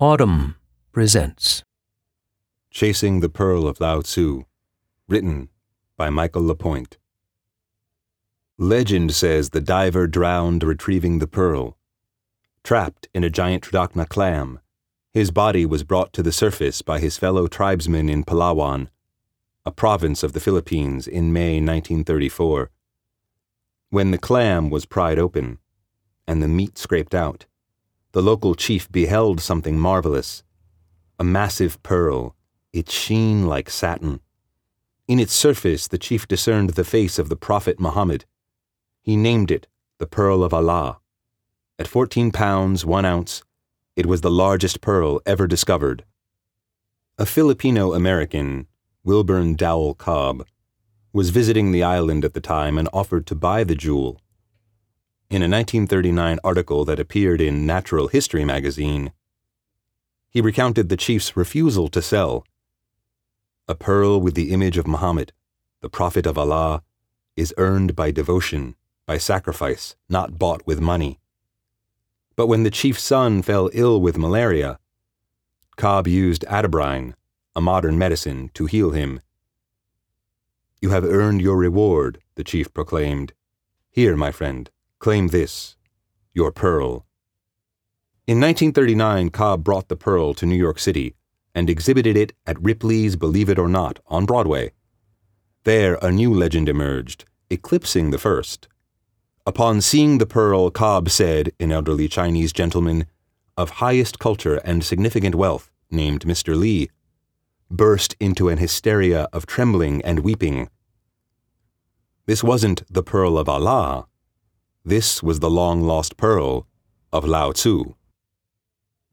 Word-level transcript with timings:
Audm 0.00 0.54
presents 0.92 1.64
Chasing 2.70 3.18
the 3.18 3.28
Pearl 3.28 3.66
of 3.66 3.80
Lao 3.80 4.00
Tzu, 4.00 4.44
written 5.08 5.48
by 5.96 6.08
Michael 6.08 6.46
LaPointe. 6.46 6.98
Legend 8.58 9.12
says 9.12 9.50
the 9.50 9.60
diver 9.60 10.06
drowned 10.06 10.62
retrieving 10.62 11.18
the 11.18 11.26
pearl. 11.26 11.76
Trapped 12.62 13.08
in 13.12 13.24
a 13.24 13.28
giant 13.28 13.64
Tridacna 13.64 14.08
clam, 14.08 14.60
his 15.12 15.32
body 15.32 15.66
was 15.66 15.82
brought 15.82 16.12
to 16.12 16.22
the 16.22 16.30
surface 16.30 16.80
by 16.80 17.00
his 17.00 17.18
fellow 17.18 17.48
tribesmen 17.48 18.08
in 18.08 18.22
Palawan, 18.22 18.86
a 19.66 19.72
province 19.72 20.22
of 20.22 20.32
the 20.32 20.38
Philippines, 20.38 21.08
in 21.08 21.32
May 21.32 21.54
1934. 21.54 22.70
When 23.90 24.12
the 24.12 24.18
clam 24.18 24.70
was 24.70 24.86
pried 24.86 25.18
open 25.18 25.58
and 26.24 26.40
the 26.40 26.46
meat 26.46 26.78
scraped 26.78 27.16
out, 27.16 27.46
the 28.12 28.22
local 28.22 28.54
chief 28.54 28.90
beheld 28.90 29.40
something 29.40 29.78
marvelous 29.78 30.42
a 31.20 31.24
massive 31.24 31.82
pearl, 31.82 32.36
its 32.72 32.92
sheen 32.92 33.46
like 33.46 33.68
satin. 33.68 34.20
In 35.08 35.18
its 35.18 35.32
surface, 35.32 35.88
the 35.88 35.98
chief 35.98 36.28
discerned 36.28 36.70
the 36.70 36.84
face 36.84 37.18
of 37.18 37.28
the 37.28 37.36
Prophet 37.36 37.80
Muhammad. 37.80 38.24
He 39.02 39.16
named 39.16 39.50
it 39.50 39.66
the 39.98 40.06
Pearl 40.06 40.44
of 40.44 40.54
Allah. 40.54 40.98
At 41.76 41.88
14 41.88 42.30
pounds, 42.30 42.86
1 42.86 43.04
ounce, 43.04 43.42
it 43.96 44.06
was 44.06 44.20
the 44.20 44.30
largest 44.30 44.80
pearl 44.80 45.20
ever 45.26 45.48
discovered. 45.48 46.04
A 47.18 47.26
Filipino 47.26 47.94
American, 47.94 48.68
Wilburn 49.02 49.56
Dowell 49.56 49.94
Cobb, 49.94 50.46
was 51.12 51.30
visiting 51.30 51.72
the 51.72 51.82
island 51.82 52.24
at 52.24 52.32
the 52.32 52.40
time 52.40 52.78
and 52.78 52.88
offered 52.92 53.26
to 53.26 53.34
buy 53.34 53.64
the 53.64 53.74
jewel. 53.74 54.20
In 55.30 55.42
a 55.42 55.44
1939 55.44 56.38
article 56.42 56.86
that 56.86 56.98
appeared 56.98 57.42
in 57.42 57.66
Natural 57.66 58.08
History 58.08 58.46
magazine, 58.46 59.12
he 60.30 60.40
recounted 60.40 60.88
the 60.88 60.96
chief's 60.96 61.36
refusal 61.36 61.88
to 61.88 62.00
sell. 62.00 62.46
A 63.68 63.74
pearl 63.74 64.22
with 64.22 64.34
the 64.34 64.52
image 64.52 64.78
of 64.78 64.86
Muhammad, 64.86 65.34
the 65.82 65.90
Prophet 65.90 66.24
of 66.24 66.38
Allah, 66.38 66.82
is 67.36 67.52
earned 67.58 67.94
by 67.94 68.10
devotion, 68.10 68.74
by 69.04 69.18
sacrifice, 69.18 69.96
not 70.08 70.38
bought 70.38 70.66
with 70.66 70.80
money. 70.80 71.20
But 72.34 72.46
when 72.46 72.62
the 72.62 72.70
chief's 72.70 73.02
son 73.02 73.42
fell 73.42 73.68
ill 73.74 74.00
with 74.00 74.16
malaria, 74.16 74.78
Cobb 75.76 76.08
used 76.08 76.46
atabrine, 76.48 77.12
a 77.54 77.60
modern 77.60 77.98
medicine, 77.98 78.50
to 78.54 78.64
heal 78.64 78.92
him. 78.92 79.20
You 80.80 80.88
have 80.88 81.04
earned 81.04 81.42
your 81.42 81.58
reward, 81.58 82.22
the 82.36 82.44
chief 82.44 82.72
proclaimed. 82.72 83.34
Here, 83.90 84.16
my 84.16 84.32
friend, 84.32 84.70
claim 84.98 85.28
this, 85.28 85.76
your 86.34 86.50
pearl. 86.50 87.06
In 88.26 88.40
1939, 88.40 89.30
Cobb 89.30 89.64
brought 89.64 89.88
the 89.88 89.96
pearl 89.96 90.34
to 90.34 90.46
New 90.46 90.56
York 90.56 90.78
City 90.78 91.14
and 91.54 91.70
exhibited 91.70 92.16
it 92.16 92.32
at 92.46 92.60
Ripley's 92.60 93.16
Believe 93.16 93.48
It 93.48 93.58
or 93.58 93.68
Not 93.68 94.00
on 94.06 94.26
Broadway. 94.26 94.72
There, 95.64 95.98
a 96.02 96.10
new 96.10 96.34
legend 96.34 96.68
emerged, 96.68 97.24
eclipsing 97.50 98.10
the 98.10 98.18
first. 98.18 98.68
Upon 99.46 99.80
seeing 99.80 100.18
the 100.18 100.26
pearl, 100.26 100.70
Cobb 100.70 101.08
said, 101.08 101.52
an 101.58 101.72
elderly 101.72 102.08
Chinese 102.08 102.52
gentleman 102.52 103.06
of 103.56 103.70
highest 103.70 104.18
culture 104.18 104.56
and 104.64 104.84
significant 104.84 105.34
wealth, 105.34 105.70
named 105.90 106.24
Mr. 106.24 106.56
Lee, 106.56 106.90
burst 107.70 108.16
into 108.20 108.48
an 108.48 108.58
hysteria 108.58 109.28
of 109.32 109.46
trembling 109.46 110.02
and 110.02 110.20
weeping. 110.20 110.68
This 112.26 112.44
wasn't 112.44 112.82
the 112.92 113.02
pearl 113.02 113.38
of 113.38 113.48
Allah. 113.48 114.07
This 114.88 115.22
was 115.22 115.40
the 115.40 115.50
long 115.50 115.82
lost 115.82 116.16
pearl 116.16 116.66
of 117.12 117.26
Lao 117.26 117.52
Tzu. 117.52 117.94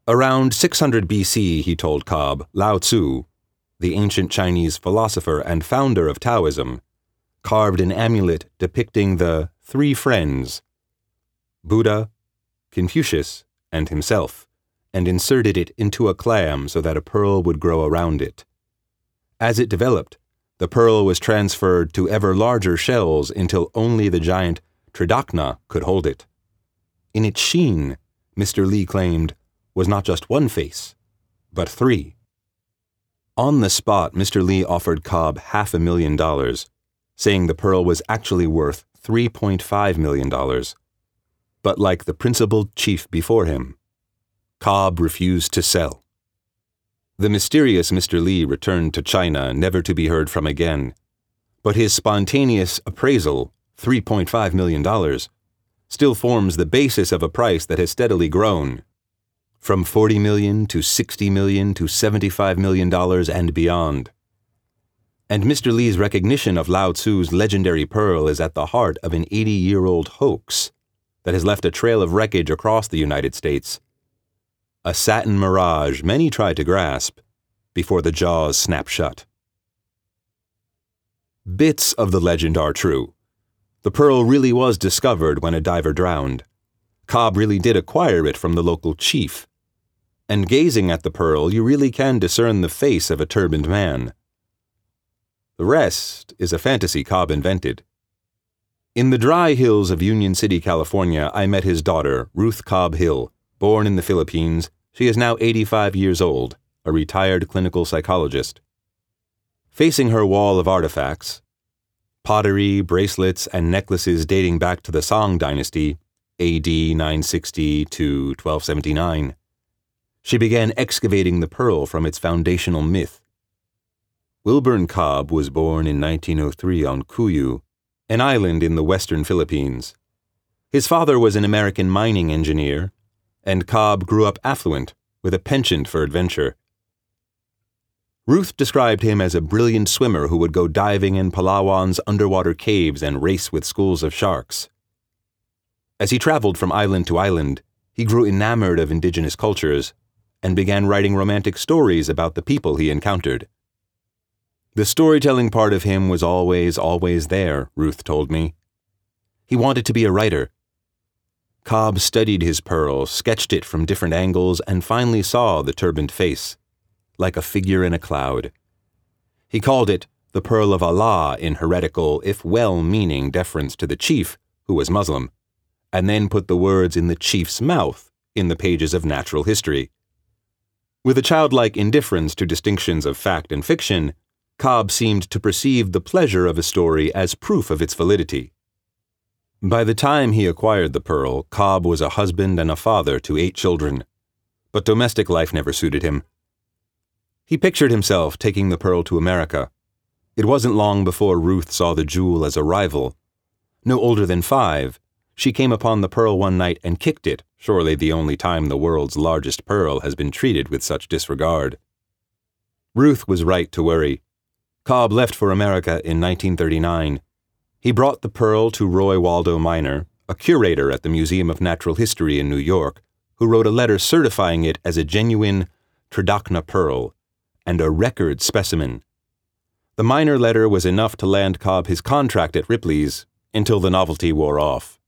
Around 0.08 0.54
600 0.54 1.06
BC, 1.06 1.64
he 1.64 1.76
told 1.76 2.06
Cobb, 2.06 2.48
Lao 2.54 2.78
Tzu, 2.78 3.26
the 3.81 3.94
ancient 3.94 4.31
Chinese 4.31 4.78
philosopher 4.78 5.42
and 5.42 5.66
founder 5.66 6.08
of 6.08 6.18
Taoism, 6.18 6.80
carved 7.41 7.81
an 7.81 7.91
amulet 7.91 8.46
depicting 8.58 9.18
the 9.18 9.50
three 9.62 9.94
friends 9.94 10.62
Buddha, 11.62 12.09
Confucius, 12.72 13.44
and 13.69 13.90
himself, 13.90 14.47
and 14.94 15.09
inserted 15.09 15.58
it 15.58 15.72
into 15.78 16.08
a 16.08 16.16
clam 16.16 16.69
so 16.69 16.80
that 16.80 16.96
a 16.96 17.02
pearl 17.02 17.44
would 17.44 17.59
grow 17.59 17.84
around 17.84 18.22
it. 18.22 18.46
As 19.41 19.59
it 19.59 19.68
developed, 19.68 20.18
the 20.58 20.69
pearl 20.69 21.03
was 21.03 21.19
transferred 21.19 21.91
to 21.96 22.08
ever 22.08 22.34
larger 22.34 22.78
shells 22.78 23.30
until 23.30 23.72
only 23.75 24.08
the 24.08 24.22
giant 24.22 24.62
Tridacna 24.95 25.57
could 25.67 25.83
hold 25.83 26.07
it. 26.07 26.25
In 27.13 27.25
its 27.25 27.41
sheen, 27.41 27.97
Mr. 28.38 28.66
Lee 28.66 28.85
claimed, 28.85 29.35
was 29.73 29.89
not 29.89 30.06
just 30.06 30.29
one 30.29 30.47
face, 30.47 30.95
but 31.51 31.67
three. 31.67 32.16
On 33.35 33.59
the 33.59 33.69
spot, 33.69 34.13
Mr. 34.13 34.41
Lee 34.41 34.63
offered 34.63 35.03
Cobb 35.03 35.38
half 35.38 35.73
a 35.73 35.79
million 35.79 36.16
dollars, 36.16 36.69
saying 37.17 37.47
the 37.47 37.53
pearl 37.53 37.84
was 37.84 38.01
actually 38.07 38.47
worth 38.47 38.85
$3.5 39.03 39.97
million. 39.97 40.29
But 41.61 41.78
like 41.78 42.05
the 42.05 42.13
principal 42.13 42.69
chief 42.78 43.11
before 43.11 43.45
him, 43.45 43.78
Cobb 44.61 45.01
refused 45.01 45.51
to 45.53 45.61
sell. 45.61 46.05
The 47.17 47.29
mysterious 47.29 47.91
Mr. 47.91 48.23
Lee 48.23 48.45
returned 48.45 48.94
to 48.94 49.01
China, 49.01 49.53
never 49.53 49.81
to 49.81 49.94
be 49.94 50.07
heard 50.07 50.29
from 50.29 50.47
again. 50.47 50.94
But 51.63 51.75
his 51.75 51.94
spontaneous 51.94 52.79
appraisal, 52.85 53.51
$3.5 53.78 54.53
million, 54.53 55.19
still 55.88 56.16
forms 56.16 56.58
the 56.58 56.66
basis 56.66 57.12
of 57.12 57.24
a 57.24 57.30
price 57.30 57.66
that 57.66 57.80
has 57.80 57.91
steadily 57.91 58.30
grown 58.30 58.84
from 59.66 59.84
40 59.84 60.19
million 60.19 60.68
to 60.68 60.84
60 60.84 61.28
million 61.31 61.74
to 61.74 61.88
75 61.88 62.59
million 62.59 62.88
dollars 62.88 63.28
and 63.28 63.52
beyond. 63.52 64.12
And 65.28 65.44
Mr. 65.44 65.74
Lee's 65.74 65.97
recognition 65.97 66.56
of 66.56 66.69
Lao 66.69 66.91
Tzu's 66.91 67.34
legendary 67.34 67.88
pearl 67.88 68.28
is 68.28 68.40
at 68.40 68.53
the 68.53 68.68
heart 68.68 69.00
of 69.02 69.12
an 69.12 69.25
80 69.31 69.50
year 69.50 69.88
old 69.88 70.09
hoax 70.19 70.72
that 71.24 71.34
has 71.34 71.44
left 71.44 71.66
a 71.66 71.72
trail 71.72 72.03
of 72.03 72.14
wreckage 72.14 72.52
across 72.52 72.88
the 72.88 73.00
United 73.00 73.34
States. 73.34 73.80
A 74.84 74.94
satin 74.94 75.40
mirage 75.40 76.03
many 76.03 76.30
tried 76.30 76.58
to 76.58 76.64
grasp 76.64 77.19
before 77.74 78.03
the 78.03 78.12
jaws 78.12 78.56
snap 78.56 78.88
shut. 78.88 79.25
Bits 81.56 81.94
of 81.94 82.12
the 82.12 82.22
legend 82.22 82.56
are 82.56 82.72
true. 82.72 83.15
The 83.85 83.91
pearl 83.91 84.25
really 84.25 84.51
was 84.51 84.78
discovered 84.78 85.41
when 85.41 85.53
a 85.53 85.62
diver 85.62 85.94
drowned. 85.94 86.44
Cobb 87.07 87.38
really 87.38 87.59
did 87.59 87.78
acquire 87.78 88.28
it 88.28 88.35
from 88.35 88.53
the 88.53 88.63
local 88.63 88.96
chief 88.96 89.47
and 90.28 90.47
gazing 90.47 90.90
at 90.90 91.03
the 91.03 91.12
pearl, 91.12 91.53
you 91.53 91.63
really 91.63 91.91
can 91.91 92.19
discern 92.19 92.62
the 92.62 92.69
face 92.69 93.09
of 93.09 93.22
a 93.22 93.25
turbaned 93.25 93.68
man. 93.68 94.13
The 95.57 95.66
rest 95.66 96.34
is 96.40 96.51
a 96.51 96.59
fantasy 96.59 97.03
Cobb 97.03 97.31
invented. 97.31 97.84
In 98.96 99.09
the 99.09 99.18
dry 99.18 99.53
hills 99.53 99.91
of 99.91 100.02
Union 100.02 100.34
City, 100.35 100.59
California, 100.59 101.29
I 101.34 101.46
met 101.46 101.63
his 101.63 101.81
daughter, 101.81 102.29
Ruth 102.34 102.66
Cobb 102.66 102.96
Hill. 102.96 103.31
Born 103.59 103.88
in 103.88 103.96
the 103.96 104.02
Philippines, 104.02 104.69
she 104.91 105.07
is 105.07 105.17
now 105.17 105.38
85 105.40 105.96
years 105.96 106.22
old, 106.22 106.57
a 106.84 106.91
retired 106.91 107.47
clinical 107.47 107.85
psychologist. 107.85 108.62
Facing 109.69 110.09
her 110.09 110.25
wall 110.25 110.59
of 110.59 110.67
artifacts, 110.67 111.41
pottery, 112.25 112.81
bracelets, 112.81 113.47
and 113.47 113.72
necklaces 113.72 114.25
dating 114.25 114.59
back 114.59 114.81
to 114.81 114.91
the 114.91 115.02
Song 115.02 115.38
dynasty, 115.38 115.97
AD 116.40 116.68
960 116.68 117.86
to 117.86 118.28
1279, 118.30 119.36
she 120.22 120.38
began 120.38 120.74
excavating 120.75 121.40
the 121.40 121.47
pearl 121.47 121.85
from 121.85 122.06
its 122.06 122.18
foundational 122.18 122.81
myth. 122.81 123.22
Wilburn 124.44 124.88
Cobb 124.88 125.31
was 125.31 125.50
born 125.50 125.85
in 125.85 126.02
1903 126.02 126.84
on 126.84 127.03
Cuyo, 127.03 127.62
an 128.09 128.22
island 128.22 128.64
in 128.64 128.75
the 128.75 128.84
western 128.84 129.24
Philippines. 129.24 129.94
His 130.72 130.88
father 130.88 131.19
was 131.19 131.35
an 131.35 131.46
American 131.46 131.90
mining 131.90 132.31
engineer, 132.31 132.91
and 133.44 133.68
Cobb 133.68 134.08
grew 134.08 134.25
up 134.25 134.40
affluent 134.44 134.96
with 135.22 135.34
a 135.34 135.40
penchant 135.40 135.88
for 135.88 136.02
adventure. 136.02 136.55
Ruth 138.27 138.57
described 138.57 139.03
him 139.03 139.22
as 139.22 139.35
a 139.35 139.41
brilliant 139.41 139.87
swimmer 139.87 140.29
who 140.29 140.37
would 140.37 140.51
go 140.51 140.67
diving 140.67 141.16
in 141.16 141.29
Palawan's 141.29 141.99
underwater 142.07 142.55
caves 142.55 143.03
and 143.03 143.22
race 143.22 143.51
with 143.51 143.63
schools 143.63 144.01
of 144.01 144.16
sharks. 144.16 144.67
As 145.99 146.09
he 146.09 146.17
traveled 146.17 146.57
from 146.57 146.72
island 146.72 147.05
to 147.07 147.19
island, 147.19 147.61
he 147.93 148.03
grew 148.03 148.25
enamored 148.25 148.79
of 148.79 148.91
indigenous 148.91 149.35
cultures 149.35 149.93
and 150.41 150.55
began 150.55 150.87
writing 150.87 151.16
romantic 151.16 151.55
stories 151.55 152.09
about 152.09 152.33
the 152.33 152.41
people 152.41 152.77
he 152.77 152.89
encountered. 152.89 153.47
The 154.73 154.85
storytelling 154.85 155.51
part 155.51 155.72
of 155.72 155.83
him 155.83 156.09
was 156.09 156.23
always, 156.23 156.79
always 156.79 157.27
there, 157.27 157.69
Ruth 157.75 158.03
told 158.03 158.31
me. 158.31 158.55
He 159.45 159.55
wanted 159.55 159.85
to 159.85 159.93
be 159.93 160.03
a 160.03 160.11
writer. 160.11 160.49
Cobb 161.63 161.99
studied 161.99 162.41
his 162.41 162.59
pearl, 162.59 163.05
sketched 163.05 163.53
it 163.53 163.63
from 163.63 163.85
different 163.85 164.16
angles, 164.16 164.61
and 164.61 164.83
finally 164.83 165.22
saw 165.22 165.61
the 165.61 165.73
turbaned 165.73 166.11
face, 166.11 166.57
like 167.17 167.38
a 167.38 167.41
figure 167.41 167.84
in 167.84 167.94
a 167.94 168.00
cloud. 168.00 168.52
He 169.47 169.59
called 169.59 169.90
it 169.90 170.08
the 170.32 170.41
Pearl 170.41 170.73
of 170.73 170.84
Allah 170.84 171.38
in 171.40 171.56
heretical, 171.56 172.22
if 172.26 172.44
well 172.44 172.84
meaning, 172.84 173.32
deference 173.32 173.76
to 173.78 173.88
the 173.88 173.96
chief, 173.96 174.38
who 174.66 174.73
was 174.73 174.90
Muslim, 174.90 175.32
and 175.94 176.09
then 176.09 176.28
put 176.28 176.50
the 176.50 176.58
words 176.58 176.97
in 176.97 177.08
the 177.08 177.16
chief's 177.16 177.62
mouth 177.62 178.12
in 178.35 178.50
the 178.50 178.56
pages 178.58 178.94
of 178.94 179.06
natural 179.06 179.44
history. 179.44 179.91
With 181.06 181.17
a 181.17 181.22
childlike 181.22 181.78
indifference 181.78 182.35
to 182.35 182.46
distinctions 182.46 183.06
of 183.06 183.16
fact 183.16 183.52
and 183.52 183.64
fiction, 183.64 184.14
Cobb 184.58 184.91
seemed 184.91 185.29
to 185.29 185.40
perceive 185.40 185.91
the 185.91 186.02
pleasure 186.02 186.47
of 186.47 186.58
a 186.58 186.64
story 186.64 187.14
as 187.16 187.35
proof 187.35 187.70
of 187.70 187.82
its 187.82 187.94
validity. 187.94 188.52
By 189.61 189.84
the 189.84 189.96
time 189.96 190.34
he 190.34 190.47
acquired 190.47 190.94
the 190.94 191.02
pearl, 191.02 191.44
Cobb 191.44 191.85
was 191.85 192.02
a 192.02 192.09
husband 192.09 192.59
and 192.59 192.70
a 192.70 192.76
father 192.76 193.20
to 193.22 193.38
eight 193.38 193.56
children, 193.56 194.03
but 194.72 194.84
domestic 194.84 195.29
life 195.29 195.53
never 195.53 195.72
suited 195.72 196.03
him. 196.03 196.23
He 197.47 197.58
pictured 197.58 197.92
himself 197.92 198.40
taking 198.40 198.70
the 198.70 198.78
pearl 198.78 199.03
to 199.03 199.20
America. 199.20 199.70
It 200.36 200.46
wasn't 200.46 200.74
long 200.74 201.03
before 201.03 201.40
Ruth 201.40 201.72
saw 201.72 201.94
the 201.94 202.03
jewel 202.03 202.44
as 202.44 202.58
a 202.58 202.64
rival. 202.64 203.16
No 203.86 204.00
older 204.00 204.26
than 204.26 204.42
five, 204.42 205.00
she 205.36 205.52
came 205.52 205.72
upon 205.72 206.02
the 206.02 206.09
pearl 206.09 206.40
one 206.40 206.58
night 206.58 206.80
and 206.84 207.00
kicked 207.00 207.28
it, 207.28 207.44
surely 207.56 207.94
the 207.94 208.12
only 208.12 208.36
time 208.36 208.68
the 208.68 208.78
world's 208.78 209.16
largest 209.16 209.66
pearl 209.66 210.00
has 210.00 210.16
been 210.16 210.32
treated 210.32 210.70
with 210.70 210.82
such 210.82 211.08
disregard. 211.08 211.78
Ruth 212.96 213.28
was 213.28 213.44
right 213.44 213.72
to 213.74 213.84
worry. 213.84 214.22
Cobb 214.84 215.12
left 215.12 215.36
for 215.36 215.52
America 215.52 216.02
in 216.03 216.22
1939. 216.22 217.22
He 217.80 217.92
brought 217.92 218.22
the 218.22 218.30
pearl 218.30 218.72
to 218.72 218.88
Roy 218.88 219.20
Waldo 219.20 219.59
Miner, 219.59 220.08
a 220.28 220.36
curator 220.36 220.92
at 220.92 221.03
the 221.03 221.09
Museum 221.09 221.50
of 221.50 221.62
Natural 221.62 221.96
History 221.96 222.40
in 222.40 222.50
New 222.50 222.58
York, 222.58 223.03
who 223.36 223.46
wrote 223.46 223.68
a 223.68 223.72
letter 223.72 224.00
certifying 224.00 224.64
it 224.64 224.80
as 224.84 224.97
a 224.97 225.03
genuine 225.03 225.68
Tridacna 226.09 226.66
pearl 226.66 227.15
and 227.66 227.82
a 227.82 227.90
record 227.90 228.41
specimen. 228.41 229.03
The 229.96 230.03
Miner 230.03 230.38
letter 230.38 230.67
was 230.67 230.85
enough 230.85 231.16
to 231.17 231.26
land 231.26 231.59
Cobb 231.59 231.88
his 231.88 232.02
contract 232.02 232.56
at 232.56 232.67
Ripley's 232.70 233.26
until 233.53 233.79
the 233.79 233.90
novelty 233.90 234.34
wore 234.34 234.59
off. 234.59 235.00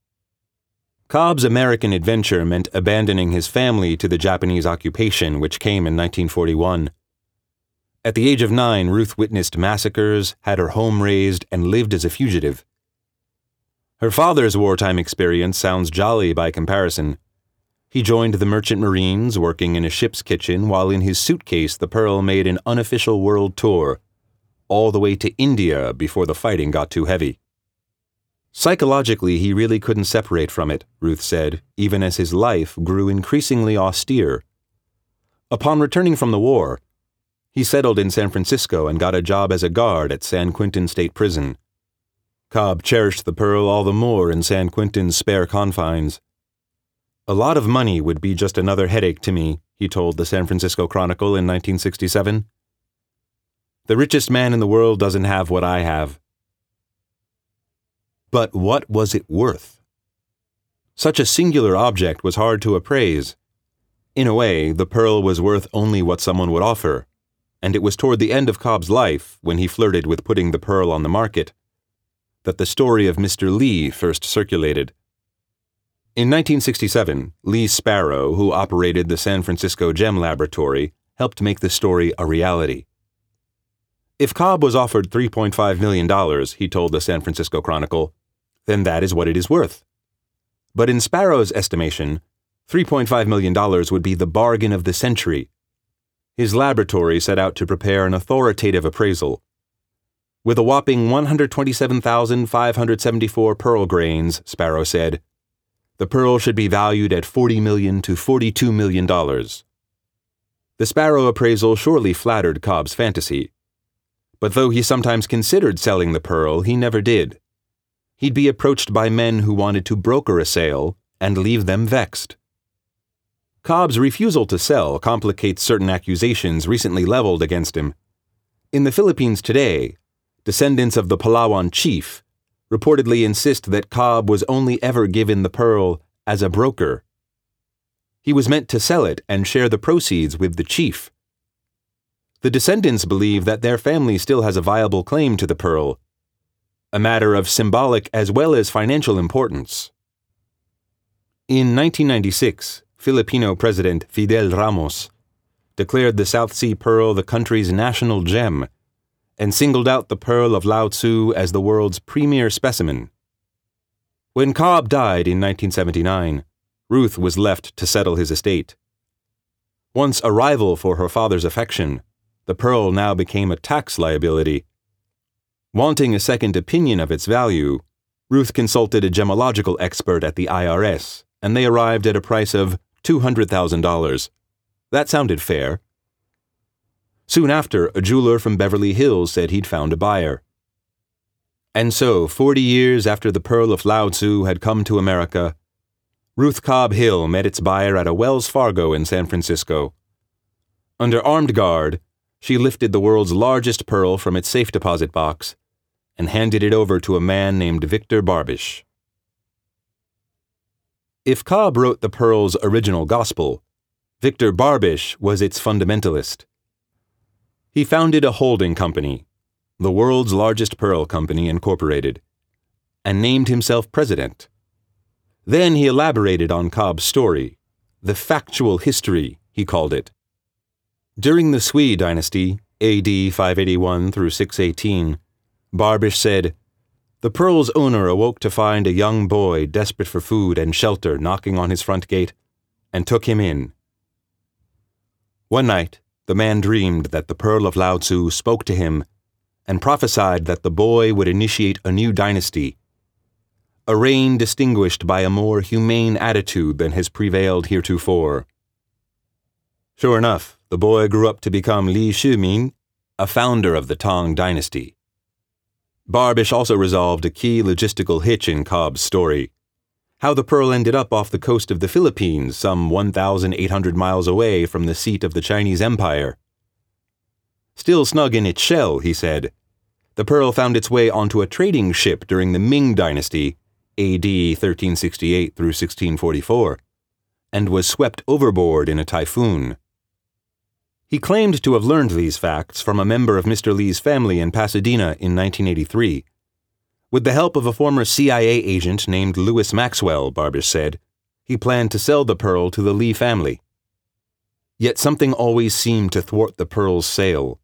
Cobb's 1.08 1.44
American 1.44 1.92
adventure 1.92 2.44
meant 2.44 2.68
abandoning 2.74 3.32
his 3.32 3.46
family 3.46 3.96
to 3.96 4.08
the 4.08 4.18
Japanese 4.18 4.66
occupation, 4.66 5.40
which 5.40 5.60
came 5.60 5.86
in 5.86 5.96
1941. 5.96 6.90
At 8.04 8.14
the 8.14 8.28
age 8.28 8.42
of 8.42 8.50
nine, 8.50 8.88
Ruth 8.88 9.18
witnessed 9.18 9.58
massacres, 9.58 10.36
had 10.42 10.58
her 10.58 10.68
home 10.68 11.02
razed, 11.02 11.46
and 11.50 11.68
lived 11.68 11.92
as 11.92 12.04
a 12.04 12.10
fugitive. 12.10 12.64
Her 14.00 14.10
father's 14.10 14.56
wartime 14.56 14.98
experience 14.98 15.58
sounds 15.58 15.90
jolly 15.90 16.32
by 16.32 16.50
comparison. 16.50 17.18
He 17.90 18.02
joined 18.02 18.34
the 18.34 18.46
Merchant 18.46 18.80
Marines, 18.80 19.38
working 19.38 19.74
in 19.74 19.84
a 19.84 19.90
ship's 19.90 20.22
kitchen, 20.22 20.68
while 20.68 20.90
in 20.90 21.00
his 21.00 21.18
suitcase 21.18 21.76
the 21.76 21.88
Pearl 21.88 22.20
made 22.20 22.46
an 22.46 22.58
unofficial 22.66 23.22
world 23.22 23.56
tour, 23.56 24.00
all 24.68 24.92
the 24.92 25.00
way 25.00 25.16
to 25.16 25.34
India 25.38 25.94
before 25.94 26.26
the 26.26 26.34
fighting 26.34 26.70
got 26.70 26.90
too 26.90 27.06
heavy. 27.06 27.38
Psychologically, 28.52 29.38
he 29.38 29.54
really 29.54 29.80
couldn't 29.80 30.04
separate 30.04 30.50
from 30.50 30.70
it, 30.70 30.84
Ruth 31.00 31.22
said, 31.22 31.62
even 31.76 32.02
as 32.02 32.16
his 32.16 32.34
life 32.34 32.78
grew 32.84 33.08
increasingly 33.08 33.76
austere. 33.76 34.44
Upon 35.50 35.80
returning 35.80 36.16
from 36.16 36.30
the 36.30 36.38
war, 36.38 36.80
he 37.52 37.64
settled 37.64 37.98
in 37.98 38.10
San 38.10 38.28
Francisco 38.28 38.86
and 38.86 39.00
got 39.00 39.14
a 39.14 39.22
job 39.22 39.50
as 39.50 39.62
a 39.62 39.70
guard 39.70 40.12
at 40.12 40.22
San 40.22 40.52
Quentin 40.52 40.88
State 40.88 41.14
Prison. 41.14 41.56
Cobb 42.50 42.82
cherished 42.82 43.24
the 43.24 43.32
pearl 43.32 43.66
all 43.66 43.84
the 43.84 43.92
more 43.92 44.30
in 44.30 44.42
San 44.42 44.68
Quentin's 44.68 45.16
spare 45.16 45.46
confines. 45.46 46.20
A 47.28 47.34
lot 47.34 47.56
of 47.56 47.68
money 47.68 48.00
would 48.00 48.20
be 48.20 48.34
just 48.34 48.58
another 48.58 48.88
headache 48.88 49.20
to 49.20 49.30
me, 49.30 49.60
he 49.76 49.88
told 49.88 50.16
the 50.16 50.26
San 50.26 50.46
Francisco 50.46 50.88
Chronicle 50.88 51.28
in 51.28 51.46
1967. 51.46 52.46
The 53.86 53.96
richest 53.96 54.30
man 54.30 54.52
in 54.52 54.58
the 54.58 54.66
world 54.66 54.98
doesn't 54.98 55.24
have 55.24 55.48
what 55.48 55.62
I 55.62 55.80
have. 55.80 56.18
But 58.32 58.54
what 58.54 58.90
was 58.90 59.14
it 59.14 59.24
worth? 59.28 59.80
Such 60.96 61.20
a 61.20 61.26
singular 61.26 61.76
object 61.76 62.24
was 62.24 62.34
hard 62.34 62.60
to 62.62 62.74
appraise. 62.74 63.36
In 64.16 64.26
a 64.26 64.34
way, 64.34 64.72
the 64.72 64.86
pearl 64.86 65.22
was 65.22 65.40
worth 65.40 65.68
only 65.72 66.02
what 66.02 66.20
someone 66.20 66.50
would 66.50 66.62
offer 66.62 67.06
and 67.62 67.74
it 67.74 67.82
was 67.82 67.96
toward 67.96 68.18
the 68.18 68.32
end 68.32 68.48
of 68.48 68.58
Cobb's 68.58 68.90
life, 68.90 69.38
when 69.40 69.58
he 69.58 69.66
flirted 69.66 70.06
with 70.06 70.24
putting 70.24 70.50
the 70.50 70.58
pearl 70.58 70.92
on 70.92 71.02
the 71.02 71.08
market, 71.08 71.52
that 72.44 72.58
the 72.58 72.66
story 72.66 73.06
of 73.06 73.16
Mr. 73.16 73.54
Lee 73.54 73.90
first 73.90 74.24
circulated. 74.24 74.92
In 76.18 76.26
1967, 76.30 77.32
Lee 77.44 77.68
Sparrow, 77.68 78.34
who 78.34 78.50
operated 78.50 79.08
the 79.08 79.16
San 79.16 79.44
Francisco 79.44 79.92
Gem 79.92 80.16
Laboratory, 80.16 80.92
helped 81.14 81.40
make 81.40 81.60
the 81.60 81.70
story 81.70 82.12
a 82.18 82.26
reality. 82.26 82.86
If 84.18 84.34
Cobb 84.34 84.64
was 84.64 84.74
offered 84.74 85.12
$3.5 85.12 85.78
million, 85.78 86.08
he 86.56 86.68
told 86.68 86.90
the 86.90 87.00
San 87.00 87.20
Francisco 87.20 87.60
Chronicle, 87.60 88.12
then 88.66 88.82
that 88.82 89.04
is 89.04 89.14
what 89.14 89.28
it 89.28 89.36
is 89.36 89.48
worth. 89.48 89.84
But 90.74 90.90
in 90.90 90.98
Sparrow's 90.98 91.52
estimation, 91.52 92.20
$3.5 92.68 93.28
million 93.28 93.54
would 93.88 94.02
be 94.02 94.14
the 94.14 94.26
bargain 94.26 94.72
of 94.72 94.82
the 94.82 94.92
century 94.92 95.50
his 96.36 96.52
laboratory 96.52 97.20
set 97.20 97.38
out 97.38 97.54
to 97.54 97.64
prepare 97.64 98.06
an 98.06 98.14
authoritative 98.14 98.84
appraisal. 98.84 99.40
With 100.42 100.58
a 100.58 100.64
whopping 100.64 101.10
127,574 101.10 103.54
pearl 103.54 103.86
grains, 103.86 104.42
Sparrow 104.44 104.82
said, 104.82 105.22
the 105.98 106.06
pearl 106.06 106.38
should 106.38 106.54
be 106.54 106.68
valued 106.68 107.12
at 107.12 107.26
40 107.26 107.60
million 107.60 108.00
to 108.02 108.14
42 108.14 108.72
million 108.72 109.04
dollars. 109.04 109.64
The 110.78 110.86
Sparrow 110.86 111.26
appraisal 111.26 111.74
surely 111.74 112.12
flattered 112.12 112.62
Cobb's 112.62 112.94
fantasy. 112.94 113.50
But 114.38 114.54
though 114.54 114.70
he 114.70 114.80
sometimes 114.80 115.26
considered 115.26 115.80
selling 115.80 116.12
the 116.12 116.20
pearl, 116.20 116.60
he 116.60 116.76
never 116.76 117.02
did. 117.02 117.40
He'd 118.16 118.34
be 118.34 118.46
approached 118.46 118.92
by 118.92 119.08
men 119.08 119.40
who 119.40 119.52
wanted 119.52 119.84
to 119.86 119.96
broker 119.96 120.38
a 120.38 120.44
sale 120.44 120.96
and 121.20 121.36
leave 121.36 121.66
them 121.66 121.84
vexed. 121.84 122.36
Cobb's 123.64 123.98
refusal 123.98 124.46
to 124.46 124.58
sell 124.58 125.00
complicates 125.00 125.62
certain 125.62 125.90
accusations 125.90 126.68
recently 126.68 127.04
leveled 127.04 127.42
against 127.42 127.76
him. 127.76 127.92
In 128.70 128.84
the 128.84 128.92
Philippines 128.92 129.42
today, 129.42 129.96
descendants 130.44 130.96
of 130.96 131.08
the 131.08 131.18
Palawan 131.18 131.72
chief 131.72 132.22
reportedly 132.72 133.24
insist 133.24 133.70
that 133.70 133.90
Cobb 133.90 134.28
was 134.28 134.44
only 134.48 134.82
ever 134.82 135.06
given 135.06 135.42
the 135.42 135.50
pearl 135.50 136.02
as 136.26 136.42
a 136.42 136.50
broker. 136.50 137.02
He 138.22 138.32
was 138.32 138.48
meant 138.48 138.68
to 138.68 138.80
sell 138.80 139.04
it 139.04 139.22
and 139.28 139.46
share 139.46 139.68
the 139.68 139.78
proceeds 139.78 140.38
with 140.38 140.56
the 140.56 140.64
chief. 140.64 141.10
The 142.42 142.50
descendants 142.50 143.04
believe 143.04 143.44
that 143.46 143.62
their 143.62 143.78
family 143.78 144.18
still 144.18 144.42
has 144.42 144.56
a 144.56 144.60
viable 144.60 145.02
claim 145.02 145.36
to 145.38 145.46
the 145.46 145.56
pearl, 145.56 145.98
a 146.92 146.98
matter 146.98 147.34
of 147.34 147.48
symbolic 147.48 148.08
as 148.12 148.30
well 148.30 148.54
as 148.54 148.70
financial 148.70 149.18
importance. 149.18 149.90
In 151.48 151.74
1996, 151.74 152.82
Filipino 152.96 153.56
President 153.56 154.04
Fidel 154.08 154.50
Ramos 154.50 155.08
declared 155.76 156.16
the 156.16 156.26
South 156.26 156.52
Sea 156.52 156.74
pearl 156.74 157.14
the 157.14 157.22
country's 157.22 157.72
national 157.72 158.22
gem 158.22 158.68
and 159.38 159.54
singled 159.54 159.86
out 159.86 160.08
the 160.08 160.16
pearl 160.16 160.54
of 160.54 160.64
Lao 160.64 160.88
Tzu 160.88 161.32
as 161.34 161.52
the 161.52 161.60
world's 161.60 161.98
premier 161.98 162.50
specimen. 162.50 163.10
When 164.34 164.52
Cobb 164.52 164.88
died 164.88 165.26
in 165.26 165.40
1979, 165.40 166.44
Ruth 166.90 167.18
was 167.18 167.38
left 167.38 167.76
to 167.76 167.86
settle 167.86 168.16
his 168.16 168.30
estate. 168.30 168.76
Once 169.94 170.20
a 170.22 170.32
rival 170.32 170.76
for 170.76 170.96
her 170.96 171.08
father's 171.08 171.44
affection, 171.44 172.02
the 172.46 172.54
pearl 172.54 172.92
now 172.92 173.14
became 173.14 173.50
a 173.50 173.56
tax 173.56 173.98
liability. 173.98 174.64
Wanting 175.74 176.14
a 176.14 176.20
second 176.20 176.56
opinion 176.56 176.98
of 176.98 177.12
its 177.12 177.26
value, 177.26 177.80
Ruth 178.30 178.52
consulted 178.52 179.04
a 179.04 179.10
gemological 179.10 179.76
expert 179.80 180.24
at 180.24 180.36
the 180.36 180.46
IRS, 180.46 181.24
and 181.42 181.56
they 181.56 181.66
arrived 181.66 182.06
at 182.06 182.16
a 182.16 182.20
price 182.20 182.54
of 182.54 182.78
$200,000. 183.04 184.30
That 184.90 185.08
sounded 185.08 185.42
fair. 185.42 185.80
Soon 187.28 187.50
after, 187.50 187.92
a 187.94 188.00
jeweler 188.00 188.38
from 188.38 188.56
Beverly 188.56 188.94
Hills 188.94 189.30
said 189.30 189.50
he'd 189.50 189.66
found 189.66 189.92
a 189.92 189.98
buyer. 189.98 190.42
And 191.74 191.92
so, 191.92 192.26
40 192.26 192.62
years 192.62 193.06
after 193.06 193.30
the 193.30 193.38
Pearl 193.40 193.70
of 193.70 193.84
Lao 193.84 194.08
Tzu 194.08 194.44
had 194.44 194.62
come 194.62 194.82
to 194.84 194.98
America, 194.98 195.54
Ruth 196.36 196.62
Cobb 196.62 196.94
Hill 196.94 197.28
met 197.28 197.44
its 197.44 197.60
buyer 197.60 197.98
at 197.98 198.06
a 198.06 198.14
Wells 198.14 198.48
Fargo 198.48 198.94
in 198.94 199.04
San 199.04 199.26
Francisco. 199.26 199.92
Under 200.98 201.24
armed 201.24 201.54
guard, 201.54 202.00
she 202.40 202.56
lifted 202.56 202.92
the 202.92 203.00
world's 203.00 203.32
largest 203.32 203.86
pearl 203.86 204.16
from 204.16 204.34
its 204.34 204.48
safe 204.48 204.72
deposit 204.72 205.12
box 205.12 205.54
and 206.16 206.30
handed 206.30 206.62
it 206.62 206.72
over 206.72 206.98
to 207.00 207.16
a 207.16 207.20
man 207.20 207.58
named 207.58 207.84
Victor 207.84 208.22
Barbish. 208.22 208.84
If 211.26 211.44
Cobb 211.44 211.76
wrote 211.76 212.00
the 212.00 212.08
Pearl's 212.08 212.56
original 212.62 213.04
gospel, 213.04 213.62
Victor 214.22 214.50
Barbish 214.50 215.20
was 215.20 215.42
its 215.42 215.60
fundamentalist. 215.60 216.46
He 217.70 217.84
founded 217.84 218.24
a 218.24 218.32
holding 218.32 218.74
company, 218.74 219.26
the 219.78 219.92
world's 219.92 220.32
largest 220.32 220.76
pearl 220.76 221.06
company 221.06 221.48
incorporated, 221.48 222.20
and 223.04 223.22
named 223.22 223.48
himself 223.48 223.90
president. 223.92 224.48
Then 225.46 225.76
he 225.76 225.86
elaborated 225.86 226.50
on 226.50 226.70
Cobb's 226.70 227.04
story, 227.04 227.58
the 228.02 228.14
factual 228.14 228.78
history, 228.78 229.38
he 229.50 229.64
called 229.64 229.92
it. 229.92 230.10
During 231.18 231.50
the 231.50 231.60
Sui 231.60 231.96
dynasty, 231.96 232.60
AD 232.80 233.34
581 233.34 234.12
through 234.12 234.30
618, 234.30 235.18
Barbish 235.72 236.16
said, 236.16 236.54
the 237.20 237.30
Pearl's 237.32 237.70
owner 237.70 238.06
awoke 238.06 238.38
to 238.40 238.50
find 238.50 238.86
a 238.86 238.92
young 238.92 239.26
boy 239.26 239.66
desperate 239.66 240.06
for 240.06 240.20
food 240.20 240.56
and 240.56 240.74
shelter 240.74 241.18
knocking 241.18 241.58
on 241.58 241.70
his 241.70 241.82
front 241.82 242.06
gate 242.06 242.32
and 242.92 243.06
took 243.06 243.24
him 243.24 243.40
in. 243.40 243.72
One 245.48 245.66
night, 245.66 245.98
the 246.28 246.34
man 246.34 246.60
dreamed 246.60 247.06
that 247.06 247.26
the 247.26 247.34
Pearl 247.34 247.66
of 247.66 247.74
Lao 247.74 247.96
Tzu 247.96 248.28
spoke 248.28 248.62
to 248.64 248.74
him 248.74 249.02
and 249.66 249.80
prophesied 249.80 250.44
that 250.44 250.62
the 250.62 250.70
boy 250.70 251.14
would 251.14 251.26
initiate 251.26 251.78
a 251.86 251.90
new 251.90 252.12
dynasty, 252.12 252.76
a 253.86 253.96
reign 253.96 254.36
distinguished 254.36 255.06
by 255.06 255.22
a 255.22 255.30
more 255.30 255.62
humane 255.62 256.18
attitude 256.18 256.76
than 256.76 256.92
has 256.92 257.08
prevailed 257.08 257.68
heretofore. 257.68 258.46
Sure 259.96 260.18
enough, 260.18 260.58
the 260.68 260.76
boy 260.76 261.08
grew 261.08 261.26
up 261.26 261.40
to 261.40 261.50
become 261.50 261.86
Li 261.86 262.10
Shimin, 262.10 262.72
a 263.18 263.26
founder 263.26 263.74
of 263.74 263.88
the 263.88 263.96
Tang 263.96 264.34
dynasty. 264.34 264.96
Barbish 266.06 266.52
also 266.52 266.76
resolved 266.76 267.24
a 267.24 267.30
key 267.30 267.62
logistical 267.62 268.22
hitch 268.22 268.50
in 268.50 268.64
Cobb's 268.64 269.00
story 269.00 269.50
how 270.18 270.34
the 270.34 270.44
pearl 270.44 270.72
ended 270.72 270.94
up 270.94 271.12
off 271.12 271.30
the 271.30 271.38
coast 271.38 271.70
of 271.70 271.80
the 271.80 271.88
Philippines, 271.88 272.56
some 272.56 272.90
1,800 272.90 273.96
miles 273.96 274.26
away 274.26 274.66
from 274.66 274.84
the 274.84 274.94
seat 274.94 275.22
of 275.22 275.34
the 275.34 275.40
Chinese 275.40 275.80
Empire. 275.80 276.36
Still 277.76 278.04
snug 278.04 278.34
in 278.34 278.46
its 278.46 278.60
shell, 278.60 278.98
he 278.98 279.12
said, 279.12 279.52
the 280.18 280.24
pearl 280.24 280.50
found 280.50 280.76
its 280.76 280.90
way 280.90 281.08
onto 281.08 281.42
a 281.42 281.46
trading 281.46 281.92
ship 281.92 282.26
during 282.26 282.50
the 282.50 282.58
Ming 282.58 282.96
Dynasty, 282.96 283.56
AD 283.96 284.24
1368 284.24 285.54
through 285.54 285.68
1644, 285.68 286.80
and 287.52 287.68
was 287.68 287.86
swept 287.86 288.24
overboard 288.26 288.88
in 288.88 288.98
a 288.98 289.04
typhoon. 289.04 289.76
He 291.06 291.20
claimed 291.20 291.62
to 291.62 291.74
have 291.74 291.84
learned 291.84 292.10
these 292.10 292.36
facts 292.36 292.80
from 292.80 292.98
a 292.98 293.04
member 293.04 293.38
of 293.38 293.44
Mr. 293.44 293.72
Lee's 293.72 294.00
family 294.00 294.40
in 294.40 294.50
Pasadena 294.50 295.14
in 295.20 295.36
1983. 295.36 296.24
With 297.10 297.24
the 297.24 297.32
help 297.32 297.56
of 297.56 297.64
a 297.64 297.72
former 297.72 298.04
CIA 298.04 298.62
agent 298.62 299.08
named 299.08 299.38
Lewis 299.38 299.72
Maxwell, 299.72 300.30
Barbish 300.30 300.66
said, 300.66 300.98
he 301.42 301.56
planned 301.56 301.90
to 301.92 301.98
sell 301.98 302.26
the 302.26 302.36
pearl 302.36 302.70
to 302.70 302.82
the 302.82 302.92
Lee 302.92 303.14
family. 303.14 303.62
Yet 304.78 304.98
something 304.98 305.32
always 305.32 305.74
seemed 305.74 306.12
to 306.12 306.20
thwart 306.20 306.58
the 306.58 306.66
pearl's 306.66 307.06
sale. 307.06 307.60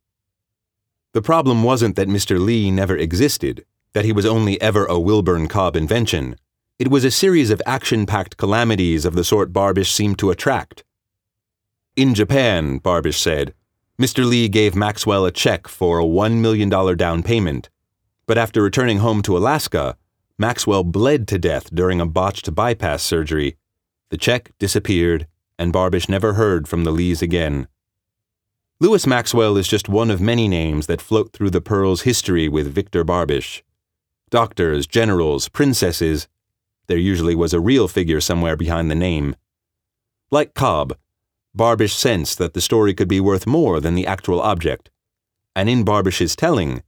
The 1.13 1.21
problem 1.21 1.63
wasn't 1.63 1.95
that 1.97 2.09
Mr. 2.09 2.43
Lee 2.43 2.71
never 2.71 2.97
existed, 2.97 3.67
that 3.93 4.07
he 4.07 4.13
was 4.13 4.25
only 4.25 4.59
ever 4.63 4.87
a 4.87 4.99
Wilburn 4.99 5.47
Cobb 5.47 5.77
invention. 5.77 6.37
It 6.79 6.89
was 6.89 7.05
a 7.05 7.11
series 7.11 7.51
of 7.51 7.61
action 7.67 8.07
packed 8.07 8.39
calamities 8.39 9.05
of 9.05 9.15
the 9.15 9.25
sort 9.25 9.53
Barbish 9.53 9.93
seemed 9.93 10.19
to 10.21 10.31
attract. 10.31 10.85
In 11.97 12.15
Japan, 12.15 12.81
Barbish 12.81 13.19
said, 13.19 13.53
Mr. 14.01 14.27
Lee 14.27 14.49
gave 14.49 14.75
Maxwell 14.75 15.27
a 15.27 15.31
check 15.31 15.69
for 15.69 15.99
a 15.99 16.05
$1 16.05 16.41
million 16.41 16.71
down 16.97 17.23
payment 17.23 17.69
but 18.27 18.39
after 18.39 18.63
returning 18.63 18.99
home 18.99 19.23
to 19.23 19.37
Alaska, 19.37 19.97
Maxwell 20.39 20.85
bled 20.85 21.29
to 21.29 21.39
death 21.39 21.75
during 21.75 22.01
a 22.01 22.07
botched 22.07 22.55
bypass 22.55 23.03
surgery. 23.03 23.57
The 24.11 24.19
check 24.19 24.53
disappeared, 24.59 25.27
and 25.59 25.73
Barbish 25.73 26.09
never 26.09 26.35
heard 26.35 26.67
from 26.67 26.85
the 26.85 26.91
Lees 26.91 27.23
again. 27.23 27.69
Louis 28.81 29.07
Maxwell 29.07 29.57
is 29.57 29.69
just 29.69 29.89
one 29.89 30.11
of 30.11 30.21
many 30.21 30.49
names 30.49 30.87
that 30.87 31.01
float 31.01 31.33
through 31.33 31.51
the 31.51 31.61
Pearl's 31.61 32.03
history 32.03 32.49
with 32.49 32.75
Victor 32.75 33.05
Barbish. 33.05 33.63
Doctors, 34.31 34.87
generals, 34.87 35.49
princesses. 35.49 36.27
There 36.89 36.99
usually 36.99 37.37
was 37.37 37.55
a 37.55 37.61
real 37.61 37.87
figure 37.87 38.21
somewhere 38.21 38.57
behind 38.57 38.91
the 38.91 38.97
name. 38.97 39.37
Like 40.31 40.55
Cobb, 40.55 40.97
Barbish 41.57 41.95
sensed 41.95 42.39
that 42.39 42.55
the 42.55 42.61
story 42.61 42.95
could 42.95 43.07
be 43.07 43.21
worth 43.21 43.47
more 43.47 43.81
than 43.81 43.95
the 43.95 44.09
actual 44.09 44.41
object. 44.41 44.91
And 45.55 45.69
in 45.69 45.85
Barbish's 45.85 46.35
telling, 46.35 46.83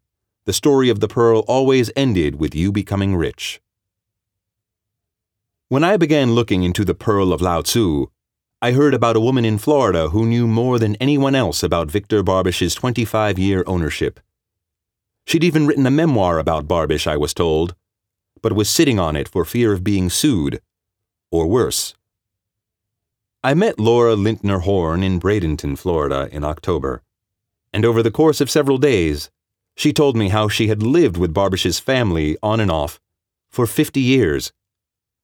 the 0.46 0.52
story 0.52 0.88
of 0.88 1.00
the 1.00 1.08
pearl 1.08 1.40
always 1.48 1.90
ended 1.96 2.36
with 2.36 2.54
you 2.54 2.70
becoming 2.70 3.16
rich. 3.16 3.60
When 5.68 5.82
I 5.82 5.96
began 5.96 6.36
looking 6.36 6.62
into 6.62 6.84
the 6.84 6.94
Pearl 6.94 7.32
of 7.32 7.42
Lao 7.42 7.62
Tzu, 7.62 8.06
I 8.62 8.70
heard 8.70 8.94
about 8.94 9.16
a 9.16 9.20
woman 9.20 9.44
in 9.44 9.58
Florida 9.58 10.10
who 10.10 10.24
knew 10.24 10.46
more 10.46 10.78
than 10.78 10.94
anyone 10.96 11.34
else 11.34 11.64
about 11.64 11.90
Victor 11.90 12.22
Barbish's 12.22 12.76
25 12.76 13.40
year 13.40 13.64
ownership. 13.66 14.20
She'd 15.26 15.42
even 15.42 15.66
written 15.66 15.84
a 15.84 15.90
memoir 15.90 16.38
about 16.38 16.68
Barbish, 16.68 17.08
I 17.08 17.16
was 17.16 17.34
told, 17.34 17.74
but 18.40 18.52
was 18.52 18.70
sitting 18.70 19.00
on 19.00 19.16
it 19.16 19.28
for 19.28 19.44
fear 19.44 19.72
of 19.72 19.82
being 19.82 20.08
sued, 20.08 20.60
or 21.32 21.48
worse. 21.48 21.94
I 23.42 23.54
met 23.54 23.80
Laura 23.80 24.14
Lintner 24.14 24.62
Horn 24.62 25.02
in 25.02 25.18
Bradenton, 25.18 25.76
Florida, 25.76 26.28
in 26.30 26.44
October, 26.44 27.02
and 27.72 27.84
over 27.84 28.00
the 28.00 28.12
course 28.12 28.40
of 28.40 28.48
several 28.48 28.78
days, 28.78 29.28
she 29.76 29.92
told 29.92 30.16
me 30.16 30.30
how 30.30 30.48
she 30.48 30.68
had 30.68 30.82
lived 30.82 31.18
with 31.18 31.34
Barbish's 31.34 31.78
family 31.78 32.36
on 32.42 32.58
and 32.60 32.70
off 32.70 32.98
for 33.50 33.66
50 33.66 34.00
years, 34.00 34.52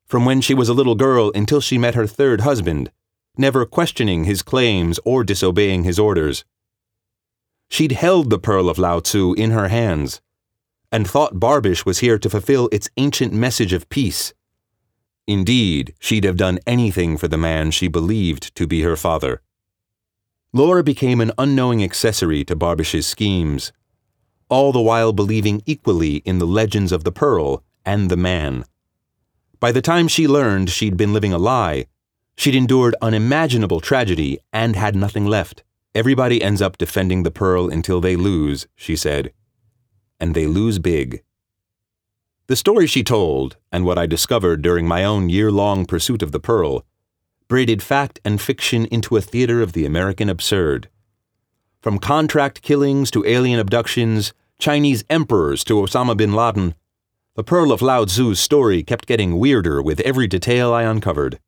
from 0.07 0.25
when 0.27 0.41
she 0.41 0.55
was 0.55 0.69
a 0.69 0.75
little 0.75 0.95
girl 0.95 1.33
until 1.35 1.61
she 1.61 1.79
met 1.79 1.95
her 1.95 2.07
third 2.07 2.43
husband, 2.43 2.91
never 3.37 3.65
questioning 3.65 4.25
his 4.25 4.43
claims 4.43 5.01
or 5.05 5.25
disobeying 5.25 5.85
his 5.85 5.99
orders. 5.99 6.45
She'd 7.71 7.93
held 7.93 8.29
the 8.29 8.39
Pearl 8.39 8.69
of 8.69 8.79
Lao 8.79 9.01
Tzu 9.01 9.33
in 9.35 9.51
her 9.53 9.69
hands 9.69 10.21
and 10.93 11.09
thought 11.09 11.41
Barbish 11.41 11.87
was 11.87 12.01
here 12.01 12.19
to 12.19 12.29
fulfill 12.29 12.69
its 12.71 12.91
ancient 12.99 13.33
message 13.33 13.73
of 13.73 13.89
peace. 13.89 14.35
Indeed, 15.27 15.95
she'd 15.99 16.25
have 16.25 16.37
done 16.37 16.59
anything 16.67 17.17
for 17.17 17.29
the 17.29 17.39
man 17.39 17.71
she 17.71 17.89
believed 17.89 18.55
to 18.57 18.67
be 18.67 18.83
her 18.83 18.97
father. 18.97 19.41
Laura 20.53 20.85
became 20.85 21.23
an 21.23 21.33
unknowing 21.39 21.83
accessory 21.83 22.45
to 22.45 22.55
Barbish's 22.55 23.07
schemes 23.07 23.73
all 24.53 24.71
the 24.71 24.83
while 24.83 25.15
believing 25.15 25.63
equally 25.65 26.17
in 26.27 26.39
the 26.39 26.47
legends 26.47 26.93
of 26.93 27.05
the 27.05 27.11
pearl 27.11 27.65
and 27.87 28.11
the 28.11 28.19
man. 28.19 28.67
By 29.59 29.73
the 29.73 29.81
time 29.81 30.09
she 30.09 30.29
learned 30.29 30.69
she'd 30.69 30.99
been 30.99 31.15
living 31.15 31.33
a 31.33 31.39
lie, 31.39 31.87
she'd 32.37 32.55
endured 32.55 32.95
unimaginable 33.01 33.81
tragedy 33.81 34.39
and 34.53 34.77
had 34.77 34.95
nothing 34.95 35.25
left. 35.25 35.65
Everybody 35.95 36.43
ends 36.43 36.61
up 36.61 36.77
defending 36.77 37.23
the 37.23 37.31
pearl 37.31 37.71
until 37.71 38.03
they 38.03 38.15
lose, 38.15 38.67
she 38.77 38.95
said. 38.95 39.33
And 40.21 40.35
they 40.35 40.47
lose 40.47 40.79
big. 40.79 41.23
The 42.47 42.57
story 42.57 42.87
she 42.87 43.03
told, 43.03 43.57
and 43.73 43.87
what 43.87 43.97
I 43.97 44.05
discovered 44.05 44.61
during 44.61 44.87
my 44.87 45.03
own 45.03 45.31
year 45.31 45.51
long 45.51 45.87
pursuit 45.87 46.23
of 46.23 46.33
the 46.33 46.41
pearl, 46.41 46.85
braided 47.49 47.83
fact 47.83 48.21
and 48.23 48.39
fiction 48.39 48.85
into 48.87 49.17
a 49.17 49.23
theater 49.23 49.63
of 49.63 49.73
the 49.73 49.87
American 49.87 50.29
absurd. 50.29 50.91
From 51.81 51.99
contract 51.99 52.61
killings 52.61 53.11
to 53.13 53.25
alien 53.25 53.59
abductions, 53.59 54.35
Chinese 54.63 55.03
emperors 55.11 55.65
to 55.65 55.75
Osama 55.75 56.17
bin 56.17 56.35
Laden, 56.35 56.77
the 57.35 57.43
Pearl 57.43 57.73
of 57.73 57.83
Lao 57.83 58.05
Tzu's 58.05 58.39
story 58.39 58.85
kept 58.85 59.09
getting 59.09 59.41
weirder 59.41 59.83
with 59.83 59.99
every 60.03 60.29
detail 60.29 60.73
I 60.73 60.85
uncovered. 60.85 61.41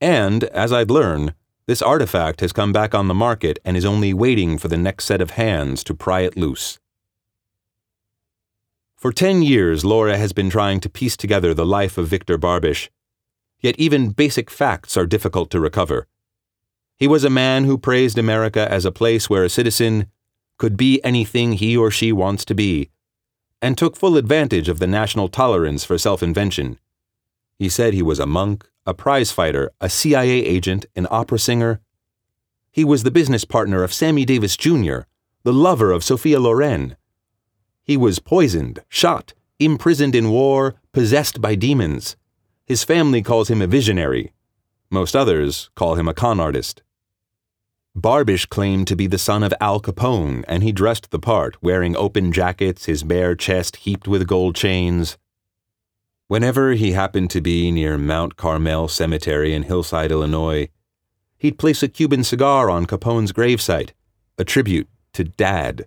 And, 0.00 0.44
as 0.44 0.72
I'd 0.72 0.90
learn, 0.90 1.34
this 1.66 1.82
artifact 1.82 2.40
has 2.40 2.54
come 2.54 2.72
back 2.72 2.94
on 2.94 3.08
the 3.08 3.12
market 3.12 3.58
and 3.66 3.76
is 3.76 3.84
only 3.84 4.14
waiting 4.14 4.56
for 4.56 4.68
the 4.68 4.78
next 4.78 5.04
set 5.04 5.20
of 5.20 5.32
hands 5.32 5.84
to 5.84 5.94
pry 5.94 6.20
it 6.22 6.38
loose. 6.38 6.78
For 8.96 9.12
ten 9.12 9.42
years, 9.42 9.84
Laura 9.84 10.16
has 10.16 10.32
been 10.32 10.48
trying 10.48 10.80
to 10.80 10.88
piece 10.88 11.18
together 11.18 11.52
the 11.52 11.66
life 11.66 11.98
of 11.98 12.08
Victor 12.08 12.38
Barbish, 12.38 12.88
yet 13.60 13.74
even 13.76 14.08
basic 14.08 14.50
facts 14.50 14.96
are 14.96 15.04
difficult 15.04 15.50
to 15.50 15.60
recover. 15.60 16.06
He 16.96 17.06
was 17.06 17.24
a 17.24 17.30
man 17.44 17.64
who 17.64 17.76
praised 17.76 18.16
America 18.16 18.66
as 18.72 18.86
a 18.86 18.90
place 18.90 19.28
where 19.28 19.44
a 19.44 19.50
citizen 19.50 20.06
could 20.58 20.76
be 20.76 21.02
anything 21.04 21.52
he 21.52 21.76
or 21.76 21.90
she 21.90 22.12
wants 22.12 22.44
to 22.44 22.54
be, 22.54 22.90
and 23.60 23.76
took 23.76 23.96
full 23.96 24.16
advantage 24.16 24.68
of 24.68 24.78
the 24.78 24.86
national 24.86 25.28
tolerance 25.28 25.84
for 25.84 25.98
self 25.98 26.22
invention. 26.22 26.78
He 27.58 27.68
said 27.68 27.94
he 27.94 28.02
was 28.02 28.18
a 28.18 28.26
monk, 28.26 28.68
a 28.86 28.94
prize 28.94 29.32
fighter, 29.32 29.70
a 29.80 29.88
CIA 29.88 30.44
agent, 30.44 30.86
an 30.94 31.06
opera 31.10 31.38
singer. 31.38 31.80
He 32.70 32.84
was 32.84 33.02
the 33.02 33.10
business 33.10 33.44
partner 33.44 33.82
of 33.82 33.92
Sammy 33.92 34.24
Davis 34.24 34.56
Jr., 34.56 35.00
the 35.42 35.52
lover 35.52 35.90
of 35.90 36.04
Sophia 36.04 36.38
Loren. 36.38 36.96
He 37.82 37.96
was 37.96 38.18
poisoned, 38.18 38.80
shot, 38.88 39.32
imprisoned 39.58 40.14
in 40.14 40.30
war, 40.30 40.74
possessed 40.92 41.40
by 41.40 41.54
demons. 41.54 42.16
His 42.66 42.84
family 42.84 43.22
calls 43.22 43.48
him 43.48 43.62
a 43.62 43.66
visionary. 43.66 44.32
Most 44.90 45.16
others 45.16 45.70
call 45.74 45.94
him 45.94 46.08
a 46.08 46.14
con 46.14 46.40
artist. 46.40 46.82
Barbish 47.96 48.46
claimed 48.50 48.86
to 48.88 48.96
be 48.96 49.06
the 49.06 49.16
son 49.16 49.42
of 49.42 49.54
Al 49.58 49.80
Capone, 49.80 50.44
and 50.46 50.62
he 50.62 50.70
dressed 50.70 51.10
the 51.10 51.18
part, 51.18 51.56
wearing 51.62 51.96
open 51.96 52.30
jackets, 52.30 52.84
his 52.84 53.02
bare 53.02 53.34
chest 53.34 53.76
heaped 53.76 54.06
with 54.06 54.26
gold 54.26 54.54
chains. 54.54 55.16
Whenever 56.28 56.72
he 56.72 56.92
happened 56.92 57.30
to 57.30 57.40
be 57.40 57.70
near 57.70 57.96
Mount 57.96 58.36
Carmel 58.36 58.88
Cemetery 58.88 59.54
in 59.54 59.62
Hillside, 59.62 60.12
Illinois, 60.12 60.68
he'd 61.38 61.58
place 61.58 61.82
a 61.82 61.88
Cuban 61.88 62.22
cigar 62.22 62.68
on 62.68 62.84
Capone's 62.84 63.32
gravesite, 63.32 63.92
a 64.36 64.44
tribute 64.44 64.88
to 65.14 65.24
Dad. 65.24 65.86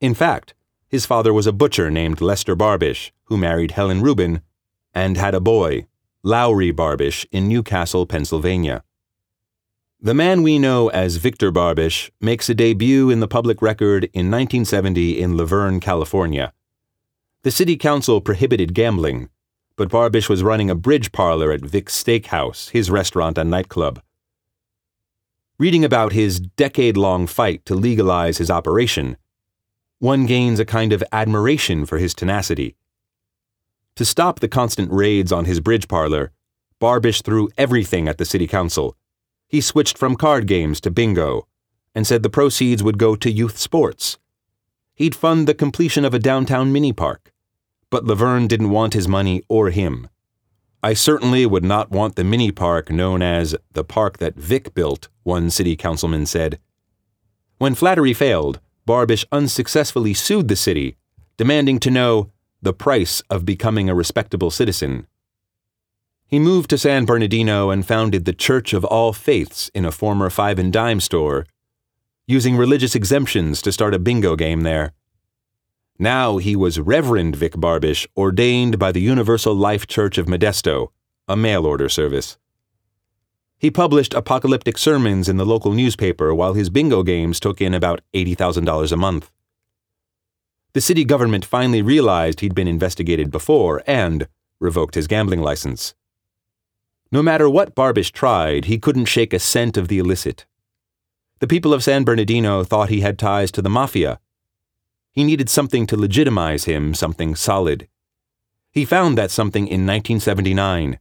In 0.00 0.14
fact, 0.14 0.54
his 0.88 1.04
father 1.04 1.34
was 1.34 1.46
a 1.46 1.52
butcher 1.52 1.90
named 1.90 2.22
Lester 2.22 2.56
Barbish, 2.56 3.10
who 3.24 3.36
married 3.36 3.72
Helen 3.72 4.00
Rubin 4.00 4.40
and 4.94 5.18
had 5.18 5.34
a 5.34 5.40
boy, 5.40 5.86
Lowry 6.22 6.72
Barbish, 6.72 7.26
in 7.30 7.48
New 7.48 7.62
Castle, 7.62 8.06
Pennsylvania. 8.06 8.82
The 10.00 10.14
man 10.14 10.44
we 10.44 10.60
know 10.60 10.90
as 10.90 11.16
Victor 11.16 11.50
Barbish 11.50 12.08
makes 12.20 12.48
a 12.48 12.54
debut 12.54 13.10
in 13.10 13.18
the 13.18 13.26
public 13.26 13.60
record 13.60 14.04
in 14.04 14.30
1970 14.30 15.20
in 15.20 15.36
La 15.36 15.44
Verne, 15.44 15.80
California. 15.80 16.52
The 17.42 17.50
city 17.50 17.76
council 17.76 18.20
prohibited 18.20 18.74
gambling, 18.74 19.28
but 19.74 19.88
Barbish 19.88 20.28
was 20.28 20.44
running 20.44 20.70
a 20.70 20.76
bridge 20.76 21.10
parlor 21.10 21.50
at 21.50 21.62
Vic's 21.62 22.00
Steakhouse, 22.00 22.70
his 22.70 22.92
restaurant 22.92 23.36
and 23.38 23.50
nightclub. 23.50 24.00
Reading 25.58 25.84
about 25.84 26.12
his 26.12 26.38
decade 26.38 26.96
long 26.96 27.26
fight 27.26 27.66
to 27.66 27.74
legalize 27.74 28.38
his 28.38 28.52
operation, 28.52 29.16
one 29.98 30.26
gains 30.26 30.60
a 30.60 30.64
kind 30.64 30.92
of 30.92 31.02
admiration 31.10 31.84
for 31.84 31.98
his 31.98 32.14
tenacity. 32.14 32.76
To 33.96 34.04
stop 34.04 34.38
the 34.38 34.46
constant 34.46 34.92
raids 34.92 35.32
on 35.32 35.46
his 35.46 35.58
bridge 35.58 35.88
parlor, 35.88 36.30
Barbish 36.80 37.24
threw 37.24 37.48
everything 37.58 38.06
at 38.06 38.18
the 38.18 38.24
city 38.24 38.46
council. 38.46 38.96
He 39.48 39.60
switched 39.62 39.96
from 39.96 40.14
card 40.14 40.46
games 40.46 40.80
to 40.82 40.90
bingo 40.90 41.48
and 41.94 42.06
said 42.06 42.22
the 42.22 42.30
proceeds 42.30 42.82
would 42.82 42.98
go 42.98 43.16
to 43.16 43.30
youth 43.30 43.58
sports. 43.58 44.18
He'd 44.94 45.14
fund 45.14 45.48
the 45.48 45.54
completion 45.54 46.04
of 46.04 46.12
a 46.12 46.18
downtown 46.18 46.72
mini 46.72 46.92
park. 46.92 47.32
But 47.90 48.04
La 48.04 48.14
Verne 48.14 48.46
didn't 48.46 48.70
want 48.70 48.92
his 48.92 49.08
money 49.08 49.42
or 49.48 49.70
him. 49.70 50.08
I 50.82 50.92
certainly 50.92 51.46
would 51.46 51.64
not 51.64 51.90
want 51.90 52.14
the 52.14 52.24
mini 52.24 52.52
park 52.52 52.90
known 52.90 53.22
as 53.22 53.56
the 53.72 53.82
park 53.82 54.18
that 54.18 54.36
Vic 54.36 54.74
built, 54.74 55.08
one 55.22 55.50
city 55.50 55.74
councilman 55.74 56.26
said. 56.26 56.58
When 57.56 57.74
flattery 57.74 58.12
failed, 58.12 58.60
Barbish 58.86 59.24
unsuccessfully 59.32 60.14
sued 60.14 60.48
the 60.48 60.56
city, 60.56 60.96
demanding 61.36 61.80
to 61.80 61.90
know 61.90 62.30
the 62.62 62.72
price 62.72 63.22
of 63.30 63.44
becoming 63.44 63.88
a 63.88 63.94
respectable 63.94 64.50
citizen. 64.50 65.06
He 66.30 66.38
moved 66.38 66.68
to 66.68 66.76
San 66.76 67.06
Bernardino 67.06 67.70
and 67.70 67.86
founded 67.86 68.26
the 68.26 68.34
Church 68.34 68.74
of 68.74 68.84
All 68.84 69.14
Faiths 69.14 69.70
in 69.72 69.86
a 69.86 69.90
former 69.90 70.28
five 70.28 70.58
and 70.58 70.70
dime 70.70 71.00
store, 71.00 71.46
using 72.26 72.54
religious 72.54 72.94
exemptions 72.94 73.62
to 73.62 73.72
start 73.72 73.94
a 73.94 73.98
bingo 73.98 74.36
game 74.36 74.60
there. 74.60 74.92
Now 75.98 76.36
he 76.36 76.54
was 76.54 76.78
Reverend 76.78 77.34
Vic 77.34 77.54
Barbish, 77.54 78.06
ordained 78.14 78.78
by 78.78 78.92
the 78.92 79.00
Universal 79.00 79.54
Life 79.54 79.86
Church 79.86 80.18
of 80.18 80.26
Modesto, 80.26 80.88
a 81.26 81.34
mail 81.34 81.64
order 81.64 81.88
service. 81.88 82.36
He 83.56 83.70
published 83.70 84.12
apocalyptic 84.12 84.76
sermons 84.76 85.30
in 85.30 85.38
the 85.38 85.46
local 85.46 85.72
newspaper 85.72 86.34
while 86.34 86.52
his 86.52 86.68
bingo 86.68 87.02
games 87.02 87.40
took 87.40 87.62
in 87.62 87.72
about 87.72 88.02
$80,000 88.12 88.92
a 88.92 88.96
month. 88.98 89.30
The 90.74 90.82
city 90.82 91.06
government 91.06 91.46
finally 91.46 91.80
realized 91.80 92.40
he'd 92.40 92.54
been 92.54 92.68
investigated 92.68 93.30
before 93.30 93.82
and 93.86 94.28
revoked 94.60 94.94
his 94.94 95.06
gambling 95.06 95.40
license. 95.40 95.94
No 97.10 97.22
matter 97.22 97.48
what 97.48 97.74
Barbish 97.74 98.12
tried, 98.12 98.66
he 98.66 98.78
couldn't 98.78 99.06
shake 99.06 99.32
a 99.32 99.38
scent 99.38 99.76
of 99.76 99.88
the 99.88 99.98
illicit. 99.98 100.44
The 101.38 101.46
people 101.46 101.72
of 101.72 101.82
San 101.82 102.04
Bernardino 102.04 102.64
thought 102.64 102.90
he 102.90 103.00
had 103.00 103.18
ties 103.18 103.50
to 103.52 103.62
the 103.62 103.70
mafia. 103.70 104.20
He 105.12 105.24
needed 105.24 105.48
something 105.48 105.86
to 105.86 105.96
legitimize 105.96 106.64
him, 106.64 106.92
something 106.92 107.34
solid. 107.34 107.88
He 108.70 108.84
found 108.84 109.16
that 109.16 109.30
something 109.30 109.66
in 109.66 109.86
1979, 109.86 110.98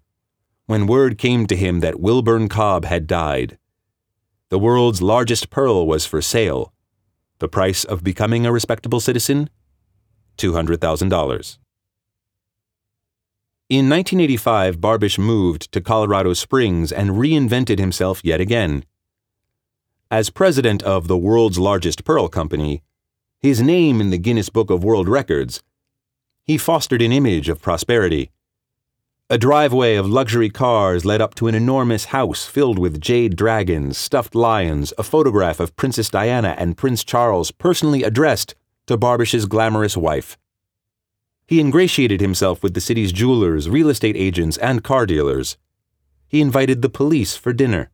when 0.66 0.88
word 0.88 1.18
came 1.18 1.46
to 1.48 1.56
him 1.56 1.82
that 1.82 2.00
Wilburn 2.00 2.48
Cobb 2.48 2.86
had 2.86 3.06
died. 3.06 3.58
The 4.50 4.60
world's 4.60 5.02
largest 5.02 5.50
pearl 5.50 5.86
was 5.86 6.06
for 6.06 6.22
sale. 6.22 6.74
The 7.40 7.50
price 7.50 7.84
of 7.84 8.04
becoming 8.04 8.46
a 8.46 8.52
respectable 8.52 9.02
citizen? 9.02 9.50
$200,000. 10.38 11.58
In 13.70 13.90
1985, 13.90 14.80
Barbish 14.80 15.20
moved 15.20 15.74
to 15.74 15.82
Colorado 15.82 16.32
Springs 16.32 16.90
and 16.90 17.10
reinvented 17.10 17.80
himself 17.80 18.22
yet 18.24 18.40
again. 18.40 18.86
As 20.10 20.30
president 20.30 20.82
of 20.84 21.10
the 21.10 21.18
world's 21.18 21.60
largest 21.60 22.06
pearl 22.06 22.30
company, 22.30 22.82
his 23.42 23.62
name 23.62 24.00
in 24.00 24.10
the 24.10 24.18
Guinness 24.18 24.48
Book 24.48 24.70
of 24.70 24.86
World 24.86 25.10
Records, 25.10 25.62
he 26.46 26.58
fostered 26.58 27.02
an 27.02 27.12
image 27.12 27.50
of 27.50 27.62
prosperity. 27.62 28.32
A 29.30 29.38
driveway 29.38 29.96
of 29.96 30.08
luxury 30.08 30.50
cars 30.50 31.04
led 31.04 31.20
up 31.20 31.36
to 31.36 31.48
an 31.48 31.56
enormous 31.56 32.06
house 32.06 32.46
filled 32.46 32.80
with 32.80 33.02
jade 33.02 33.36
dragons, 33.36 33.98
stuffed 33.98 34.34
lions, 34.34 34.94
a 34.98 35.04
photograph 35.04 35.60
of 35.60 35.76
Princess 35.76 36.10
Diana 36.10 36.56
and 36.58 36.78
Prince 36.78 37.04
Charles 37.04 37.52
personally 37.52 38.04
addressed 38.04 38.56
to 38.86 38.96
Barbish's 38.96 39.46
glamorous 39.46 39.98
wife. 39.98 40.38
He 41.48 41.62
ingratiated 41.62 42.20
himself 42.20 42.62
with 42.62 42.74
the 42.74 42.82
city's 42.82 43.14
jewelers, 43.14 43.70
real 43.70 43.90
estate 43.90 44.18
agents, 44.18 44.58
and 44.58 44.84
car 44.84 45.06
dealers. 45.06 45.58
He 46.28 46.42
invited 46.42 46.82
the 46.82 46.90
police 46.90 47.38
for 47.38 47.54
dinner. 47.54 47.90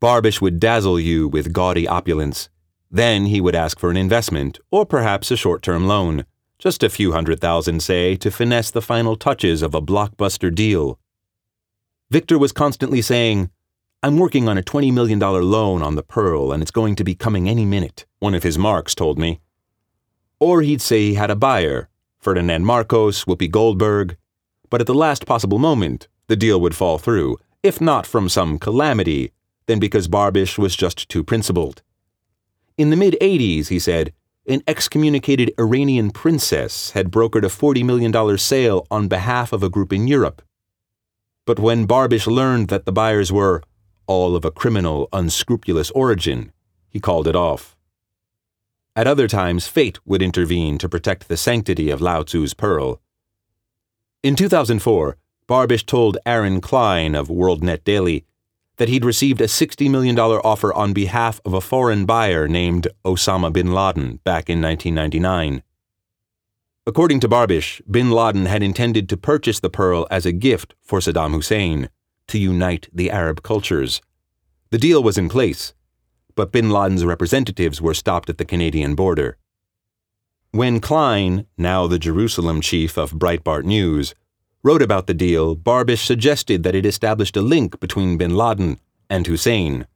Barbish 0.00 0.40
would 0.40 0.58
dazzle 0.58 0.98
you 0.98 1.28
with 1.28 1.52
gaudy 1.52 1.86
opulence. 1.86 2.48
Then 2.90 3.26
he 3.26 3.40
would 3.40 3.54
ask 3.54 3.78
for 3.78 3.90
an 3.90 3.96
investment, 3.96 4.58
or 4.72 4.84
perhaps 4.84 5.30
a 5.30 5.36
short 5.36 5.62
term 5.62 5.86
loan, 5.86 6.24
just 6.58 6.82
a 6.82 6.90
few 6.90 7.12
hundred 7.12 7.40
thousand, 7.40 7.84
say, 7.84 8.16
to 8.16 8.32
finesse 8.32 8.72
the 8.72 8.82
final 8.82 9.14
touches 9.14 9.62
of 9.62 9.72
a 9.72 9.80
blockbuster 9.80 10.52
deal. 10.52 10.98
Victor 12.10 12.36
was 12.36 12.50
constantly 12.50 13.00
saying, 13.00 13.50
I'm 14.02 14.18
working 14.18 14.48
on 14.48 14.58
a 14.58 14.62
$20 14.62 14.92
million 14.92 15.20
loan 15.20 15.82
on 15.82 15.94
the 15.94 16.02
Pearl, 16.02 16.50
and 16.50 16.62
it's 16.62 16.72
going 16.72 16.96
to 16.96 17.04
be 17.04 17.14
coming 17.14 17.48
any 17.48 17.64
minute, 17.64 18.06
one 18.18 18.34
of 18.34 18.42
his 18.42 18.58
marks 18.58 18.94
told 18.94 19.18
me. 19.18 19.40
Or 20.40 20.62
he'd 20.62 20.82
say 20.82 21.02
he 21.02 21.14
had 21.14 21.30
a 21.30 21.36
buyer, 21.36 21.89
Ferdinand 22.20 22.64
Marcos, 22.64 23.24
Whoopi 23.24 23.50
Goldberg. 23.50 24.16
But 24.68 24.80
at 24.80 24.86
the 24.86 24.94
last 24.94 25.26
possible 25.26 25.58
moment, 25.58 26.06
the 26.28 26.36
deal 26.36 26.60
would 26.60 26.76
fall 26.76 26.98
through, 26.98 27.38
if 27.62 27.80
not 27.80 28.06
from 28.06 28.28
some 28.28 28.58
calamity, 28.58 29.32
then 29.66 29.78
because 29.78 30.08
Barbish 30.08 30.58
was 30.58 30.76
just 30.76 31.08
too 31.08 31.24
principled. 31.24 31.82
In 32.76 32.90
the 32.90 32.96
mid 32.96 33.16
80s, 33.20 33.68
he 33.68 33.78
said, 33.78 34.12
an 34.46 34.62
excommunicated 34.66 35.52
Iranian 35.58 36.10
princess 36.10 36.90
had 36.90 37.10
brokered 37.10 37.44
a 37.44 37.48
$40 37.48 37.84
million 37.84 38.38
sale 38.38 38.86
on 38.90 39.08
behalf 39.08 39.52
of 39.52 39.62
a 39.62 39.68
group 39.68 39.92
in 39.92 40.06
Europe. 40.06 40.42
But 41.46 41.58
when 41.58 41.86
Barbish 41.86 42.26
learned 42.26 42.68
that 42.68 42.84
the 42.84 42.92
buyers 42.92 43.32
were 43.32 43.62
all 44.06 44.34
of 44.34 44.44
a 44.44 44.50
criminal, 44.50 45.08
unscrupulous 45.12 45.90
origin, 45.92 46.52
he 46.88 47.00
called 47.00 47.28
it 47.28 47.36
off. 47.36 47.76
At 49.00 49.06
other 49.06 49.28
times, 49.28 49.66
fate 49.66 49.98
would 50.04 50.20
intervene 50.20 50.76
to 50.76 50.86
protect 50.86 51.28
the 51.28 51.38
sanctity 51.38 51.88
of 51.88 52.02
Lao 52.02 52.22
Tzu's 52.22 52.52
pearl. 52.52 53.00
In 54.22 54.36
2004, 54.36 55.16
Barbish 55.48 55.86
told 55.86 56.18
Aaron 56.26 56.60
Klein 56.60 57.14
of 57.14 57.28
WorldNet 57.28 57.82
Daily 57.82 58.26
that 58.76 58.90
he'd 58.90 59.06
received 59.06 59.40
a 59.40 59.46
$60 59.46 59.90
million 59.90 60.18
offer 60.18 60.74
on 60.74 60.92
behalf 60.92 61.40
of 61.46 61.54
a 61.54 61.62
foreign 61.62 62.04
buyer 62.04 62.46
named 62.46 62.88
Osama 63.02 63.50
bin 63.50 63.72
Laden 63.72 64.20
back 64.22 64.50
in 64.50 64.60
1999. 64.60 65.62
According 66.86 67.20
to 67.20 67.28
Barbish, 67.28 67.80
bin 67.90 68.10
Laden 68.10 68.44
had 68.44 68.62
intended 68.62 69.08
to 69.08 69.16
purchase 69.16 69.60
the 69.60 69.70
pearl 69.70 70.06
as 70.10 70.26
a 70.26 70.32
gift 70.32 70.74
for 70.82 70.98
Saddam 70.98 71.32
Hussein 71.32 71.88
to 72.26 72.38
unite 72.38 72.90
the 72.92 73.10
Arab 73.10 73.42
cultures. 73.42 74.02
The 74.68 74.76
deal 74.76 75.02
was 75.02 75.16
in 75.16 75.30
place, 75.30 75.72
but 76.34 76.52
bin 76.52 76.70
Laden's 76.70 77.04
representatives 77.04 77.80
were 77.80 77.94
stopped 77.94 78.30
at 78.30 78.38
the 78.38 78.44
Canadian 78.44 78.94
border. 78.94 79.36
When 80.52 80.80
Klein, 80.80 81.46
now 81.56 81.86
the 81.86 81.98
Jerusalem 81.98 82.60
chief 82.60 82.96
of 82.96 83.12
Breitbart 83.12 83.64
News, 83.64 84.14
wrote 84.62 84.82
about 84.82 85.06
the 85.06 85.14
deal, 85.14 85.56
Barbish 85.56 86.04
suggested 86.04 86.62
that 86.62 86.74
it 86.74 86.84
established 86.84 87.36
a 87.36 87.42
link 87.42 87.78
between 87.80 88.18
bin 88.18 88.34
Laden 88.36 88.78
and 89.08 89.26
Hussein, 89.26 89.86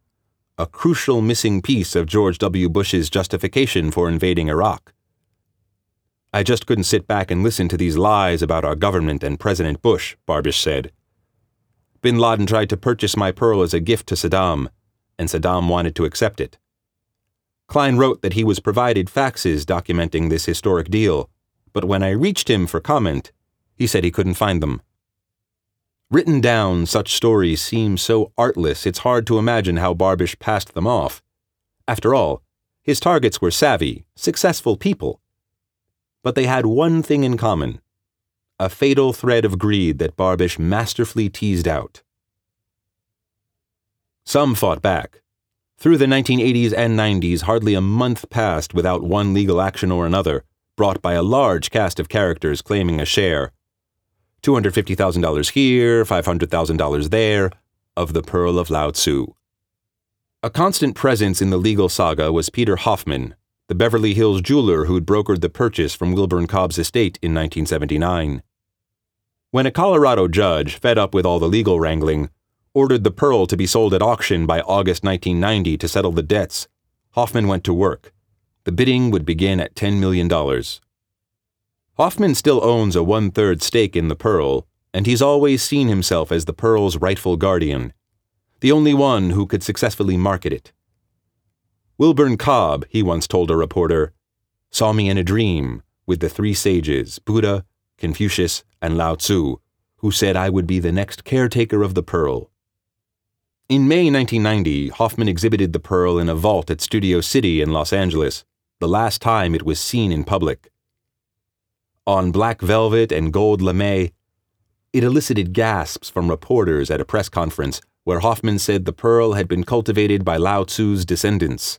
a 0.57 0.66
crucial 0.66 1.20
missing 1.20 1.61
piece 1.61 1.97
of 1.97 2.07
George 2.07 2.38
W. 2.38 2.68
Bush's 2.68 3.11
justification 3.11 3.90
for 3.90 4.09
invading 4.09 4.49
Iraq. 4.49 4.92
I 6.33 6.42
just 6.42 6.66
couldn't 6.66 6.85
sit 6.85 7.07
back 7.07 7.31
and 7.31 7.42
listen 7.42 7.68
to 7.68 7.77
these 7.77 7.97
lies 7.97 8.42
about 8.42 8.64
our 8.64 8.75
government 8.75 9.23
and 9.23 9.38
President 9.38 9.83
Bush, 9.83 10.16
Barbish 10.27 10.61
said. 10.61 10.92
Bin 12.01 12.18
Laden 12.18 12.47
tried 12.47 12.68
to 12.70 12.77
purchase 12.77 13.16
my 13.16 13.33
pearl 13.33 13.62
as 13.62 13.75
a 13.75 13.81
gift 13.81 14.07
to 14.09 14.14
Saddam, 14.14 14.68
and 15.18 15.29
Saddam 15.29 15.68
wanted 15.68 15.94
to 15.96 16.05
accept 16.05 16.40
it. 16.40 16.59
Klein 17.66 17.96
wrote 17.96 18.22
that 18.22 18.35
he 18.35 18.44
was 18.44 18.61
provided 18.61 19.09
faxes 19.09 19.64
documenting 19.64 20.29
this 20.29 20.44
historic 20.44 20.88
deal, 20.90 21.31
but 21.72 21.85
when 21.85 22.03
I 22.03 22.11
reached 22.11 22.48
him 22.50 22.66
for 22.66 22.81
comment, 22.81 23.33
he 23.74 23.87
said 23.87 24.05
he 24.05 24.11
couldn't 24.11 24.35
find 24.35 24.62
them. 24.62 24.83
Written 26.11 26.40
down, 26.40 26.87
such 26.87 27.14
stories 27.14 27.61
seem 27.61 27.96
so 27.96 28.33
artless 28.38 28.87
it's 28.87 29.00
hard 29.00 29.27
to 29.27 29.38
imagine 29.38 29.79
how 29.79 29.94
Barbish 29.94 30.38
passed 30.38 30.74
them 30.74 30.87
off. 30.87 31.22
After 31.88 32.14
all, 32.14 32.42
his 32.83 33.00
targets 33.00 33.40
were 33.40 33.50
savvy, 33.50 34.05
successful 34.14 34.77
people. 34.77 35.20
But 36.22 36.35
they 36.35 36.46
had 36.46 36.66
one 36.66 37.03
thing 37.03 37.24
in 37.24 37.37
common 37.37 37.81
a 38.61 38.68
fatal 38.68 39.12
thread 39.12 39.44
of 39.44 39.59
greed 39.59 39.98
that 39.98 40.16
Barbish 40.16 40.61
masterfully 40.61 41.29
teased 41.29 41.66
out. 41.66 42.03
Some 44.26 44.54
fought 44.54 44.80
back. 44.80 45.20
Through 45.78 45.98
the 45.98 46.06
1980s 46.06 46.72
and 46.72 46.98
90s, 46.98 47.42
hardly 47.42 47.74
a 47.74 47.80
month 47.80 48.30
passed 48.30 48.72
without 48.72 49.02
one 49.02 49.34
legal 49.34 49.60
action 49.60 49.90
or 49.90 50.06
another, 50.06 50.44
brought 50.76 51.02
by 51.02 51.12
a 51.12 51.22
large 51.22 51.70
cast 51.70 52.00
of 52.00 52.08
characters 52.08 52.62
claiming 52.62 53.00
a 53.00 53.04
share. 53.04 53.52
$250,000 54.42 55.50
here, 55.50 56.04
$500,000 56.04 57.10
there, 57.10 57.50
of 57.96 58.12
the 58.12 58.22
Pearl 58.22 58.58
of 58.58 58.70
Lao 58.70 58.90
Tzu. 58.90 59.34
A 60.42 60.50
constant 60.50 60.94
presence 60.94 61.40
in 61.40 61.50
the 61.50 61.56
legal 61.56 61.88
saga 61.88 62.32
was 62.32 62.50
Peter 62.50 62.76
Hoffman, 62.76 63.34
the 63.68 63.74
Beverly 63.74 64.14
Hills 64.14 64.42
jeweler 64.42 64.84
who'd 64.84 65.06
brokered 65.06 65.40
the 65.40 65.48
purchase 65.48 65.94
from 65.94 66.12
Wilburn 66.12 66.46
Cobb's 66.46 66.78
estate 66.78 67.18
in 67.22 67.32
1979. 67.32 68.42
When 69.50 69.66
a 69.66 69.70
Colorado 69.70 70.28
judge, 70.28 70.76
fed 70.76 70.98
up 70.98 71.14
with 71.14 71.24
all 71.24 71.38
the 71.38 71.48
legal 71.48 71.80
wrangling, 71.80 72.28
ordered 72.74 73.04
the 73.04 73.10
pearl 73.10 73.46
to 73.46 73.56
be 73.56 73.66
sold 73.66 73.94
at 73.94 74.02
auction 74.02 74.46
by 74.46 74.60
August 74.60 75.04
1990 75.04 75.78
to 75.78 75.88
settle 75.88 76.12
the 76.12 76.22
debts, 76.22 76.66
Hoffman 77.12 77.46
went 77.46 77.62
to 77.64 77.72
work. 77.72 78.12
The 78.64 78.72
bidding 78.72 79.12
would 79.12 79.24
begin 79.24 79.60
at 79.60 79.76
$10 79.76 80.00
million. 80.00 80.28
Hoffman 81.96 82.34
still 82.34 82.64
owns 82.64 82.96
a 82.96 83.04
one 83.04 83.30
third 83.30 83.62
stake 83.62 83.94
in 83.94 84.08
the 84.08 84.16
Pearl, 84.16 84.66
and 84.92 85.06
he's 85.06 85.22
always 85.22 85.62
seen 85.62 85.87
himself 85.87 86.32
as 86.32 86.44
the 86.44 86.52
Pearl's 86.52 86.96
rightful 86.96 87.37
guardian, 87.37 87.92
the 88.60 88.72
only 88.72 88.94
one 88.94 89.30
who 89.30 89.46
could 89.46 89.62
successfully 89.62 90.16
market 90.16 90.52
it. 90.52 90.72
Wilburn 91.96 92.37
Cobb, 92.37 92.84
he 92.88 93.02
once 93.02 93.28
told 93.28 93.52
a 93.52 93.56
reporter, 93.56 94.12
saw 94.72 94.92
me 94.92 95.08
in 95.08 95.16
a 95.16 95.22
dream 95.22 95.84
with 96.06 96.18
the 96.18 96.28
three 96.28 96.54
sages, 96.54 97.20
Buddha, 97.20 97.64
Confucius, 97.98 98.64
and 98.82 98.96
Lao 98.96 99.14
Tzu, 99.14 99.58
who 99.98 100.10
said 100.10 100.34
I 100.34 100.50
would 100.50 100.66
be 100.66 100.80
the 100.80 100.90
next 100.90 101.22
caretaker 101.22 101.84
of 101.84 101.94
the 101.94 102.02
Pearl. 102.02 102.50
In 103.66 103.88
May 103.88 104.11
1990, 104.11 104.90
Hoffman 104.90 105.27
exhibited 105.27 105.72
the 105.72 105.81
Pearl 105.81 106.18
in 106.18 106.29
a 106.29 106.35
vault 106.35 106.70
at 106.70 106.83
Studio 106.83 107.22
City 107.22 107.62
in 107.62 107.72
Los 107.72 107.94
Angeles, 107.94 108.44
the 108.79 108.87
last 108.87 109.22
time 109.22 109.55
it 109.55 109.62
was 109.62 109.81
seen 109.81 110.12
in 110.12 110.22
public. 110.22 110.70
On 112.07 112.31
black 112.31 112.61
velvet 112.61 113.11
and 113.11 113.33
gold 113.33 113.62
lame, 113.62 114.11
it 114.92 115.03
elicited 115.03 115.55
gasps 115.55 116.11
from 116.11 116.29
reporters 116.29 116.90
at 116.90 117.00
a 117.00 117.07
press 117.07 117.31
conference 117.31 117.81
where 118.03 118.20
Hoffman 118.20 118.59
said 118.59 118.85
the 118.85 118.92
pearl 118.92 119.33
had 119.33 119.48
been 119.48 119.64
cultivated 119.64 120.27
by 120.27 120.37
Lao 120.37 120.64
Tzu's 120.64 121.07
descendants. 121.07 121.79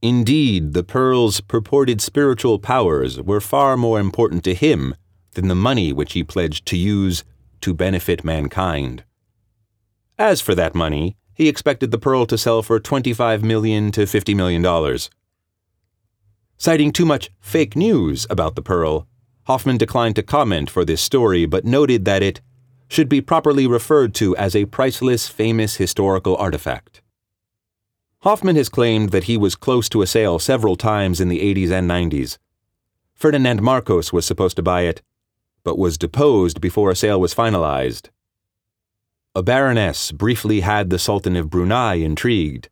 Indeed, 0.00 0.72
the 0.72 0.82
pearl's 0.82 1.42
purported 1.42 2.00
spiritual 2.00 2.58
powers 2.58 3.20
were 3.20 3.38
far 3.38 3.76
more 3.76 4.00
important 4.00 4.44
to 4.44 4.54
him 4.54 4.94
than 5.32 5.48
the 5.48 5.54
money 5.54 5.92
which 5.92 6.14
he 6.14 6.24
pledged 6.24 6.64
to 6.68 6.78
use 6.78 7.22
to 7.60 7.74
benefit 7.74 8.24
mankind. 8.24 9.04
As 10.20 10.42
for 10.42 10.54
that 10.54 10.74
money, 10.74 11.16
he 11.32 11.48
expected 11.48 11.92
the 11.92 11.98
pearl 11.98 12.26
to 12.26 12.36
sell 12.36 12.60
for 12.60 12.78
25 12.78 13.42
million 13.42 13.90
to 13.92 14.02
$50 14.02 14.36
million. 14.36 14.98
Citing 16.58 16.92
too 16.92 17.06
much 17.06 17.30
fake 17.40 17.74
news 17.74 18.26
about 18.28 18.54
the 18.54 18.60
pearl, 18.60 19.08
Hoffman 19.44 19.78
declined 19.78 20.16
to 20.16 20.22
comment 20.22 20.68
for 20.68 20.84
this 20.84 21.00
story 21.00 21.46
but 21.46 21.64
noted 21.64 22.04
that 22.04 22.22
it 22.22 22.42
should 22.86 23.08
be 23.08 23.22
properly 23.22 23.66
referred 23.66 24.12
to 24.16 24.36
as 24.36 24.54
a 24.54 24.66
priceless, 24.66 25.26
famous 25.26 25.76
historical 25.76 26.36
artifact. 26.36 27.00
Hoffman 28.18 28.56
has 28.56 28.68
claimed 28.68 29.12
that 29.12 29.24
he 29.24 29.38
was 29.38 29.56
close 29.56 29.88
to 29.88 30.02
a 30.02 30.06
sale 30.06 30.38
several 30.38 30.76
times 30.76 31.22
in 31.22 31.30
the 31.30 31.40
80s 31.40 31.70
and 31.70 31.90
90s. 31.90 32.36
Ferdinand 33.14 33.62
Marcos 33.62 34.12
was 34.12 34.26
supposed 34.26 34.56
to 34.56 34.62
buy 34.62 34.82
it, 34.82 35.00
but 35.64 35.78
was 35.78 35.96
deposed 35.96 36.60
before 36.60 36.90
a 36.90 36.94
sale 36.94 37.18
was 37.18 37.34
finalized. 37.34 38.10
A 39.32 39.44
baroness 39.44 40.10
briefly 40.10 40.60
had 40.60 40.90
the 40.90 40.98
Sultan 40.98 41.36
of 41.36 41.50
Brunei 41.50 41.94
intrigued, 41.94 42.68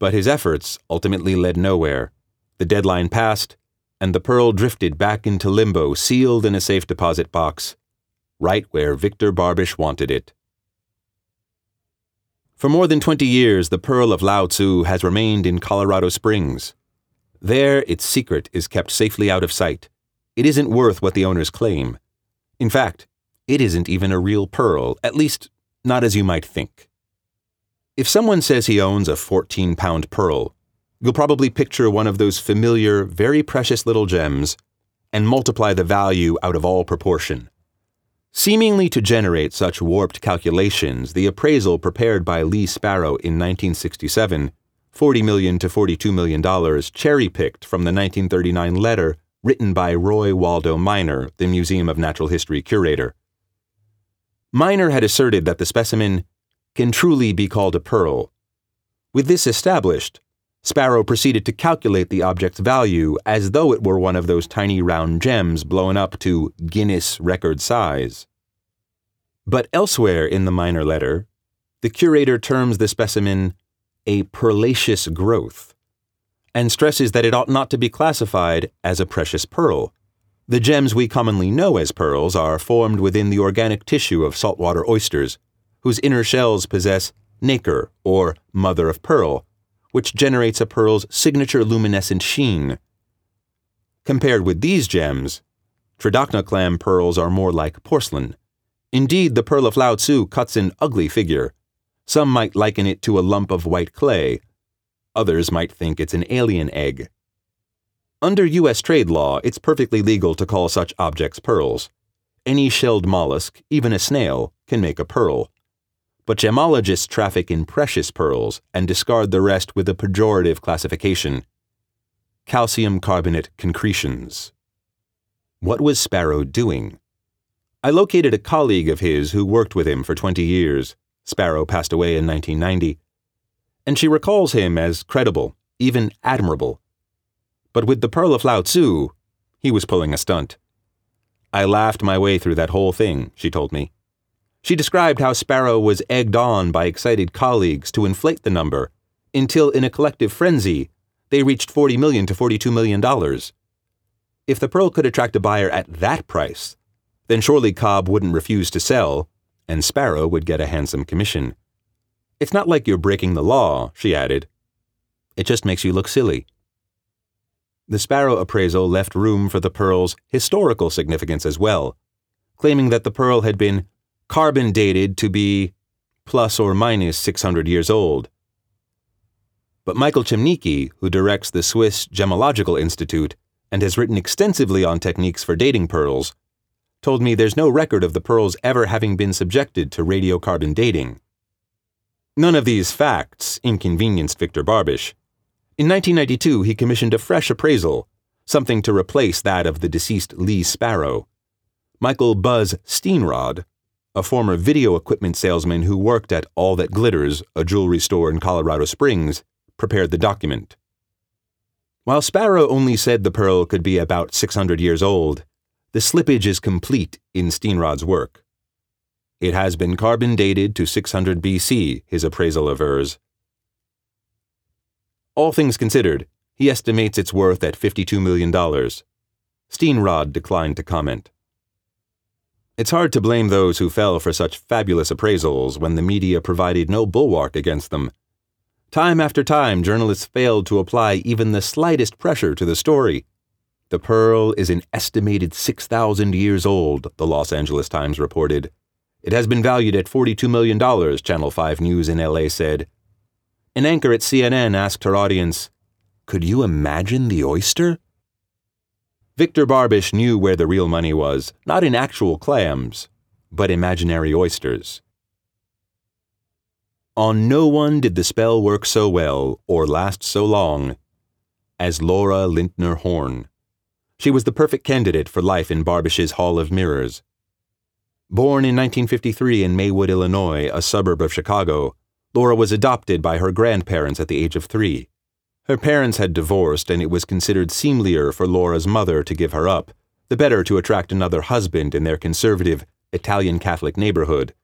but 0.00 0.12
his 0.12 0.26
efforts 0.26 0.76
ultimately 0.90 1.36
led 1.36 1.56
nowhere. 1.56 2.10
The 2.58 2.64
deadline 2.64 3.08
passed, 3.08 3.56
and 4.00 4.12
the 4.12 4.20
pearl 4.20 4.50
drifted 4.50 4.98
back 4.98 5.24
into 5.24 5.48
limbo, 5.48 5.94
sealed 5.94 6.44
in 6.44 6.56
a 6.56 6.60
safe 6.60 6.84
deposit 6.84 7.30
box, 7.30 7.76
right 8.40 8.66
where 8.72 8.96
Victor 8.96 9.32
Barbish 9.32 9.78
wanted 9.78 10.10
it. 10.10 10.32
For 12.56 12.68
more 12.68 12.88
than 12.88 12.98
20 12.98 13.24
years, 13.24 13.68
the 13.68 13.78
Pearl 13.78 14.12
of 14.12 14.20
Lao 14.20 14.48
Tzu 14.48 14.82
has 14.82 15.04
remained 15.04 15.46
in 15.46 15.60
Colorado 15.60 16.08
Springs. 16.08 16.74
There, 17.40 17.84
its 17.86 18.04
secret 18.04 18.50
is 18.52 18.66
kept 18.66 18.90
safely 18.90 19.30
out 19.30 19.44
of 19.44 19.52
sight. 19.52 19.88
It 20.34 20.44
isn't 20.44 20.70
worth 20.70 21.00
what 21.00 21.14
the 21.14 21.24
owners 21.24 21.50
claim. 21.50 21.98
In 22.58 22.68
fact, 22.68 23.06
it 23.46 23.60
isn't 23.60 23.88
even 23.88 24.10
a 24.10 24.18
real 24.18 24.48
pearl, 24.48 24.98
at 25.04 25.14
least 25.14 25.50
not 25.84 26.04
as 26.04 26.16
you 26.16 26.24
might 26.24 26.44
think. 26.44 26.88
If 27.96 28.08
someone 28.08 28.42
says 28.42 28.66
he 28.66 28.80
owns 28.80 29.08
a 29.08 29.16
14 29.16 29.74
pound 29.74 30.10
pearl, 30.10 30.54
you'll 31.00 31.12
probably 31.12 31.50
picture 31.50 31.90
one 31.90 32.06
of 32.06 32.18
those 32.18 32.38
familiar, 32.38 33.04
very 33.04 33.42
precious 33.42 33.86
little 33.86 34.06
gems 34.06 34.56
and 35.12 35.26
multiply 35.26 35.74
the 35.74 35.84
value 35.84 36.36
out 36.42 36.56
of 36.56 36.64
all 36.64 36.84
proportion. 36.84 37.48
Seemingly 38.32 38.88
to 38.90 39.00
generate 39.00 39.52
such 39.52 39.80
warped 39.80 40.20
calculations, 40.20 41.14
the 41.14 41.26
appraisal 41.26 41.78
prepared 41.78 42.24
by 42.24 42.42
Lee 42.42 42.66
Sparrow 42.66 43.16
in 43.16 43.38
1967, 43.38 44.52
$40 44.94 45.24
million 45.24 45.58
to 45.58 45.68
$42 45.68 46.12
million, 46.12 46.82
cherry 46.92 47.28
picked 47.28 47.64
from 47.64 47.82
the 47.82 47.92
1939 47.92 48.74
letter 48.74 49.16
written 49.42 49.72
by 49.72 49.94
Roy 49.94 50.34
Waldo 50.34 50.76
Miner, 50.76 51.30
the 51.38 51.46
Museum 51.46 51.88
of 51.88 51.96
Natural 51.96 52.28
History 52.28 52.60
curator. 52.60 53.14
Miner 54.52 54.90
had 54.90 55.04
asserted 55.04 55.44
that 55.44 55.58
the 55.58 55.66
specimen 55.66 56.24
can 56.74 56.90
truly 56.92 57.32
be 57.32 57.48
called 57.48 57.74
a 57.74 57.80
pearl. 57.80 58.32
With 59.12 59.26
this 59.26 59.46
established, 59.46 60.20
Sparrow 60.62 61.04
proceeded 61.04 61.46
to 61.46 61.52
calculate 61.52 62.10
the 62.10 62.22
object's 62.22 62.60
value 62.60 63.16
as 63.24 63.52
though 63.52 63.72
it 63.72 63.82
were 63.82 63.98
one 63.98 64.16
of 64.16 64.26
those 64.26 64.46
tiny 64.46 64.82
round 64.82 65.22
gems 65.22 65.64
blown 65.64 65.96
up 65.96 66.18
to 66.20 66.52
Guinness 66.66 67.20
record 67.20 67.60
size. 67.60 68.26
But 69.46 69.68
elsewhere 69.72 70.26
in 70.26 70.44
the 70.44 70.52
Miner 70.52 70.84
letter, 70.84 71.26
the 71.80 71.90
curator 71.90 72.38
terms 72.38 72.78
the 72.78 72.88
specimen 72.88 73.54
a 74.06 74.24
perlaceous 74.24 75.06
growth 75.08 75.74
and 76.54 76.72
stresses 76.72 77.12
that 77.12 77.24
it 77.24 77.34
ought 77.34 77.48
not 77.48 77.70
to 77.70 77.78
be 77.78 77.88
classified 77.88 78.70
as 78.82 79.00
a 79.00 79.06
precious 79.06 79.44
pearl. 79.44 79.92
The 80.50 80.60
gems 80.60 80.94
we 80.94 81.08
commonly 81.08 81.50
know 81.50 81.76
as 81.76 81.92
pearls 81.92 82.34
are 82.34 82.58
formed 82.58 83.00
within 83.00 83.28
the 83.28 83.38
organic 83.38 83.84
tissue 83.84 84.24
of 84.24 84.34
saltwater 84.34 84.88
oysters, 84.88 85.36
whose 85.80 85.98
inner 85.98 86.24
shells 86.24 86.64
possess 86.64 87.12
nacre, 87.42 87.90
or 88.02 88.34
mother 88.50 88.88
of 88.88 89.02
pearl, 89.02 89.44
which 89.92 90.14
generates 90.14 90.58
a 90.58 90.66
pearl's 90.66 91.04
signature 91.10 91.66
luminescent 91.66 92.22
sheen. 92.22 92.78
Compared 94.06 94.46
with 94.46 94.62
these 94.62 94.88
gems, 94.88 95.42
Tridacna 95.98 96.42
clam 96.42 96.78
pearls 96.78 97.18
are 97.18 97.28
more 97.28 97.52
like 97.52 97.82
porcelain. 97.82 98.34
Indeed, 98.90 99.34
the 99.34 99.42
pearl 99.42 99.66
of 99.66 99.76
Lao 99.76 99.96
Tzu 99.96 100.28
cuts 100.28 100.56
an 100.56 100.72
ugly 100.80 101.08
figure. 101.08 101.52
Some 102.06 102.30
might 102.30 102.56
liken 102.56 102.86
it 102.86 103.02
to 103.02 103.18
a 103.18 103.20
lump 103.20 103.50
of 103.50 103.66
white 103.66 103.92
clay. 103.92 104.40
Others 105.14 105.52
might 105.52 105.70
think 105.70 106.00
it's 106.00 106.14
an 106.14 106.24
alien 106.30 106.70
egg. 106.70 107.10
Under 108.20 108.44
U.S. 108.44 108.82
trade 108.82 109.10
law, 109.10 109.38
it's 109.44 109.58
perfectly 109.58 110.02
legal 110.02 110.34
to 110.34 110.44
call 110.44 110.68
such 110.68 110.92
objects 110.98 111.38
pearls. 111.38 111.88
Any 112.44 112.68
shelled 112.68 113.06
mollusk, 113.06 113.62
even 113.70 113.92
a 113.92 114.00
snail, 114.00 114.52
can 114.66 114.80
make 114.80 114.98
a 114.98 115.04
pearl. 115.04 115.52
But 116.26 116.36
gemologists 116.36 117.06
traffic 117.06 117.48
in 117.48 117.64
precious 117.64 118.10
pearls 118.10 118.60
and 118.74 118.88
discard 118.88 119.30
the 119.30 119.40
rest 119.40 119.76
with 119.76 119.88
a 119.88 119.94
pejorative 119.94 120.60
classification 120.60 121.44
calcium 122.44 122.98
carbonate 122.98 123.50
concretions. 123.56 124.52
What 125.60 125.80
was 125.80 126.00
Sparrow 126.00 126.42
doing? 126.42 126.98
I 127.84 127.90
located 127.90 128.34
a 128.34 128.38
colleague 128.38 128.88
of 128.88 128.98
his 128.98 129.30
who 129.30 129.44
worked 129.44 129.76
with 129.76 129.86
him 129.86 130.02
for 130.02 130.16
20 130.16 130.42
years. 130.42 130.96
Sparrow 131.24 131.64
passed 131.64 131.92
away 131.92 132.16
in 132.16 132.26
1990. 132.26 132.98
And 133.86 133.96
she 133.96 134.08
recalls 134.08 134.52
him 134.52 134.76
as 134.76 135.04
credible, 135.04 135.56
even 135.78 136.10
admirable 136.24 136.80
but 137.72 137.84
with 137.84 138.00
the 138.00 138.08
Pearl 138.08 138.34
of 138.34 138.44
Lao 138.44 138.62
Tzu, 138.62 139.08
he 139.58 139.70
was 139.70 139.84
pulling 139.84 140.14
a 140.14 140.18
stunt. 140.18 140.56
I 141.52 141.64
laughed 141.64 142.02
my 142.02 142.18
way 142.18 142.38
through 142.38 142.56
that 142.56 142.70
whole 142.70 142.92
thing, 142.92 143.30
she 143.34 143.50
told 143.50 143.72
me. 143.72 143.92
She 144.62 144.76
described 144.76 145.20
how 145.20 145.32
Sparrow 145.32 145.78
was 145.78 146.02
egged 146.10 146.36
on 146.36 146.70
by 146.70 146.84
excited 146.84 147.32
colleagues 147.32 147.90
to 147.92 148.04
inflate 148.04 148.42
the 148.42 148.50
number 148.50 148.90
until, 149.34 149.70
in 149.70 149.84
a 149.84 149.90
collective 149.90 150.32
frenzy, 150.32 150.90
they 151.30 151.42
reached 151.42 151.70
40 151.70 151.96
million 151.96 152.26
to 152.26 152.34
$42 152.34 152.72
million. 152.72 153.02
If 154.46 154.58
the 154.58 154.68
pearl 154.68 154.90
could 154.90 155.06
attract 155.06 155.36
a 155.36 155.40
buyer 155.40 155.70
at 155.70 155.86
that 155.92 156.26
price, 156.26 156.76
then 157.28 157.40
surely 157.40 157.72
Cobb 157.72 158.08
wouldn't 158.08 158.34
refuse 158.34 158.70
to 158.70 158.80
sell, 158.80 159.28
and 159.68 159.84
Sparrow 159.84 160.26
would 160.26 160.46
get 160.46 160.60
a 160.60 160.66
handsome 160.66 161.04
commission. 161.04 161.54
It's 162.40 162.54
not 162.54 162.68
like 162.68 162.88
you're 162.88 162.96
breaking 162.96 163.34
the 163.34 163.42
law, 163.42 163.92
she 163.94 164.14
added. 164.14 164.48
It 165.36 165.44
just 165.44 165.64
makes 165.64 165.84
you 165.84 165.92
look 165.92 166.08
silly. 166.08 166.46
The 167.90 167.98
Sparrow 167.98 168.36
appraisal 168.36 168.86
left 168.86 169.14
room 169.14 169.48
for 169.48 169.60
the 169.60 169.70
pearl's 169.70 170.14
historical 170.26 170.90
significance 170.90 171.46
as 171.46 171.58
well, 171.58 171.96
claiming 172.56 172.90
that 172.90 173.02
the 173.02 173.10
pearl 173.10 173.40
had 173.40 173.56
been 173.56 173.86
carbon 174.28 174.72
dated 174.72 175.16
to 175.16 175.30
be 175.30 175.72
plus 176.26 176.60
or 176.60 176.74
minus 176.74 177.16
600 177.16 177.66
years 177.66 177.88
old. 177.88 178.28
But 179.86 179.96
Michael 179.96 180.22
Krzemnicki, 180.22 180.90
who 180.98 181.08
directs 181.08 181.50
the 181.50 181.62
Swiss 181.62 182.06
Gemological 182.08 182.78
Institute 182.78 183.36
and 183.72 183.80
has 183.80 183.96
written 183.96 184.18
extensively 184.18 184.84
on 184.84 185.00
techniques 185.00 185.42
for 185.42 185.56
dating 185.56 185.88
pearls, 185.88 186.34
told 187.00 187.22
me 187.22 187.34
there's 187.34 187.56
no 187.56 187.70
record 187.70 188.04
of 188.04 188.12
the 188.12 188.20
pearls 188.20 188.54
ever 188.62 188.84
having 188.84 189.16
been 189.16 189.32
subjected 189.32 189.90
to 189.92 190.04
radiocarbon 190.04 190.74
dating. 190.74 191.20
None 192.36 192.54
of 192.54 192.66
these 192.66 192.92
facts 192.92 193.58
inconvenienced 193.62 194.38
Victor 194.38 194.62
Barbish. 194.62 195.14
In 195.78 195.88
1992, 195.88 196.62
he 196.62 196.74
commissioned 196.74 197.14
a 197.14 197.18
fresh 197.18 197.50
appraisal, 197.50 198.08
something 198.44 198.82
to 198.82 198.92
replace 198.92 199.40
that 199.42 199.64
of 199.64 199.78
the 199.78 199.88
deceased 199.88 200.32
Lee 200.32 200.64
Sparrow. 200.64 201.28
Michael 202.00 202.34
Buzz 202.34 202.74
Steenrod, 202.84 203.64
a 204.12 204.24
former 204.24 204.56
video 204.56 204.96
equipment 204.96 205.36
salesman 205.36 205.84
who 205.84 205.96
worked 205.96 206.32
at 206.32 206.46
All 206.56 206.74
That 206.74 206.90
Glitters, 206.90 207.44
a 207.54 207.64
jewelry 207.64 208.00
store 208.00 208.28
in 208.28 208.40
Colorado 208.40 208.86
Springs, 208.86 209.44
prepared 209.76 210.10
the 210.10 210.18
document. 210.18 210.74
While 212.02 212.22
Sparrow 212.22 212.66
only 212.68 212.96
said 212.96 213.22
the 213.22 213.30
pearl 213.30 213.64
could 213.64 213.84
be 213.84 213.98
about 213.98 214.34
600 214.34 214.80
years 214.80 215.00
old, 215.00 215.44
the 215.92 216.00
slippage 216.00 216.46
is 216.46 216.58
complete 216.58 217.20
in 217.34 217.50
Steenrod's 217.50 218.04
work. 218.04 218.42
It 219.40 219.54
has 219.54 219.76
been 219.76 219.96
carbon 219.96 220.34
dated 220.34 220.74
to 220.74 220.86
600 220.86 221.40
BC, 221.40 222.02
his 222.04 222.24
appraisal 222.24 222.68
avers. 222.68 223.20
All 225.38 225.52
things 225.52 225.76
considered, 225.76 226.26
he 226.56 226.68
estimates 226.68 227.16
its 227.16 227.32
worth 227.32 227.62
at 227.62 227.78
$52 227.78 228.20
million. 228.20 228.50
Steenrod 229.70 230.32
declined 230.32 230.76
to 230.76 230.82
comment. 230.82 231.30
It's 232.76 232.90
hard 232.90 233.12
to 233.12 233.20
blame 233.20 233.46
those 233.46 233.78
who 233.78 233.88
fell 233.88 234.18
for 234.18 234.32
such 234.32 234.58
fabulous 234.58 235.12
appraisals 235.12 235.78
when 235.78 235.94
the 235.94 236.02
media 236.02 236.40
provided 236.40 236.90
no 236.90 237.06
bulwark 237.06 237.54
against 237.54 237.92
them. 237.92 238.10
Time 238.90 239.20
after 239.20 239.44
time, 239.44 239.84
journalists 239.84 240.26
failed 240.26 240.66
to 240.66 240.80
apply 240.80 241.22
even 241.24 241.52
the 241.52 241.62
slightest 241.62 242.18
pressure 242.18 242.56
to 242.56 242.64
the 242.64 242.74
story. 242.74 243.24
The 243.90 244.00
pearl 244.00 244.54
is 244.58 244.70
an 244.70 244.82
estimated 244.92 245.54
6,000 245.54 246.34
years 246.34 246.66
old, 246.66 247.12
the 247.16 247.28
Los 247.28 247.52
Angeles 247.52 247.88
Times 247.88 248.18
reported. 248.18 248.72
It 249.22 249.32
has 249.32 249.46
been 249.46 249.62
valued 249.62 249.94
at 249.94 250.06
$42 250.06 250.50
million, 250.50 250.80
Channel 251.18 251.52
5 251.52 251.80
News 251.80 252.08
in 252.08 252.18
LA 252.18 252.48
said. 252.48 252.88
An 253.74 253.86
anchor 253.86 254.12
at 254.12 254.20
CNN 254.20 254.74
asked 254.74 255.04
her 255.04 255.14
audience, 255.14 255.70
Could 256.26 256.44
you 256.44 256.62
imagine 256.62 257.28
the 257.28 257.44
oyster? 257.44 257.98
Victor 259.36 259.66
Barbish 259.66 260.12
knew 260.12 260.36
where 260.36 260.56
the 260.56 260.66
real 260.66 260.88
money 260.88 261.12
was, 261.12 261.52
not 261.64 261.84
in 261.84 261.94
actual 261.94 262.38
clams, 262.38 263.08
but 263.52 263.70
imaginary 263.70 264.34
oysters. 264.34 265.00
On 267.16 267.48
no 267.48 267.66
one 267.66 268.00
did 268.00 268.14
the 268.14 268.24
spell 268.24 268.62
work 268.62 268.86
so 268.86 269.08
well 269.08 269.60
or 269.66 269.86
last 269.86 270.22
so 270.22 270.44
long 270.44 270.96
as 271.78 272.02
Laura 272.02 272.48
Lintner 272.48 272.96
Horn. 272.96 273.48
She 274.18 274.30
was 274.30 274.44
the 274.44 274.52
perfect 274.52 274.84
candidate 274.84 275.28
for 275.28 275.40
life 275.40 275.70
in 275.70 275.84
Barbish's 275.84 276.32
Hall 276.32 276.58
of 276.58 276.72
Mirrors. 276.72 277.22
Born 278.30 278.64
in 278.64 278.74
1953 278.74 279.62
in 279.62 279.76
Maywood, 279.76 280.10
Illinois, 280.10 280.68
a 280.72 280.82
suburb 280.82 281.22
of 281.22 281.32
Chicago, 281.32 281.94
Laura 282.34 282.54
was 282.54 282.72
adopted 282.72 283.22
by 283.22 283.38
her 283.38 283.50
grandparents 283.50 284.20
at 284.20 284.28
the 284.28 284.42
age 284.42 284.56
of 284.56 284.66
three. 284.66 285.08
Her 285.64 285.76
parents 285.76 286.18
had 286.18 286.32
divorced, 286.32 286.90
and 286.90 287.02
it 287.02 287.10
was 287.10 287.24
considered 287.24 287.70
seemlier 287.70 288.32
for 288.32 288.46
Laura's 288.46 288.86
mother 288.86 289.22
to 289.22 289.34
give 289.34 289.52
her 289.52 289.68
up, 289.68 289.92
the 290.28 290.36
better 290.36 290.62
to 290.64 290.76
attract 290.76 291.12
another 291.12 291.42
husband 291.42 291.94
in 291.94 292.04
their 292.04 292.16
conservative 292.16 292.84
Italian 293.12 293.58
Catholic 293.58 293.96
neighborhood. 293.96 294.54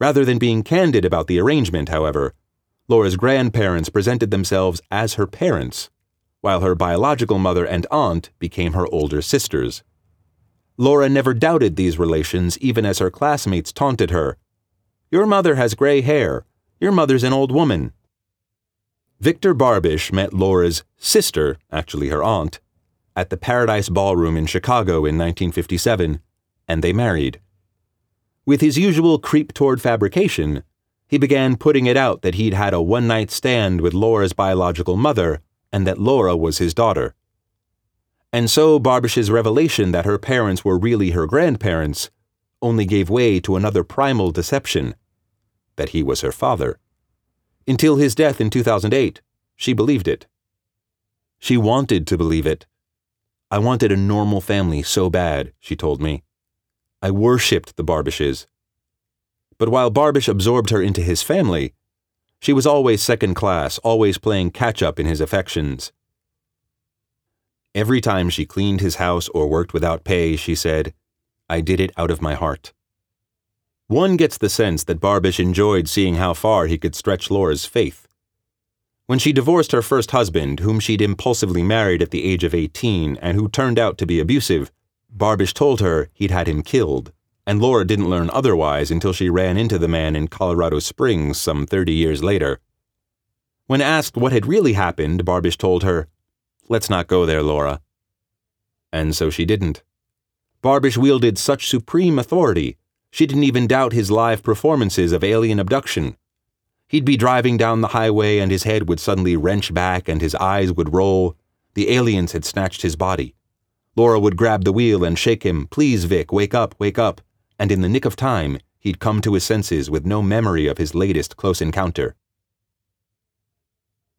Rather 0.00 0.24
than 0.24 0.38
being 0.38 0.62
candid 0.62 1.04
about 1.04 1.26
the 1.26 1.38
arrangement, 1.38 1.88
however, 1.88 2.34
Laura's 2.88 3.16
grandparents 3.16 3.88
presented 3.88 4.30
themselves 4.30 4.82
as 4.90 5.14
her 5.14 5.26
parents, 5.26 5.88
while 6.40 6.60
her 6.60 6.74
biological 6.74 7.38
mother 7.38 7.64
and 7.64 7.86
aunt 7.90 8.30
became 8.38 8.74
her 8.74 8.86
older 8.92 9.22
sisters. 9.22 9.82
Laura 10.76 11.08
never 11.08 11.32
doubted 11.32 11.76
these 11.76 11.98
relations, 11.98 12.58
even 12.58 12.84
as 12.84 12.98
her 12.98 13.10
classmates 13.10 13.72
taunted 13.72 14.10
her. 14.10 14.36
Your 15.10 15.26
mother 15.26 15.54
has 15.54 15.74
gray 15.74 16.00
hair. 16.00 16.44
Your 16.80 16.92
mother's 16.92 17.24
an 17.24 17.32
old 17.32 17.52
woman. 17.52 17.92
Victor 19.20 19.54
Barbish 19.54 20.12
met 20.12 20.34
Laura's 20.34 20.84
sister, 20.96 21.56
actually 21.70 22.08
her 22.08 22.22
aunt, 22.22 22.60
at 23.16 23.30
the 23.30 23.36
Paradise 23.36 23.88
Ballroom 23.88 24.36
in 24.36 24.46
Chicago 24.46 25.04
in 25.04 25.16
1957, 25.16 26.20
and 26.66 26.82
they 26.82 26.92
married. 26.92 27.40
With 28.44 28.60
his 28.60 28.76
usual 28.76 29.18
creep 29.18 29.54
toward 29.54 29.80
fabrication, 29.80 30.62
he 31.06 31.18
began 31.18 31.56
putting 31.56 31.86
it 31.86 31.96
out 31.96 32.22
that 32.22 32.34
he'd 32.34 32.54
had 32.54 32.74
a 32.74 32.82
one 32.82 33.06
night 33.06 33.30
stand 33.30 33.80
with 33.80 33.94
Laura's 33.94 34.32
biological 34.32 34.96
mother 34.96 35.40
and 35.72 35.86
that 35.86 35.98
Laura 35.98 36.36
was 36.36 36.58
his 36.58 36.74
daughter. 36.74 37.14
And 38.32 38.50
so 38.50 38.78
Barbish's 38.80 39.30
revelation 39.30 39.92
that 39.92 40.04
her 40.04 40.18
parents 40.18 40.64
were 40.64 40.78
really 40.78 41.10
her 41.10 41.26
grandparents 41.26 42.10
only 42.64 42.86
gave 42.86 43.10
way 43.10 43.38
to 43.40 43.56
another 43.56 43.84
primal 43.84 44.32
deception 44.32 44.94
that 45.76 45.90
he 45.90 46.02
was 46.02 46.22
her 46.22 46.32
father. 46.32 46.78
Until 47.68 47.96
his 47.96 48.14
death 48.14 48.40
in 48.40 48.50
2008, 48.50 49.20
she 49.54 49.72
believed 49.72 50.08
it. 50.08 50.26
She 51.38 51.56
wanted 51.56 52.06
to 52.06 52.16
believe 52.16 52.46
it. 52.46 52.66
I 53.50 53.58
wanted 53.58 53.92
a 53.92 53.96
normal 53.96 54.40
family 54.40 54.82
so 54.82 55.10
bad, 55.10 55.52
she 55.60 55.76
told 55.76 56.00
me. 56.00 56.22
I 57.02 57.10
worshipped 57.10 57.76
the 57.76 57.84
Barbishes. 57.84 58.46
But 59.58 59.68
while 59.68 59.90
Barbish 59.90 60.26
absorbed 60.26 60.70
her 60.70 60.82
into 60.82 61.02
his 61.02 61.22
family, 61.22 61.74
she 62.40 62.52
was 62.52 62.66
always 62.66 63.02
second 63.02 63.34
class, 63.34 63.78
always 63.78 64.18
playing 64.18 64.50
catch 64.50 64.82
up 64.82 64.98
in 64.98 65.06
his 65.06 65.20
affections. 65.20 65.92
Every 67.74 68.00
time 68.00 68.30
she 68.30 68.46
cleaned 68.46 68.80
his 68.80 68.96
house 68.96 69.28
or 69.28 69.48
worked 69.48 69.74
without 69.74 70.04
pay, 70.04 70.36
she 70.36 70.54
said, 70.54 70.94
I 71.48 71.60
did 71.60 71.80
it 71.80 71.92
out 71.96 72.10
of 72.10 72.22
my 72.22 72.34
heart. 72.34 72.72
One 73.86 74.16
gets 74.16 74.38
the 74.38 74.48
sense 74.48 74.84
that 74.84 75.00
Barbish 75.00 75.38
enjoyed 75.38 75.88
seeing 75.88 76.14
how 76.14 76.32
far 76.32 76.66
he 76.66 76.78
could 76.78 76.94
stretch 76.94 77.30
Laura's 77.30 77.66
faith. 77.66 78.08
When 79.06 79.18
she 79.18 79.34
divorced 79.34 79.72
her 79.72 79.82
first 79.82 80.12
husband, 80.12 80.60
whom 80.60 80.80
she'd 80.80 81.02
impulsively 81.02 81.62
married 81.62 82.00
at 82.00 82.10
the 82.10 82.24
age 82.24 82.44
of 82.44 82.54
18 82.54 83.18
and 83.18 83.36
who 83.36 83.48
turned 83.48 83.78
out 83.78 83.98
to 83.98 84.06
be 84.06 84.18
abusive, 84.18 84.72
Barbish 85.14 85.52
told 85.52 85.80
her 85.80 86.08
he'd 86.14 86.30
had 86.30 86.48
him 86.48 86.62
killed, 86.62 87.12
and 87.46 87.60
Laura 87.60 87.84
didn't 87.84 88.08
learn 88.08 88.30
otherwise 88.30 88.90
until 88.90 89.12
she 89.12 89.28
ran 89.28 89.58
into 89.58 89.78
the 89.78 89.88
man 89.88 90.16
in 90.16 90.28
Colorado 90.28 90.78
Springs 90.78 91.38
some 91.38 91.66
30 91.66 91.92
years 91.92 92.22
later. 92.22 92.60
When 93.66 93.82
asked 93.82 94.16
what 94.16 94.32
had 94.32 94.46
really 94.46 94.72
happened, 94.72 95.26
Barbish 95.26 95.58
told 95.58 95.82
her, 95.82 96.08
Let's 96.70 96.88
not 96.88 97.06
go 97.06 97.26
there, 97.26 97.42
Laura. 97.42 97.82
And 98.90 99.14
so 99.14 99.28
she 99.28 99.44
didn't. 99.44 99.82
Barbish 100.64 100.96
wielded 100.96 101.36
such 101.36 101.68
supreme 101.68 102.18
authority, 102.18 102.78
she 103.10 103.26
didn't 103.26 103.44
even 103.44 103.66
doubt 103.66 103.92
his 103.92 104.10
live 104.10 104.42
performances 104.42 105.12
of 105.12 105.22
alien 105.22 105.60
abduction. 105.60 106.16
He'd 106.88 107.04
be 107.04 107.18
driving 107.18 107.58
down 107.58 107.82
the 107.82 107.88
highway 107.88 108.38
and 108.38 108.50
his 108.50 108.62
head 108.62 108.88
would 108.88 108.98
suddenly 108.98 109.36
wrench 109.36 109.74
back 109.74 110.08
and 110.08 110.22
his 110.22 110.34
eyes 110.34 110.72
would 110.72 110.94
roll. 110.94 111.36
The 111.74 111.90
aliens 111.90 112.32
had 112.32 112.46
snatched 112.46 112.80
his 112.80 112.96
body. 112.96 113.34
Laura 113.94 114.18
would 114.18 114.38
grab 114.38 114.64
the 114.64 114.72
wheel 114.72 115.04
and 115.04 115.18
shake 115.18 115.42
him, 115.42 115.66
Please, 115.66 116.04
Vic, 116.04 116.32
wake 116.32 116.54
up, 116.54 116.74
wake 116.78 116.98
up. 116.98 117.20
And 117.58 117.70
in 117.70 117.82
the 117.82 117.88
nick 117.90 118.06
of 118.06 118.16
time, 118.16 118.58
he'd 118.78 119.00
come 119.00 119.20
to 119.20 119.34
his 119.34 119.44
senses 119.44 119.90
with 119.90 120.06
no 120.06 120.22
memory 120.22 120.66
of 120.66 120.78
his 120.78 120.94
latest 120.94 121.36
close 121.36 121.60
encounter. 121.60 122.16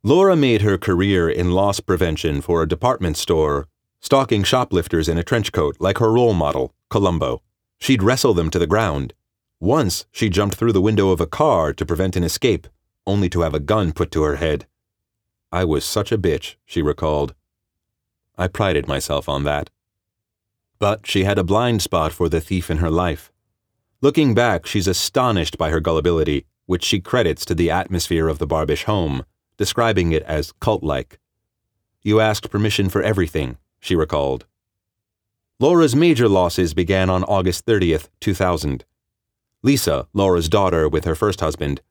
Laura 0.03 0.35
made 0.35 0.61
her 0.61 0.77
career 0.77 1.27
in 1.27 1.53
loss 1.53 1.79
prevention 1.79 2.39
for 2.39 2.61
a 2.61 2.67
department 2.67 3.17
store, 3.17 3.67
stalking 4.05 4.43
shoplifters 4.43 5.09
in 5.09 5.17
a 5.17 5.23
trench 5.23 5.51
coat 5.51 5.75
like 5.79 5.97
her 5.97 6.11
role 6.11 6.35
model, 6.35 6.71
Columbo. 6.91 7.41
She'd 7.79 8.03
wrestle 8.03 8.35
them 8.35 8.51
to 8.51 8.59
the 8.59 8.67
ground. 8.67 9.15
Once, 9.59 10.05
she 10.11 10.29
jumped 10.29 10.55
through 10.55 10.73
the 10.73 10.87
window 10.89 11.09
of 11.09 11.19
a 11.19 11.25
car 11.25 11.73
to 11.73 11.85
prevent 11.87 12.15
an 12.15 12.23
escape, 12.23 12.67
only 13.07 13.29
to 13.29 13.41
have 13.41 13.55
a 13.55 13.59
gun 13.59 13.91
put 13.91 14.11
to 14.11 14.21
her 14.21 14.35
head. 14.35 14.67
I 15.51 15.65
was 15.65 15.83
such 15.83 16.11
a 16.11 16.19
bitch, 16.19 16.55
she 16.67 16.83
recalled. 16.83 17.33
I 18.37 18.47
prided 18.47 18.87
myself 18.87 19.27
on 19.27 19.43
that. 19.45 19.71
But 20.77 21.07
she 21.07 21.23
had 21.23 21.39
a 21.39 21.43
blind 21.43 21.81
spot 21.81 22.11
for 22.11 22.29
the 22.29 22.39
thief 22.39 22.69
in 22.69 22.77
her 22.77 22.91
life. 22.91 23.31
Looking 24.01 24.35
back, 24.35 24.67
she's 24.67 24.87
astonished 24.87 25.57
by 25.57 25.71
her 25.71 25.79
gullibility, 25.79 26.45
which 26.67 26.83
she 26.83 26.99
credits 26.99 27.43
to 27.45 27.55
the 27.55 27.71
atmosphere 27.71 28.27
of 28.27 28.37
the 28.37 28.47
Barbish 28.47 28.83
home 28.83 29.25
describing 29.57 30.11
it 30.11 30.21
as 30.23 30.51
cult 30.59 30.83
like. 30.83 31.19
You 32.03 32.19
asked 32.19 32.51
permission 32.51 32.89
for 32.89 33.01
everything, 33.01 33.57
she 33.85 33.95
recalled. 33.95 34.45
Laura's 35.59 35.95
major 35.95 36.27
losses 36.27 36.73
began 36.73 37.09
on 37.09 37.23
August 37.23 37.65
30th, 37.65 38.09
2000. 38.19 38.83
Lisa, 39.63 40.07
Laura's 40.13 40.49
daughter 40.49 40.89
with 40.89 41.05
her 41.05 41.15
first 41.15 41.39
husband, 41.39 41.81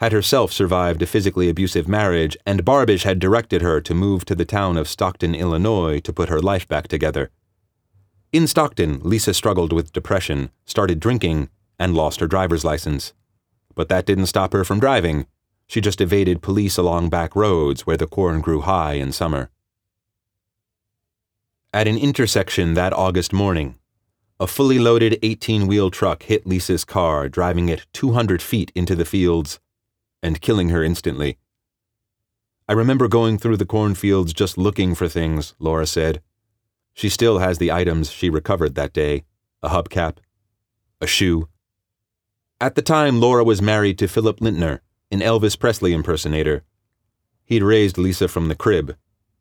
had 0.00 0.12
herself 0.12 0.50
survived 0.52 1.02
a 1.02 1.06
physically 1.06 1.48
abusive 1.48 1.86
marriage, 1.86 2.36
and 2.44 2.64
Barbish 2.64 3.04
had 3.04 3.20
directed 3.20 3.62
her 3.62 3.80
to 3.82 3.94
move 3.94 4.24
to 4.24 4.34
the 4.34 4.44
town 4.44 4.76
of 4.76 4.88
Stockton, 4.88 5.34
Illinois 5.34 6.00
to 6.00 6.12
put 6.12 6.28
her 6.28 6.40
life 6.40 6.66
back 6.66 6.88
together. 6.88 7.30
In 8.32 8.46
Stockton, 8.46 9.00
Lisa 9.04 9.32
struggled 9.34 9.72
with 9.72 9.92
depression, 9.92 10.50
started 10.64 10.98
drinking, 10.98 11.50
and 11.78 11.94
lost 11.94 12.18
her 12.20 12.26
driver's 12.26 12.64
license. 12.64 13.12
But 13.74 13.88
that 13.90 14.06
didn't 14.06 14.26
stop 14.26 14.52
her 14.54 14.64
from 14.64 14.80
driving. 14.80 15.26
She 15.68 15.80
just 15.80 16.00
evaded 16.00 16.42
police 16.42 16.76
along 16.76 17.10
back 17.10 17.36
roads 17.36 17.86
where 17.86 17.96
the 17.96 18.06
corn 18.06 18.40
grew 18.40 18.62
high 18.62 18.94
in 18.94 19.12
summer. 19.12 19.50
At 21.74 21.88
an 21.88 21.96
intersection 21.96 22.74
that 22.74 22.92
August 22.92 23.32
morning, 23.32 23.76
a 24.38 24.46
fully 24.46 24.78
loaded 24.78 25.18
18 25.22 25.66
wheel 25.66 25.90
truck 25.90 26.24
hit 26.24 26.46
Lisa's 26.46 26.84
car, 26.84 27.30
driving 27.30 27.70
it 27.70 27.86
200 27.94 28.42
feet 28.42 28.70
into 28.74 28.94
the 28.94 29.06
fields 29.06 29.58
and 30.22 30.42
killing 30.42 30.68
her 30.68 30.84
instantly. 30.84 31.38
I 32.68 32.74
remember 32.74 33.08
going 33.08 33.38
through 33.38 33.56
the 33.56 33.64
cornfields 33.64 34.34
just 34.34 34.58
looking 34.58 34.94
for 34.94 35.08
things, 35.08 35.54
Laura 35.58 35.86
said. 35.86 36.20
She 36.92 37.08
still 37.08 37.38
has 37.38 37.56
the 37.56 37.72
items 37.72 38.10
she 38.10 38.28
recovered 38.28 38.74
that 38.74 38.92
day 38.92 39.24
a 39.62 39.70
hubcap, 39.70 40.18
a 41.00 41.06
shoe. 41.06 41.48
At 42.60 42.74
the 42.74 42.82
time, 42.82 43.18
Laura 43.18 43.44
was 43.44 43.62
married 43.62 43.98
to 44.00 44.08
Philip 44.08 44.40
Lintner, 44.40 44.80
an 45.10 45.20
Elvis 45.20 45.58
Presley 45.58 45.94
impersonator. 45.94 46.64
He'd 47.46 47.62
raised 47.62 47.96
Lisa 47.96 48.28
from 48.28 48.48
the 48.48 48.54
crib, 48.54 48.94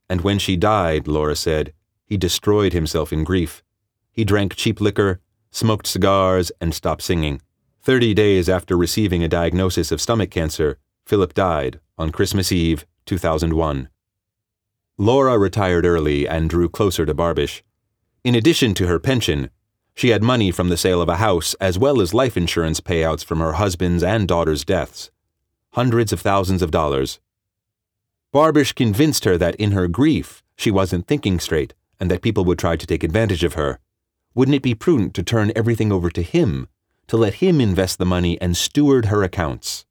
and 0.09 0.21
when 0.21 0.39
she 0.39 0.55
died, 0.55 1.09
Laura 1.09 1.35
said, 1.35 1.73
he 2.11 2.17
destroyed 2.17 2.73
himself 2.73 3.13
in 3.13 3.23
grief. 3.23 3.63
He 4.11 4.25
drank 4.25 4.57
cheap 4.57 4.81
liquor, 4.81 5.21
smoked 5.49 5.87
cigars, 5.87 6.51
and 6.59 6.73
stopped 6.73 7.03
singing. 7.03 7.41
Thirty 7.81 8.13
days 8.13 8.49
after 8.49 8.75
receiving 8.75 9.23
a 9.23 9.29
diagnosis 9.29 9.93
of 9.93 10.01
stomach 10.01 10.29
cancer, 10.29 10.77
Philip 11.05 11.33
died 11.33 11.79
on 11.97 12.11
Christmas 12.11 12.51
Eve, 12.51 12.85
2001. 13.05 13.87
Laura 14.97 15.37
retired 15.37 15.85
early 15.85 16.27
and 16.27 16.49
drew 16.49 16.67
closer 16.67 17.05
to 17.05 17.15
Barbish. 17.15 17.61
In 18.25 18.35
addition 18.35 18.73
to 18.73 18.87
her 18.87 18.99
pension, 18.99 19.49
she 19.95 20.09
had 20.09 20.21
money 20.21 20.51
from 20.51 20.67
the 20.67 20.75
sale 20.75 21.01
of 21.01 21.07
a 21.07 21.15
house 21.15 21.53
as 21.61 21.79
well 21.79 22.01
as 22.01 22.13
life 22.13 22.35
insurance 22.35 22.81
payouts 22.81 23.23
from 23.23 23.39
her 23.39 23.53
husband's 23.53 24.03
and 24.03 24.27
daughter's 24.27 24.65
deaths. 24.65 25.11
Hundreds 25.75 26.11
of 26.11 26.19
thousands 26.19 26.61
of 26.61 26.71
dollars. 26.71 27.21
Barbish 28.33 28.75
convinced 28.75 29.23
her 29.23 29.37
that 29.37 29.55
in 29.55 29.71
her 29.71 29.87
grief, 29.87 30.43
she 30.57 30.69
wasn't 30.69 31.07
thinking 31.07 31.39
straight 31.39 31.73
and 32.01 32.09
that 32.09 32.23
people 32.23 32.43
would 32.43 32.57
try 32.57 32.75
to 32.75 32.87
take 32.87 33.03
advantage 33.03 33.43
of 33.43 33.53
her. 33.53 33.79
Wouldn't 34.33 34.55
it 34.55 34.63
be 34.63 34.73
prudent 34.73 35.13
to 35.13 35.23
turn 35.23 35.51
everything 35.55 35.91
over 35.91 36.09
to 36.09 36.23
him, 36.23 36.67
to 37.07 37.15
let 37.15 37.35
him 37.35 37.61
invest 37.61 37.99
the 37.99 38.05
money 38.05 38.41
and 38.41 38.57
steward 38.57 39.05
her 39.05 39.21
accounts? 39.21 39.85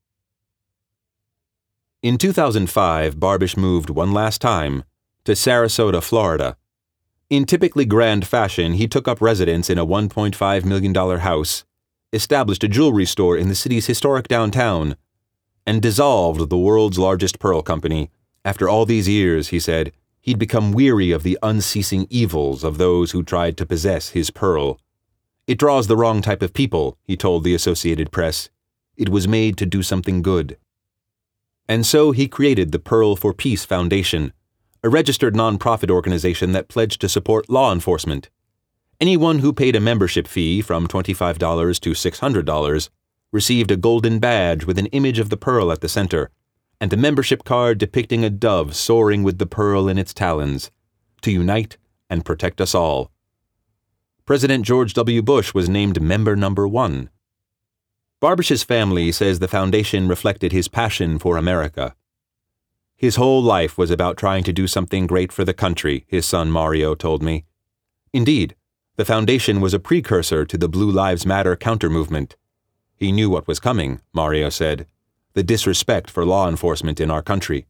In 2.02 2.18
2005, 2.18 3.16
Barbish 3.16 3.56
moved 3.56 3.90
one 3.90 4.12
last 4.12 4.40
time 4.40 4.82
to 5.24 5.32
Sarasota, 5.32 6.02
Florida. 6.02 6.56
In 7.28 7.44
typically 7.44 7.84
grand 7.84 8.26
fashion, 8.26 8.72
he 8.72 8.88
took 8.88 9.06
up 9.06 9.20
residence 9.20 9.70
in 9.70 9.78
a 9.78 9.86
$1.5 9.86 10.64
million 10.64 10.94
house, 11.20 11.64
established 12.12 12.64
a 12.64 12.68
jewelry 12.68 13.04
store 13.06 13.36
in 13.36 13.48
the 13.48 13.54
city's 13.54 13.86
historic 13.86 14.26
downtown, 14.26 14.96
and 15.64 15.80
dissolved 15.80 16.50
the 16.50 16.58
world's 16.58 16.98
largest 16.98 17.38
pearl 17.38 17.62
company. 17.62 18.10
After 18.44 18.68
all 18.68 18.84
these 18.84 19.08
years, 19.08 19.48
he 19.48 19.60
said, 19.60 19.92
he'd 20.20 20.38
become 20.38 20.72
weary 20.72 21.10
of 21.10 21.22
the 21.22 21.38
unceasing 21.42 22.06
evils 22.10 22.62
of 22.62 22.78
those 22.78 23.12
who 23.12 23.22
tried 23.22 23.56
to 23.56 23.66
possess 23.66 24.10
his 24.10 24.30
pearl. 24.30 24.78
It 25.46 25.58
draws 25.58 25.86
the 25.86 25.96
wrong 25.96 26.22
type 26.22 26.42
of 26.42 26.52
people, 26.52 26.98
he 27.02 27.16
told 27.16 27.42
the 27.42 27.54
Associated 27.54 28.12
Press. 28.12 28.50
It 28.96 29.08
was 29.08 29.26
made 29.26 29.56
to 29.56 29.66
do 29.66 29.82
something 29.82 30.22
good. 30.22 30.56
And 31.68 31.86
so 31.86 32.10
he 32.12 32.28
created 32.28 32.72
the 32.72 32.78
Pearl 32.78 33.16
for 33.16 33.32
Peace 33.32 33.64
Foundation, 33.64 34.32
a 34.82 34.88
registered 34.88 35.34
nonprofit 35.34 35.90
organization 35.90 36.52
that 36.52 36.68
pledged 36.68 37.00
to 37.00 37.08
support 37.08 37.50
law 37.50 37.72
enforcement. 37.72 38.28
Anyone 39.00 39.38
who 39.38 39.52
paid 39.52 39.76
a 39.76 39.80
membership 39.80 40.28
fee 40.28 40.60
from 40.62 40.86
$25 40.86 41.80
to 41.80 41.90
$600 41.90 42.88
received 43.32 43.70
a 43.70 43.76
golden 43.76 44.18
badge 44.18 44.64
with 44.64 44.78
an 44.78 44.86
image 44.86 45.18
of 45.18 45.30
the 45.30 45.36
pearl 45.36 45.72
at 45.72 45.80
the 45.80 45.88
center, 45.88 46.30
and 46.80 46.92
a 46.92 46.96
membership 46.96 47.44
card 47.44 47.78
depicting 47.78 48.24
a 48.24 48.30
dove 48.30 48.74
soaring 48.74 49.22
with 49.22 49.38
the 49.38 49.46
pearl 49.46 49.88
in 49.88 49.98
its 49.98 50.14
talons, 50.14 50.70
to 51.20 51.30
unite 51.30 51.76
and 52.08 52.24
protect 52.24 52.60
us 52.60 52.74
all. 52.74 53.10
President 54.24 54.64
George 54.64 54.94
W. 54.94 55.22
Bush 55.22 55.52
was 55.52 55.68
named 55.68 56.00
member 56.00 56.34
number 56.34 56.66
one. 56.66 57.10
Barbish's 58.20 58.62
family 58.62 59.12
says 59.12 59.38
the 59.38 59.48
foundation 59.48 60.08
reflected 60.08 60.52
his 60.52 60.68
passion 60.68 61.18
for 61.18 61.36
America. 61.36 61.94
His 62.96 63.16
whole 63.16 63.42
life 63.42 63.78
was 63.78 63.90
about 63.90 64.16
trying 64.16 64.44
to 64.44 64.52
do 64.52 64.66
something 64.66 65.06
great 65.06 65.32
for 65.32 65.44
the 65.44 65.54
country, 65.54 66.04
his 66.06 66.26
son 66.26 66.50
Mario 66.50 66.94
told 66.94 67.22
me. 67.22 67.44
Indeed, 68.12 68.56
the 68.96 69.04
foundation 69.04 69.60
was 69.60 69.72
a 69.72 69.78
precursor 69.78 70.44
to 70.44 70.58
the 70.58 70.68
Blue 70.68 70.90
Lives 70.90 71.24
Matter 71.24 71.56
counter-movement. 71.56 72.36
He 72.94 73.12
knew 73.12 73.30
what 73.30 73.48
was 73.48 73.58
coming, 73.58 74.00
Mario 74.12 74.50
said 74.50 74.86
the 75.34 75.42
disrespect 75.42 76.10
for 76.10 76.24
law 76.24 76.48
enforcement 76.48 77.00
in 77.00 77.10
our 77.10 77.22
country. 77.22 77.66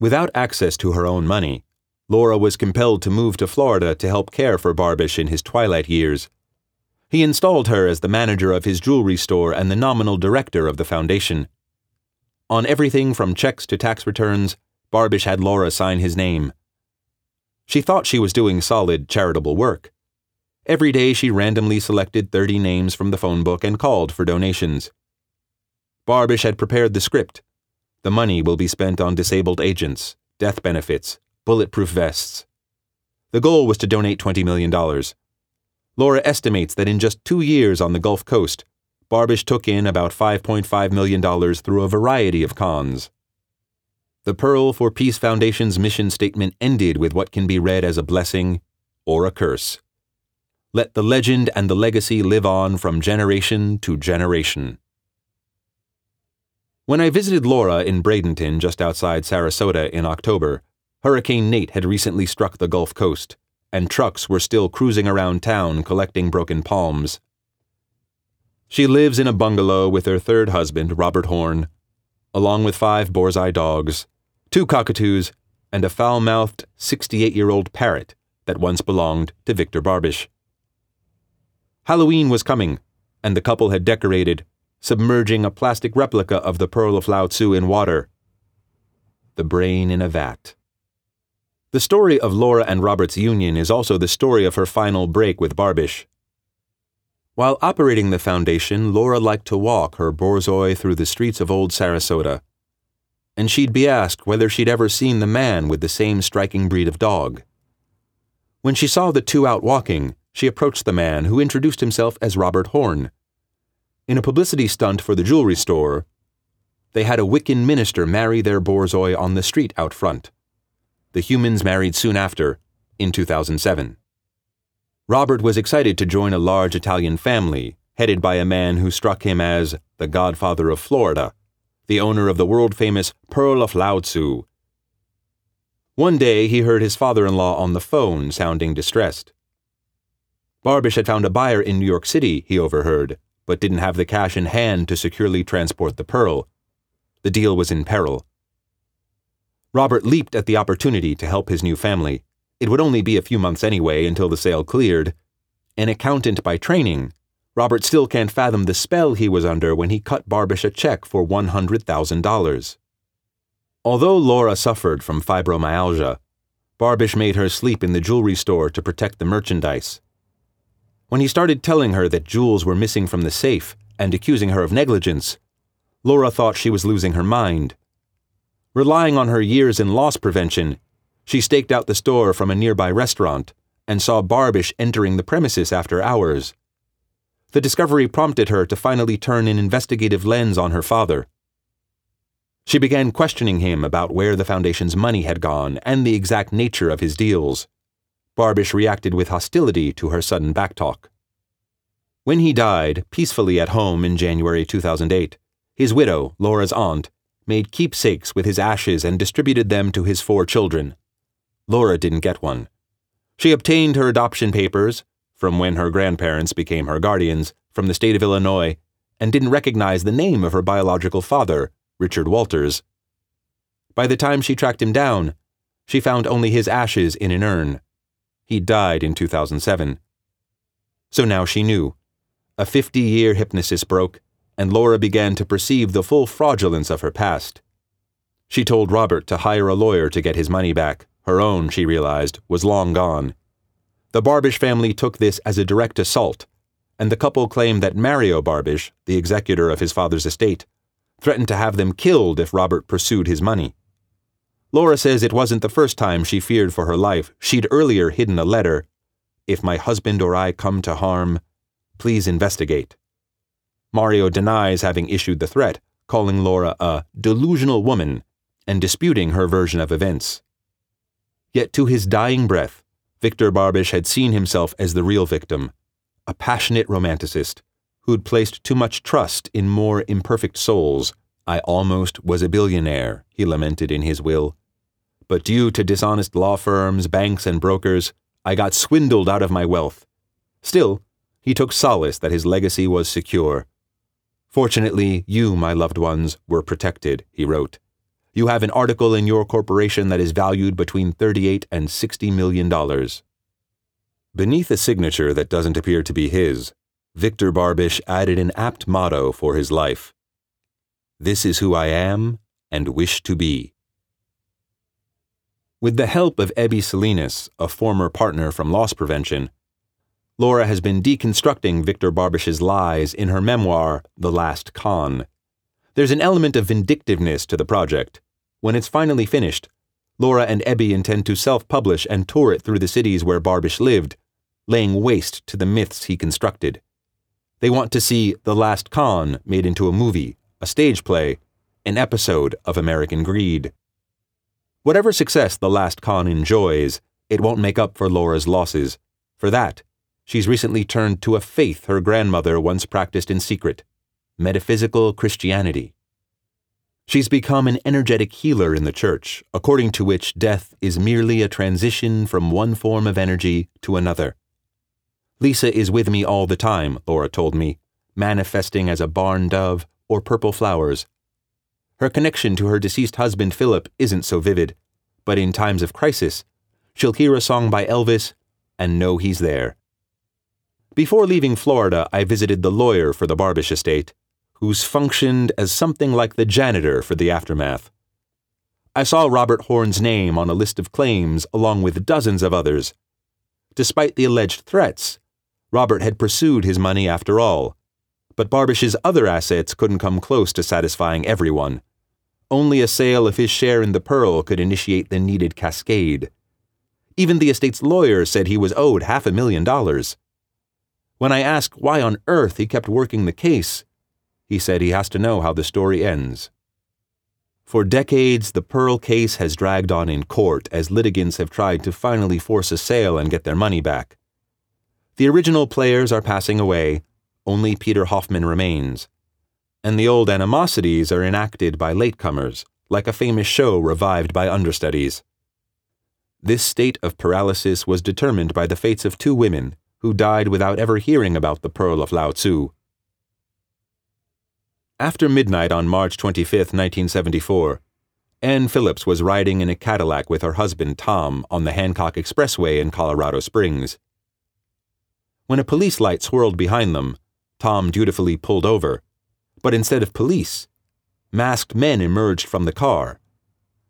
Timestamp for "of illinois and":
218.16-219.32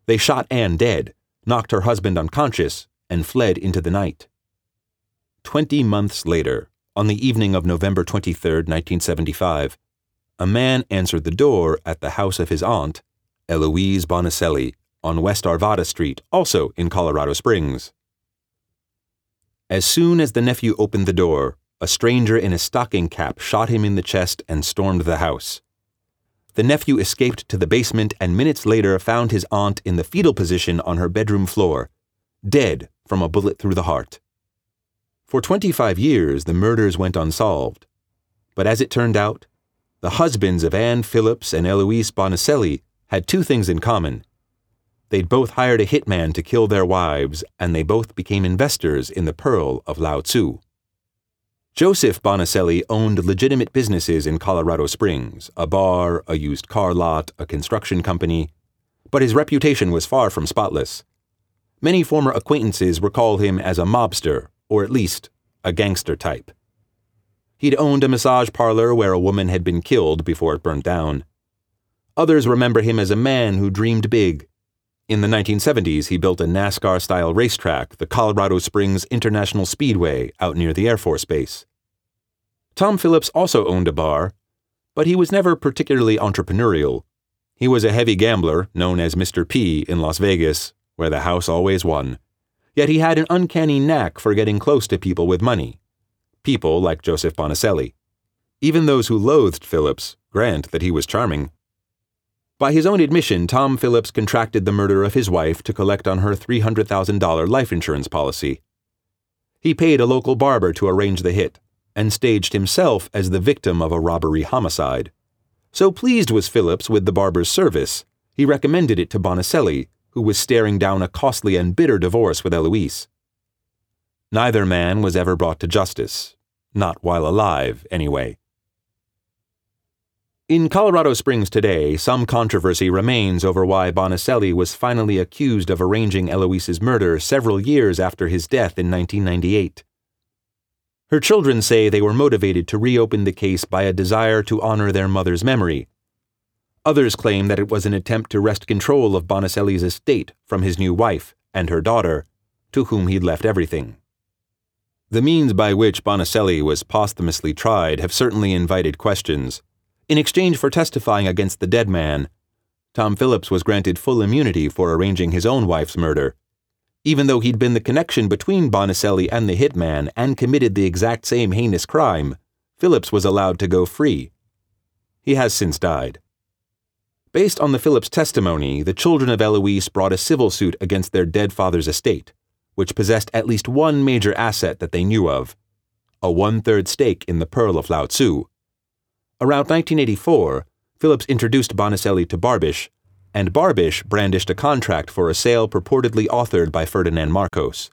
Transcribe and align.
They 0.07 0.17
shot 0.17 0.47
Anne 0.49 0.77
dead, 0.77 1.13
knocked 1.45 1.73
her 1.73 1.81
husband 1.81 2.17
unconscious, 2.17 2.87
and 3.11 3.27
fled 3.27 3.59
into 3.59 3.81
the 3.81 3.91
night. 3.91 4.29
Twenty 5.43 5.83
months 5.83 6.25
later, 6.25 6.71
on 6.95 7.09
the 7.09 7.27
evening 7.27 7.57
of 7.57 7.67
November 7.67 8.05
23, 8.05 8.59
1975, 8.59 9.77
a 10.39 10.47
man 10.47 10.85
answered 10.89 11.25
the 11.25 11.33
door 11.33 11.81
at 11.85 12.01
the 12.01 12.11
house 12.11 12.39
of 12.39 12.51
his 12.51 12.63
aunt, 12.63 13.03
Eloise 13.49 14.07
Bonicelli, 14.07 14.75
on 15.03 15.21
West 15.21 15.43
Arvada 15.47 15.85
Street, 15.85 16.23
also 16.31 16.71
in 16.77 16.89
Colorado 16.89 17.33
Springs. 17.33 17.93
As 19.69 19.85
soon 19.85 20.21
as 20.21 20.31
the 20.31 20.41
nephew 20.41 20.77
opened 20.79 21.07
the 21.07 21.13
door, 21.13 21.57
a 21.85 21.87
stranger 21.87 22.35
in 22.35 22.55
a 22.55 22.59
stocking 22.59 23.09
cap 23.09 23.39
shot 23.39 23.69
him 23.69 23.85
in 23.85 23.95
the 23.95 24.01
chest 24.01 24.43
and 24.49 24.65
stormed 24.65 25.03
the 25.03 25.19
house. 25.19 25.61
The 26.55 26.63
nephew 26.63 26.99
escaped 26.99 27.47
to 27.51 27.59
the 27.59 27.67
basement 27.67 28.15
and 28.19 28.35
minutes 28.35 28.65
later 28.65 28.99
found 28.99 29.33
his 29.33 29.47
aunt 29.51 29.83
in 29.85 29.97
the 29.97 30.03
fetal 30.03 30.33
position 30.33 30.81
on 30.81 30.97
her 30.97 31.11
bedroom 31.11 31.45
floor, 31.45 31.91
dead 32.49 32.89
from 33.07 33.21
a 33.21 33.29
bullet 33.29 33.59
through 33.59 33.75
the 33.75 33.83
heart. 33.83 34.19
For 35.27 35.43
25 35.43 35.99
years, 35.99 36.45
the 36.45 36.55
murders 36.55 36.97
went 36.97 37.17
unsolved. 37.17 37.87
But 38.55 38.67
as 38.67 38.81
it 38.81 38.91
turned 38.91 39.15
out, 39.17 39.45
the 40.01 40.17
husbands 40.17 40.65
of 40.65 40.73
Anne 40.75 41.03
Phillips 41.03 41.53
and 41.53 41.67
Eloise 41.67 42.11
Bonicelli 42.11 42.81
had 43.09 43.27
two 43.27 43.43
things 43.43 43.69
in 43.69 43.81
common. 43.81 44.25
They'd 45.11 45.29
both 45.29 45.51
hired 45.51 45.83
a 45.83 45.87
hitman 45.87 46.33
to 46.33 46.43
kill 46.43 46.67
their 46.67 46.87
wives, 46.87 47.45
and 47.59 47.75
they 47.75 47.83
both 47.83 48.15
became 48.15 48.47
investors 48.47 49.11
in 49.11 49.27
the 49.27 49.35
Pearl 49.35 49.83
of 49.87 49.99
Lao 49.99 50.23
Tzu. 50.23 50.61
Joseph 51.75 52.23
Bonicelli 52.23 52.85
owned 52.89 53.25
legitimate 53.25 53.73
businesses 53.73 54.29
in 54.29 54.39
Colorado 54.39 54.87
Springs 54.87 55.51
a 55.57 55.67
bar, 55.67 56.23
a 56.29 56.39
used 56.39 56.69
car 56.69 56.95
lot, 56.95 57.33
a 57.37 57.45
construction 57.45 58.01
company. 58.01 58.51
But 59.11 59.23
his 59.23 59.35
reputation 59.35 59.91
was 59.91 60.07
far 60.07 60.31
from 60.31 60.47
spotless. 60.47 61.03
Many 61.83 62.05
former 62.05 62.31
acquaintances 62.31 63.03
recall 63.03 63.39
him 63.39 63.59
as 63.59 63.81
a 63.81 63.85
mobster, 63.85 64.47
or 64.69 64.85
at 64.85 64.91
least 64.93 65.31
a 65.65 65.73
gangster 65.73 66.15
type. 66.15 66.53
He'd 67.57 67.75
owned 67.75 68.05
a 68.05 68.09
massage 68.09 68.51
parlor 68.53 68.95
where 68.95 69.13
a 69.13 69.19
woman 69.19 69.49
had 69.49 69.65
been 69.65 69.83
killed 69.83 70.25
before 70.25 70.55
it 70.55 70.63
burned 70.63 70.85
down. 70.85 71.25
Others 72.17 72.47
remember 72.47 72.83
him 72.83 73.01
as 73.01 73.11
a 73.11 73.17
man 73.17 73.55
who 73.55 73.69
dreamed 73.69 74.09
big. 74.11 74.47
In 75.07 75.21
the 75.21 75.29
1970s, 75.29 76.09
he 76.09 76.17
built 76.17 76.41
a 76.41 76.45
NASCAR 76.45 77.01
style 77.01 77.35
racetrack, 77.35 77.99
the 77.99 78.07
Colorado 78.07 78.59
Springs 78.59 79.05
International 79.11 79.67
Speedway, 79.67 80.33
out 80.41 80.57
near 80.57 80.73
the 80.73 80.89
Air 80.89 80.97
Force 80.97 81.27
Base. 81.27 81.67
Tom 82.75 82.97
Phillips 82.97 83.29
also 83.35 83.67
owned 83.67 83.87
a 83.87 83.93
bar, 83.93 84.33
but 84.95 85.07
he 85.07 85.15
was 85.15 85.31
never 85.31 85.57
particularly 85.57 86.17
entrepreneurial. 86.17 87.03
He 87.55 87.69
was 87.69 87.85
a 87.85 87.93
heavy 87.93 88.17
gambler, 88.17 88.71
known 88.73 88.99
as 88.99 89.15
Mr. 89.15 89.47
P 89.47 89.85
in 89.87 90.01
Las 90.01 90.17
Vegas, 90.17 90.73
where 90.97 91.11
the 91.11 91.21
house 91.21 91.51
always 91.51 91.85
won. 91.85 92.19
Yet 92.75 92.89
he 92.89 93.01
had 93.01 93.19
an 93.19 93.27
uncanny 93.29 93.79
knack 93.79 94.19
for 94.19 94.33
getting 94.33 94.59
close 94.59 94.87
to 94.89 94.99
people 94.99 95.27
with 95.27 95.43
money. 95.43 95.81
People 96.45 96.81
like 96.81 97.03
Joseph 97.03 97.37
Bonicelli. 97.37 97.93
Even 98.63 98.87
those 98.87 99.09
who 99.09 99.19
loathed 99.19 99.67
Phillips 99.67 100.17
grant 100.31 100.71
that 100.71 100.83
he 100.83 100.91
was 100.91 101.05
charming. 101.05 101.51
By 102.59 102.73
his 102.73 102.87
own 102.87 103.01
admission, 103.01 103.47
Tom 103.47 103.77
Phillips 103.77 104.13
contracted 104.13 104.65
the 104.65 104.73
murder 104.73 105.03
of 105.03 105.15
his 105.15 105.29
wife 105.29 105.63
to 105.65 105.73
collect 105.73 106.07
on 106.07 106.19
her 106.19 106.35
$300,000 106.35 107.49
life 107.49 107.73
insurance 107.73 108.07
policy. 108.07 108.61
He 109.61 109.75
paid 109.75 110.01
a 110.01 110.07
local 110.07 110.37
barber 110.37 110.73
to 110.75 110.87
arrange 110.87 111.23
the 111.23 111.33
hit 111.33 111.59
and 111.97 112.13
staged 112.13 112.53
himself 112.53 113.11
as 113.13 113.31
the 113.31 113.41
victim 113.41 113.83
of 113.83 113.93
a 113.93 114.01
robbery 114.01 114.43
homicide. 114.43 115.11
So 115.73 115.91
pleased 115.91 116.31
was 116.31 116.49
Phillips 116.49 116.89
with 116.89 117.07
the 117.07 117.13
barber's 117.13 117.49
service, 117.49 118.05
he 118.33 118.45
recommended 118.45 118.99
it 118.99 119.11
to 119.11 119.21
Bonicelli, 119.21 119.89
who 120.11 120.23
was 120.23 120.39
staring 120.39 120.79
down 120.79 121.03
a 121.03 121.09
costly 121.09 121.57
and 121.57 121.75
bitter 121.75 121.99
divorce 121.99 122.45
with 122.45 122.55
Eloise. 122.55 123.09
Neither 124.31 124.65
man 124.65 125.03
was 125.03 125.17
ever 125.17 125.35
brought 125.35 125.61
to 125.61 125.67
justice, 125.67 126.37
not 126.73 127.03
while 127.03 127.27
alive, 127.27 127.87
anyway. 127.91 128.37
In 130.47 130.69
Colorado 130.69 131.15
Springs 131.15 131.49
today, 131.49 131.97
some 131.97 132.27
controversy 132.27 132.91
remains 132.91 133.47
over 133.47 133.65
why 133.65 133.91
Bonicelli 133.91 134.53
was 134.53 134.75
finally 134.75 135.17
accused 135.17 135.71
of 135.71 135.81
arranging 135.81 136.29
Eloise's 136.29 136.83
murder 136.83 137.19
several 137.19 137.59
years 137.59 137.99
after 137.99 138.29
his 138.29 138.47
death 138.47 138.79
in 138.79 138.91
1998. 138.91 139.85
Her 141.09 141.19
children 141.19 141.63
say 141.63 141.89
they 141.89 142.03
were 142.03 142.13
motivated 142.13 142.69
to 142.69 142.77
reopen 142.77 143.25
the 143.25 143.33
case 143.33 143.65
by 143.65 143.85
a 143.85 143.95
desire 143.95 144.43
to 144.43 144.61
honor 144.61 144.93
their 144.93 145.09
mother's 145.09 145.43
memory. 145.43 145.89
Others 146.85 147.17
claim 147.17 147.49
that 147.49 147.59
it 147.59 147.71
was 147.71 147.87
an 147.87 147.95
attempt 147.95 148.29
to 148.33 148.41
wrest 148.41 148.67
control 148.67 149.17
of 149.17 149.27
Bonicelli's 149.27 149.83
estate 149.83 150.35
from 150.45 150.61
his 150.61 150.79
new 150.79 150.93
wife 150.93 151.35
and 151.55 151.71
her 151.71 151.81
daughter, 151.81 152.27
to 152.73 152.85
whom 152.85 153.07
he'd 153.07 153.25
left 153.25 153.47
everything. 153.47 153.97
The 155.09 155.23
means 155.23 155.55
by 155.55 155.73
which 155.73 156.05
Bonicelli 156.05 156.61
was 156.61 156.83
posthumously 156.83 157.55
tried 157.55 157.99
have 157.99 158.13
certainly 158.13 158.53
invited 158.53 158.99
questions. 158.99 159.63
In 160.07 160.19
exchange 160.19 160.59
for 160.59 160.69
testifying 160.69 161.27
against 161.27 161.61
the 161.61 161.67
dead 161.67 161.89
man, 161.89 162.29
Tom 162.93 163.17
Phillips 163.17 163.51
was 163.51 163.63
granted 163.63 163.99
full 163.99 164.21
immunity 164.21 164.69
for 164.69 164.93
arranging 164.93 165.33
his 165.33 165.47
own 165.47 165.67
wife's 165.67 165.97
murder. 165.97 166.37
Even 167.05 167.27
though 167.27 167.41
he'd 167.41 167.59
been 167.59 167.75
the 167.75 167.81
connection 167.81 168.29
between 168.29 168.71
Bonicelli 168.71 169.29
and 169.33 169.49
the 169.49 169.57
hitman 169.57 170.11
and 170.15 170.37
committed 170.37 170.75
the 170.75 170.85
exact 170.85 171.25
same 171.25 171.53
heinous 171.53 171.87
crime, 171.87 172.37
Phillips 172.79 173.13
was 173.13 173.25
allowed 173.25 173.59
to 173.59 173.67
go 173.67 173.87
free. 173.87 174.31
He 175.23 175.37
has 175.37 175.55
since 175.55 175.79
died. 175.79 176.19
Based 177.33 177.59
on 177.59 177.73
the 177.73 177.79
Phillips 177.79 178.11
testimony, 178.11 178.83
the 178.83 178.95
children 178.95 179.31
of 179.31 179.41
Eloise 179.41 179.89
brought 179.89 180.13
a 180.13 180.19
civil 180.19 180.51
suit 180.51 180.77
against 180.81 181.13
their 181.13 181.27
dead 181.27 181.53
father's 181.53 181.89
estate, 181.89 182.33
which 182.75 182.95
possessed 182.95 183.31
at 183.33 183.47
least 183.47 183.69
one 183.69 184.05
major 184.05 184.37
asset 184.37 184.81
that 184.81 184.93
they 184.93 185.03
knew 185.03 185.31
of 185.31 185.57
a 186.23 186.31
one 186.31 186.61
third 186.61 186.89
stake 186.89 187.25
in 187.27 187.39
the 187.39 187.47
Pearl 187.47 187.77
of 187.77 187.91
Lao 187.91 188.07
Tzu 188.07 188.45
Around 189.41 189.69
1984, 189.69 190.65
Phillips 191.01 191.27
introduced 191.27 191.77
Bonicelli 191.77 192.29
to 192.29 192.39
Barbish, 192.39 192.89
and 193.35 193.53
Barbish 193.53 194.05
brandished 194.05 194.49
a 194.49 194.55
contract 194.55 195.11
for 195.11 195.29
a 195.29 195.35
sale 195.35 195.69
purportedly 195.69 196.27
authored 196.27 196.71
by 196.71 196.87
Ferdinand 196.87 197.33
Marcos. 197.33 197.91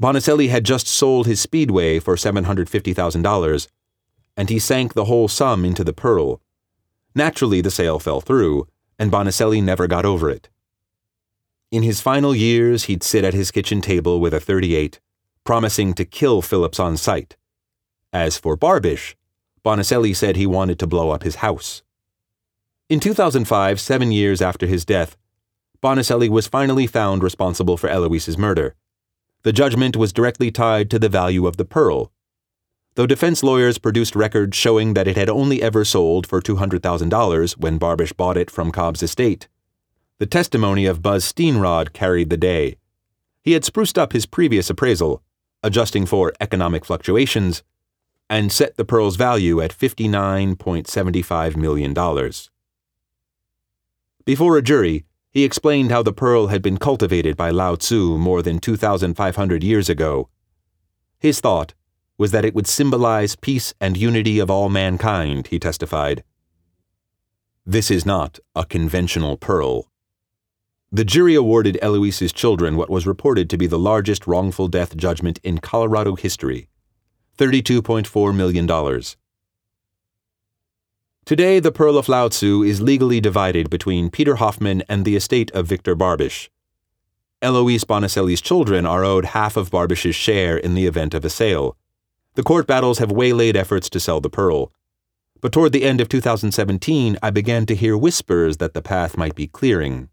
Bonicelli 0.00 0.48
had 0.48 0.64
just 0.64 0.88
sold 0.88 1.26
his 1.26 1.40
Speedway 1.40 2.00
for 2.00 2.16
$750,000, 2.16 3.68
and 4.36 4.50
he 4.50 4.58
sank 4.58 4.94
the 4.94 5.04
whole 5.04 5.28
sum 5.28 5.64
into 5.64 5.84
the 5.84 5.92
Pearl. 5.92 6.40
Naturally, 7.14 7.60
the 7.60 7.70
sale 7.70 7.98
fell 7.98 8.20
through, 8.20 8.66
and 8.98 9.12
Bonicelli 9.12 9.62
never 9.62 9.86
got 9.86 10.04
over 10.04 10.28
it. 10.28 10.48
In 11.70 11.82
his 11.82 12.00
final 12.00 12.34
years, 12.34 12.84
he'd 12.84 13.02
sit 13.02 13.24
at 13.24 13.32
his 13.32 13.50
kitchen 13.50 13.80
table 13.80 14.20
with 14.20 14.34
a 14.34 14.40
38, 14.40 15.00
promising 15.44 15.94
to 15.94 16.04
kill 16.04 16.42
Phillips 16.42 16.80
on 16.80 16.96
sight. 16.96 17.36
As 18.12 18.36
for 18.36 18.56
Barbish, 18.56 19.14
Bonicelli 19.66 20.14
said 20.14 20.36
he 20.36 20.46
wanted 20.46 20.78
to 20.78 20.86
blow 20.86 21.10
up 21.10 21.24
his 21.24 21.36
house. 21.36 21.82
In 22.88 23.00
2005, 23.00 23.80
seven 23.80 24.12
years 24.12 24.40
after 24.40 24.64
his 24.64 24.84
death, 24.84 25.16
Bonicelli 25.82 26.28
was 26.28 26.46
finally 26.46 26.86
found 26.86 27.24
responsible 27.24 27.76
for 27.76 27.88
Eloise's 27.88 28.38
murder. 28.38 28.76
The 29.42 29.52
judgment 29.52 29.96
was 29.96 30.12
directly 30.12 30.52
tied 30.52 30.88
to 30.90 31.00
the 31.00 31.08
value 31.08 31.48
of 31.48 31.56
the 31.56 31.64
pearl. 31.64 32.12
Though 32.94 33.08
defense 33.08 33.42
lawyers 33.42 33.78
produced 33.78 34.14
records 34.14 34.56
showing 34.56 34.94
that 34.94 35.08
it 35.08 35.16
had 35.16 35.28
only 35.28 35.60
ever 35.60 35.84
sold 35.84 36.28
for 36.28 36.40
$200,000 36.40 37.58
when 37.58 37.80
Barbish 37.80 38.16
bought 38.16 38.36
it 38.36 38.52
from 38.52 38.70
Cobb's 38.70 39.02
estate, 39.02 39.48
the 40.20 40.26
testimony 40.26 40.86
of 40.86 41.02
Buzz 41.02 41.24
Steenrod 41.24 41.92
carried 41.92 42.30
the 42.30 42.36
day. 42.36 42.76
He 43.42 43.54
had 43.54 43.64
spruced 43.64 43.98
up 43.98 44.12
his 44.12 44.26
previous 44.26 44.70
appraisal, 44.70 45.24
adjusting 45.64 46.06
for 46.06 46.32
economic 46.40 46.84
fluctuations 46.84 47.64
and 48.28 48.50
set 48.50 48.76
the 48.76 48.84
pearl's 48.84 49.16
value 49.16 49.60
at 49.60 49.76
$59.75 49.76 51.56
million. 51.56 51.94
Before 54.24 54.56
a 54.56 54.62
jury, 54.62 55.04
he 55.30 55.44
explained 55.44 55.90
how 55.90 56.02
the 56.02 56.12
pearl 56.12 56.48
had 56.48 56.62
been 56.62 56.78
cultivated 56.78 57.36
by 57.36 57.50
Lao 57.50 57.76
Tzu 57.76 58.18
more 58.18 58.42
than 58.42 58.58
2,500 58.58 59.62
years 59.62 59.88
ago. 59.88 60.28
His 61.18 61.40
thought 61.40 61.74
was 62.18 62.30
that 62.30 62.44
it 62.44 62.54
would 62.54 62.66
symbolize 62.66 63.36
peace 63.36 63.74
and 63.80 63.96
unity 63.96 64.38
of 64.38 64.50
all 64.50 64.68
mankind, 64.68 65.48
he 65.48 65.58
testified. 65.58 66.24
This 67.64 67.90
is 67.90 68.06
not 68.06 68.38
a 68.54 68.64
conventional 68.64 69.36
pearl. 69.36 69.90
The 70.90 71.04
jury 71.04 71.34
awarded 71.34 71.78
Eloise's 71.82 72.32
children 72.32 72.76
what 72.76 72.88
was 72.88 73.06
reported 73.06 73.50
to 73.50 73.58
be 73.58 73.66
the 73.66 73.78
largest 73.78 74.26
wrongful 74.26 74.68
death 74.68 74.96
judgment 74.96 75.40
in 75.42 75.58
Colorado 75.58 76.14
history. 76.14 76.68
$32.4 77.36 78.34
million. 78.34 79.02
Today, 81.24 81.58
the 81.58 81.72
Pearl 81.72 81.98
of 81.98 82.08
Lao 82.08 82.28
Tzu 82.28 82.62
is 82.62 82.80
legally 82.80 83.20
divided 83.20 83.68
between 83.68 84.10
Peter 84.10 84.36
Hoffman 84.36 84.82
and 84.88 85.04
the 85.04 85.16
estate 85.16 85.50
of 85.50 85.66
Victor 85.66 85.96
Barbish. 85.96 86.48
Eloise 87.42 87.84
Bonicelli's 87.84 88.40
children 88.40 88.86
are 88.86 89.04
owed 89.04 89.26
half 89.26 89.56
of 89.56 89.70
Barbish's 89.70 90.14
share 90.14 90.56
in 90.56 90.74
the 90.74 90.86
event 90.86 91.14
of 91.14 91.24
a 91.24 91.30
sale. 91.30 91.76
The 92.34 92.42
court 92.42 92.66
battles 92.66 92.98
have 92.98 93.10
waylaid 93.10 93.56
efforts 93.56 93.90
to 93.90 94.00
sell 94.00 94.20
the 94.20 94.30
pearl. 94.30 94.72
But 95.40 95.52
toward 95.52 95.72
the 95.72 95.84
end 95.84 96.00
of 96.00 96.08
2017, 96.08 97.18
I 97.22 97.30
began 97.30 97.66
to 97.66 97.74
hear 97.74 97.96
whispers 97.96 98.56
that 98.58 98.72
the 98.72 98.82
path 98.82 99.16
might 99.16 99.34
be 99.34 99.46
clearing. 99.46 100.08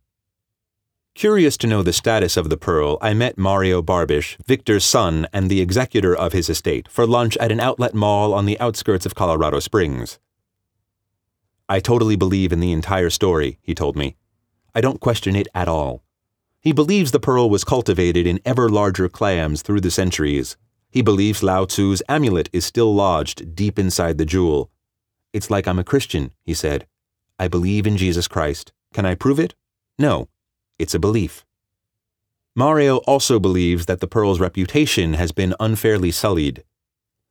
Curious 1.15 1.57
to 1.57 1.67
know 1.67 1.83
the 1.83 1.93
status 1.93 2.37
of 2.37 2.49
the 2.49 2.57
pearl, 2.57 2.97
I 2.99 3.13
met 3.13 3.37
Mario 3.37 3.83
Barbish, 3.83 4.35
Victor's 4.47 4.83
son 4.83 5.27
and 5.31 5.47
the 5.47 5.61
executor 5.61 6.15
of 6.15 6.33
his 6.33 6.49
estate, 6.49 6.87
for 6.87 7.05
lunch 7.05 7.37
at 7.37 7.51
an 7.51 7.59
outlet 7.59 7.93
mall 7.93 8.33
on 8.33 8.47
the 8.47 8.59
outskirts 8.59 9.05
of 9.05 9.13
Colorado 9.13 9.59
Springs. 9.59 10.17
I 11.69 11.79
totally 11.79 12.15
believe 12.15 12.51
in 12.51 12.59
the 12.59 12.71
entire 12.71 13.11
story, 13.11 13.59
he 13.61 13.75
told 13.75 13.95
me. 13.95 14.15
I 14.73 14.81
don't 14.81 14.99
question 14.99 15.35
it 15.35 15.47
at 15.53 15.67
all. 15.67 16.03
He 16.59 16.71
believes 16.71 17.11
the 17.11 17.19
pearl 17.19 17.47
was 17.47 17.63
cultivated 17.63 18.25
in 18.25 18.39
ever 18.43 18.67
larger 18.67 19.07
clams 19.07 19.61
through 19.61 19.81
the 19.81 19.91
centuries. 19.91 20.57
He 20.89 21.03
believes 21.03 21.43
Lao 21.43 21.65
Tzu's 21.65 22.01
amulet 22.09 22.49
is 22.51 22.65
still 22.65 22.93
lodged 22.93 23.55
deep 23.55 23.77
inside 23.77 24.17
the 24.17 24.25
jewel. 24.25 24.71
It's 25.31 25.51
like 25.51 25.67
I'm 25.67 25.79
a 25.79 25.83
Christian, 25.83 26.31
he 26.43 26.55
said. 26.55 26.87
I 27.37 27.47
believe 27.47 27.85
in 27.85 27.97
Jesus 27.97 28.27
Christ. 28.27 28.73
Can 28.93 29.05
I 29.05 29.13
prove 29.13 29.39
it? 29.39 29.53
No. 29.99 30.27
It's 30.83 30.93
a 30.93 30.99
belief. 30.99 31.45
Mario 32.57 32.97
also 33.07 33.39
believes 33.39 33.85
that 33.85 34.01
the 34.01 34.07
Pearl's 34.15 34.41
reputation 34.41 35.13
has 35.13 35.31
been 35.31 35.55
unfairly 35.57 36.11
sullied. 36.11 36.65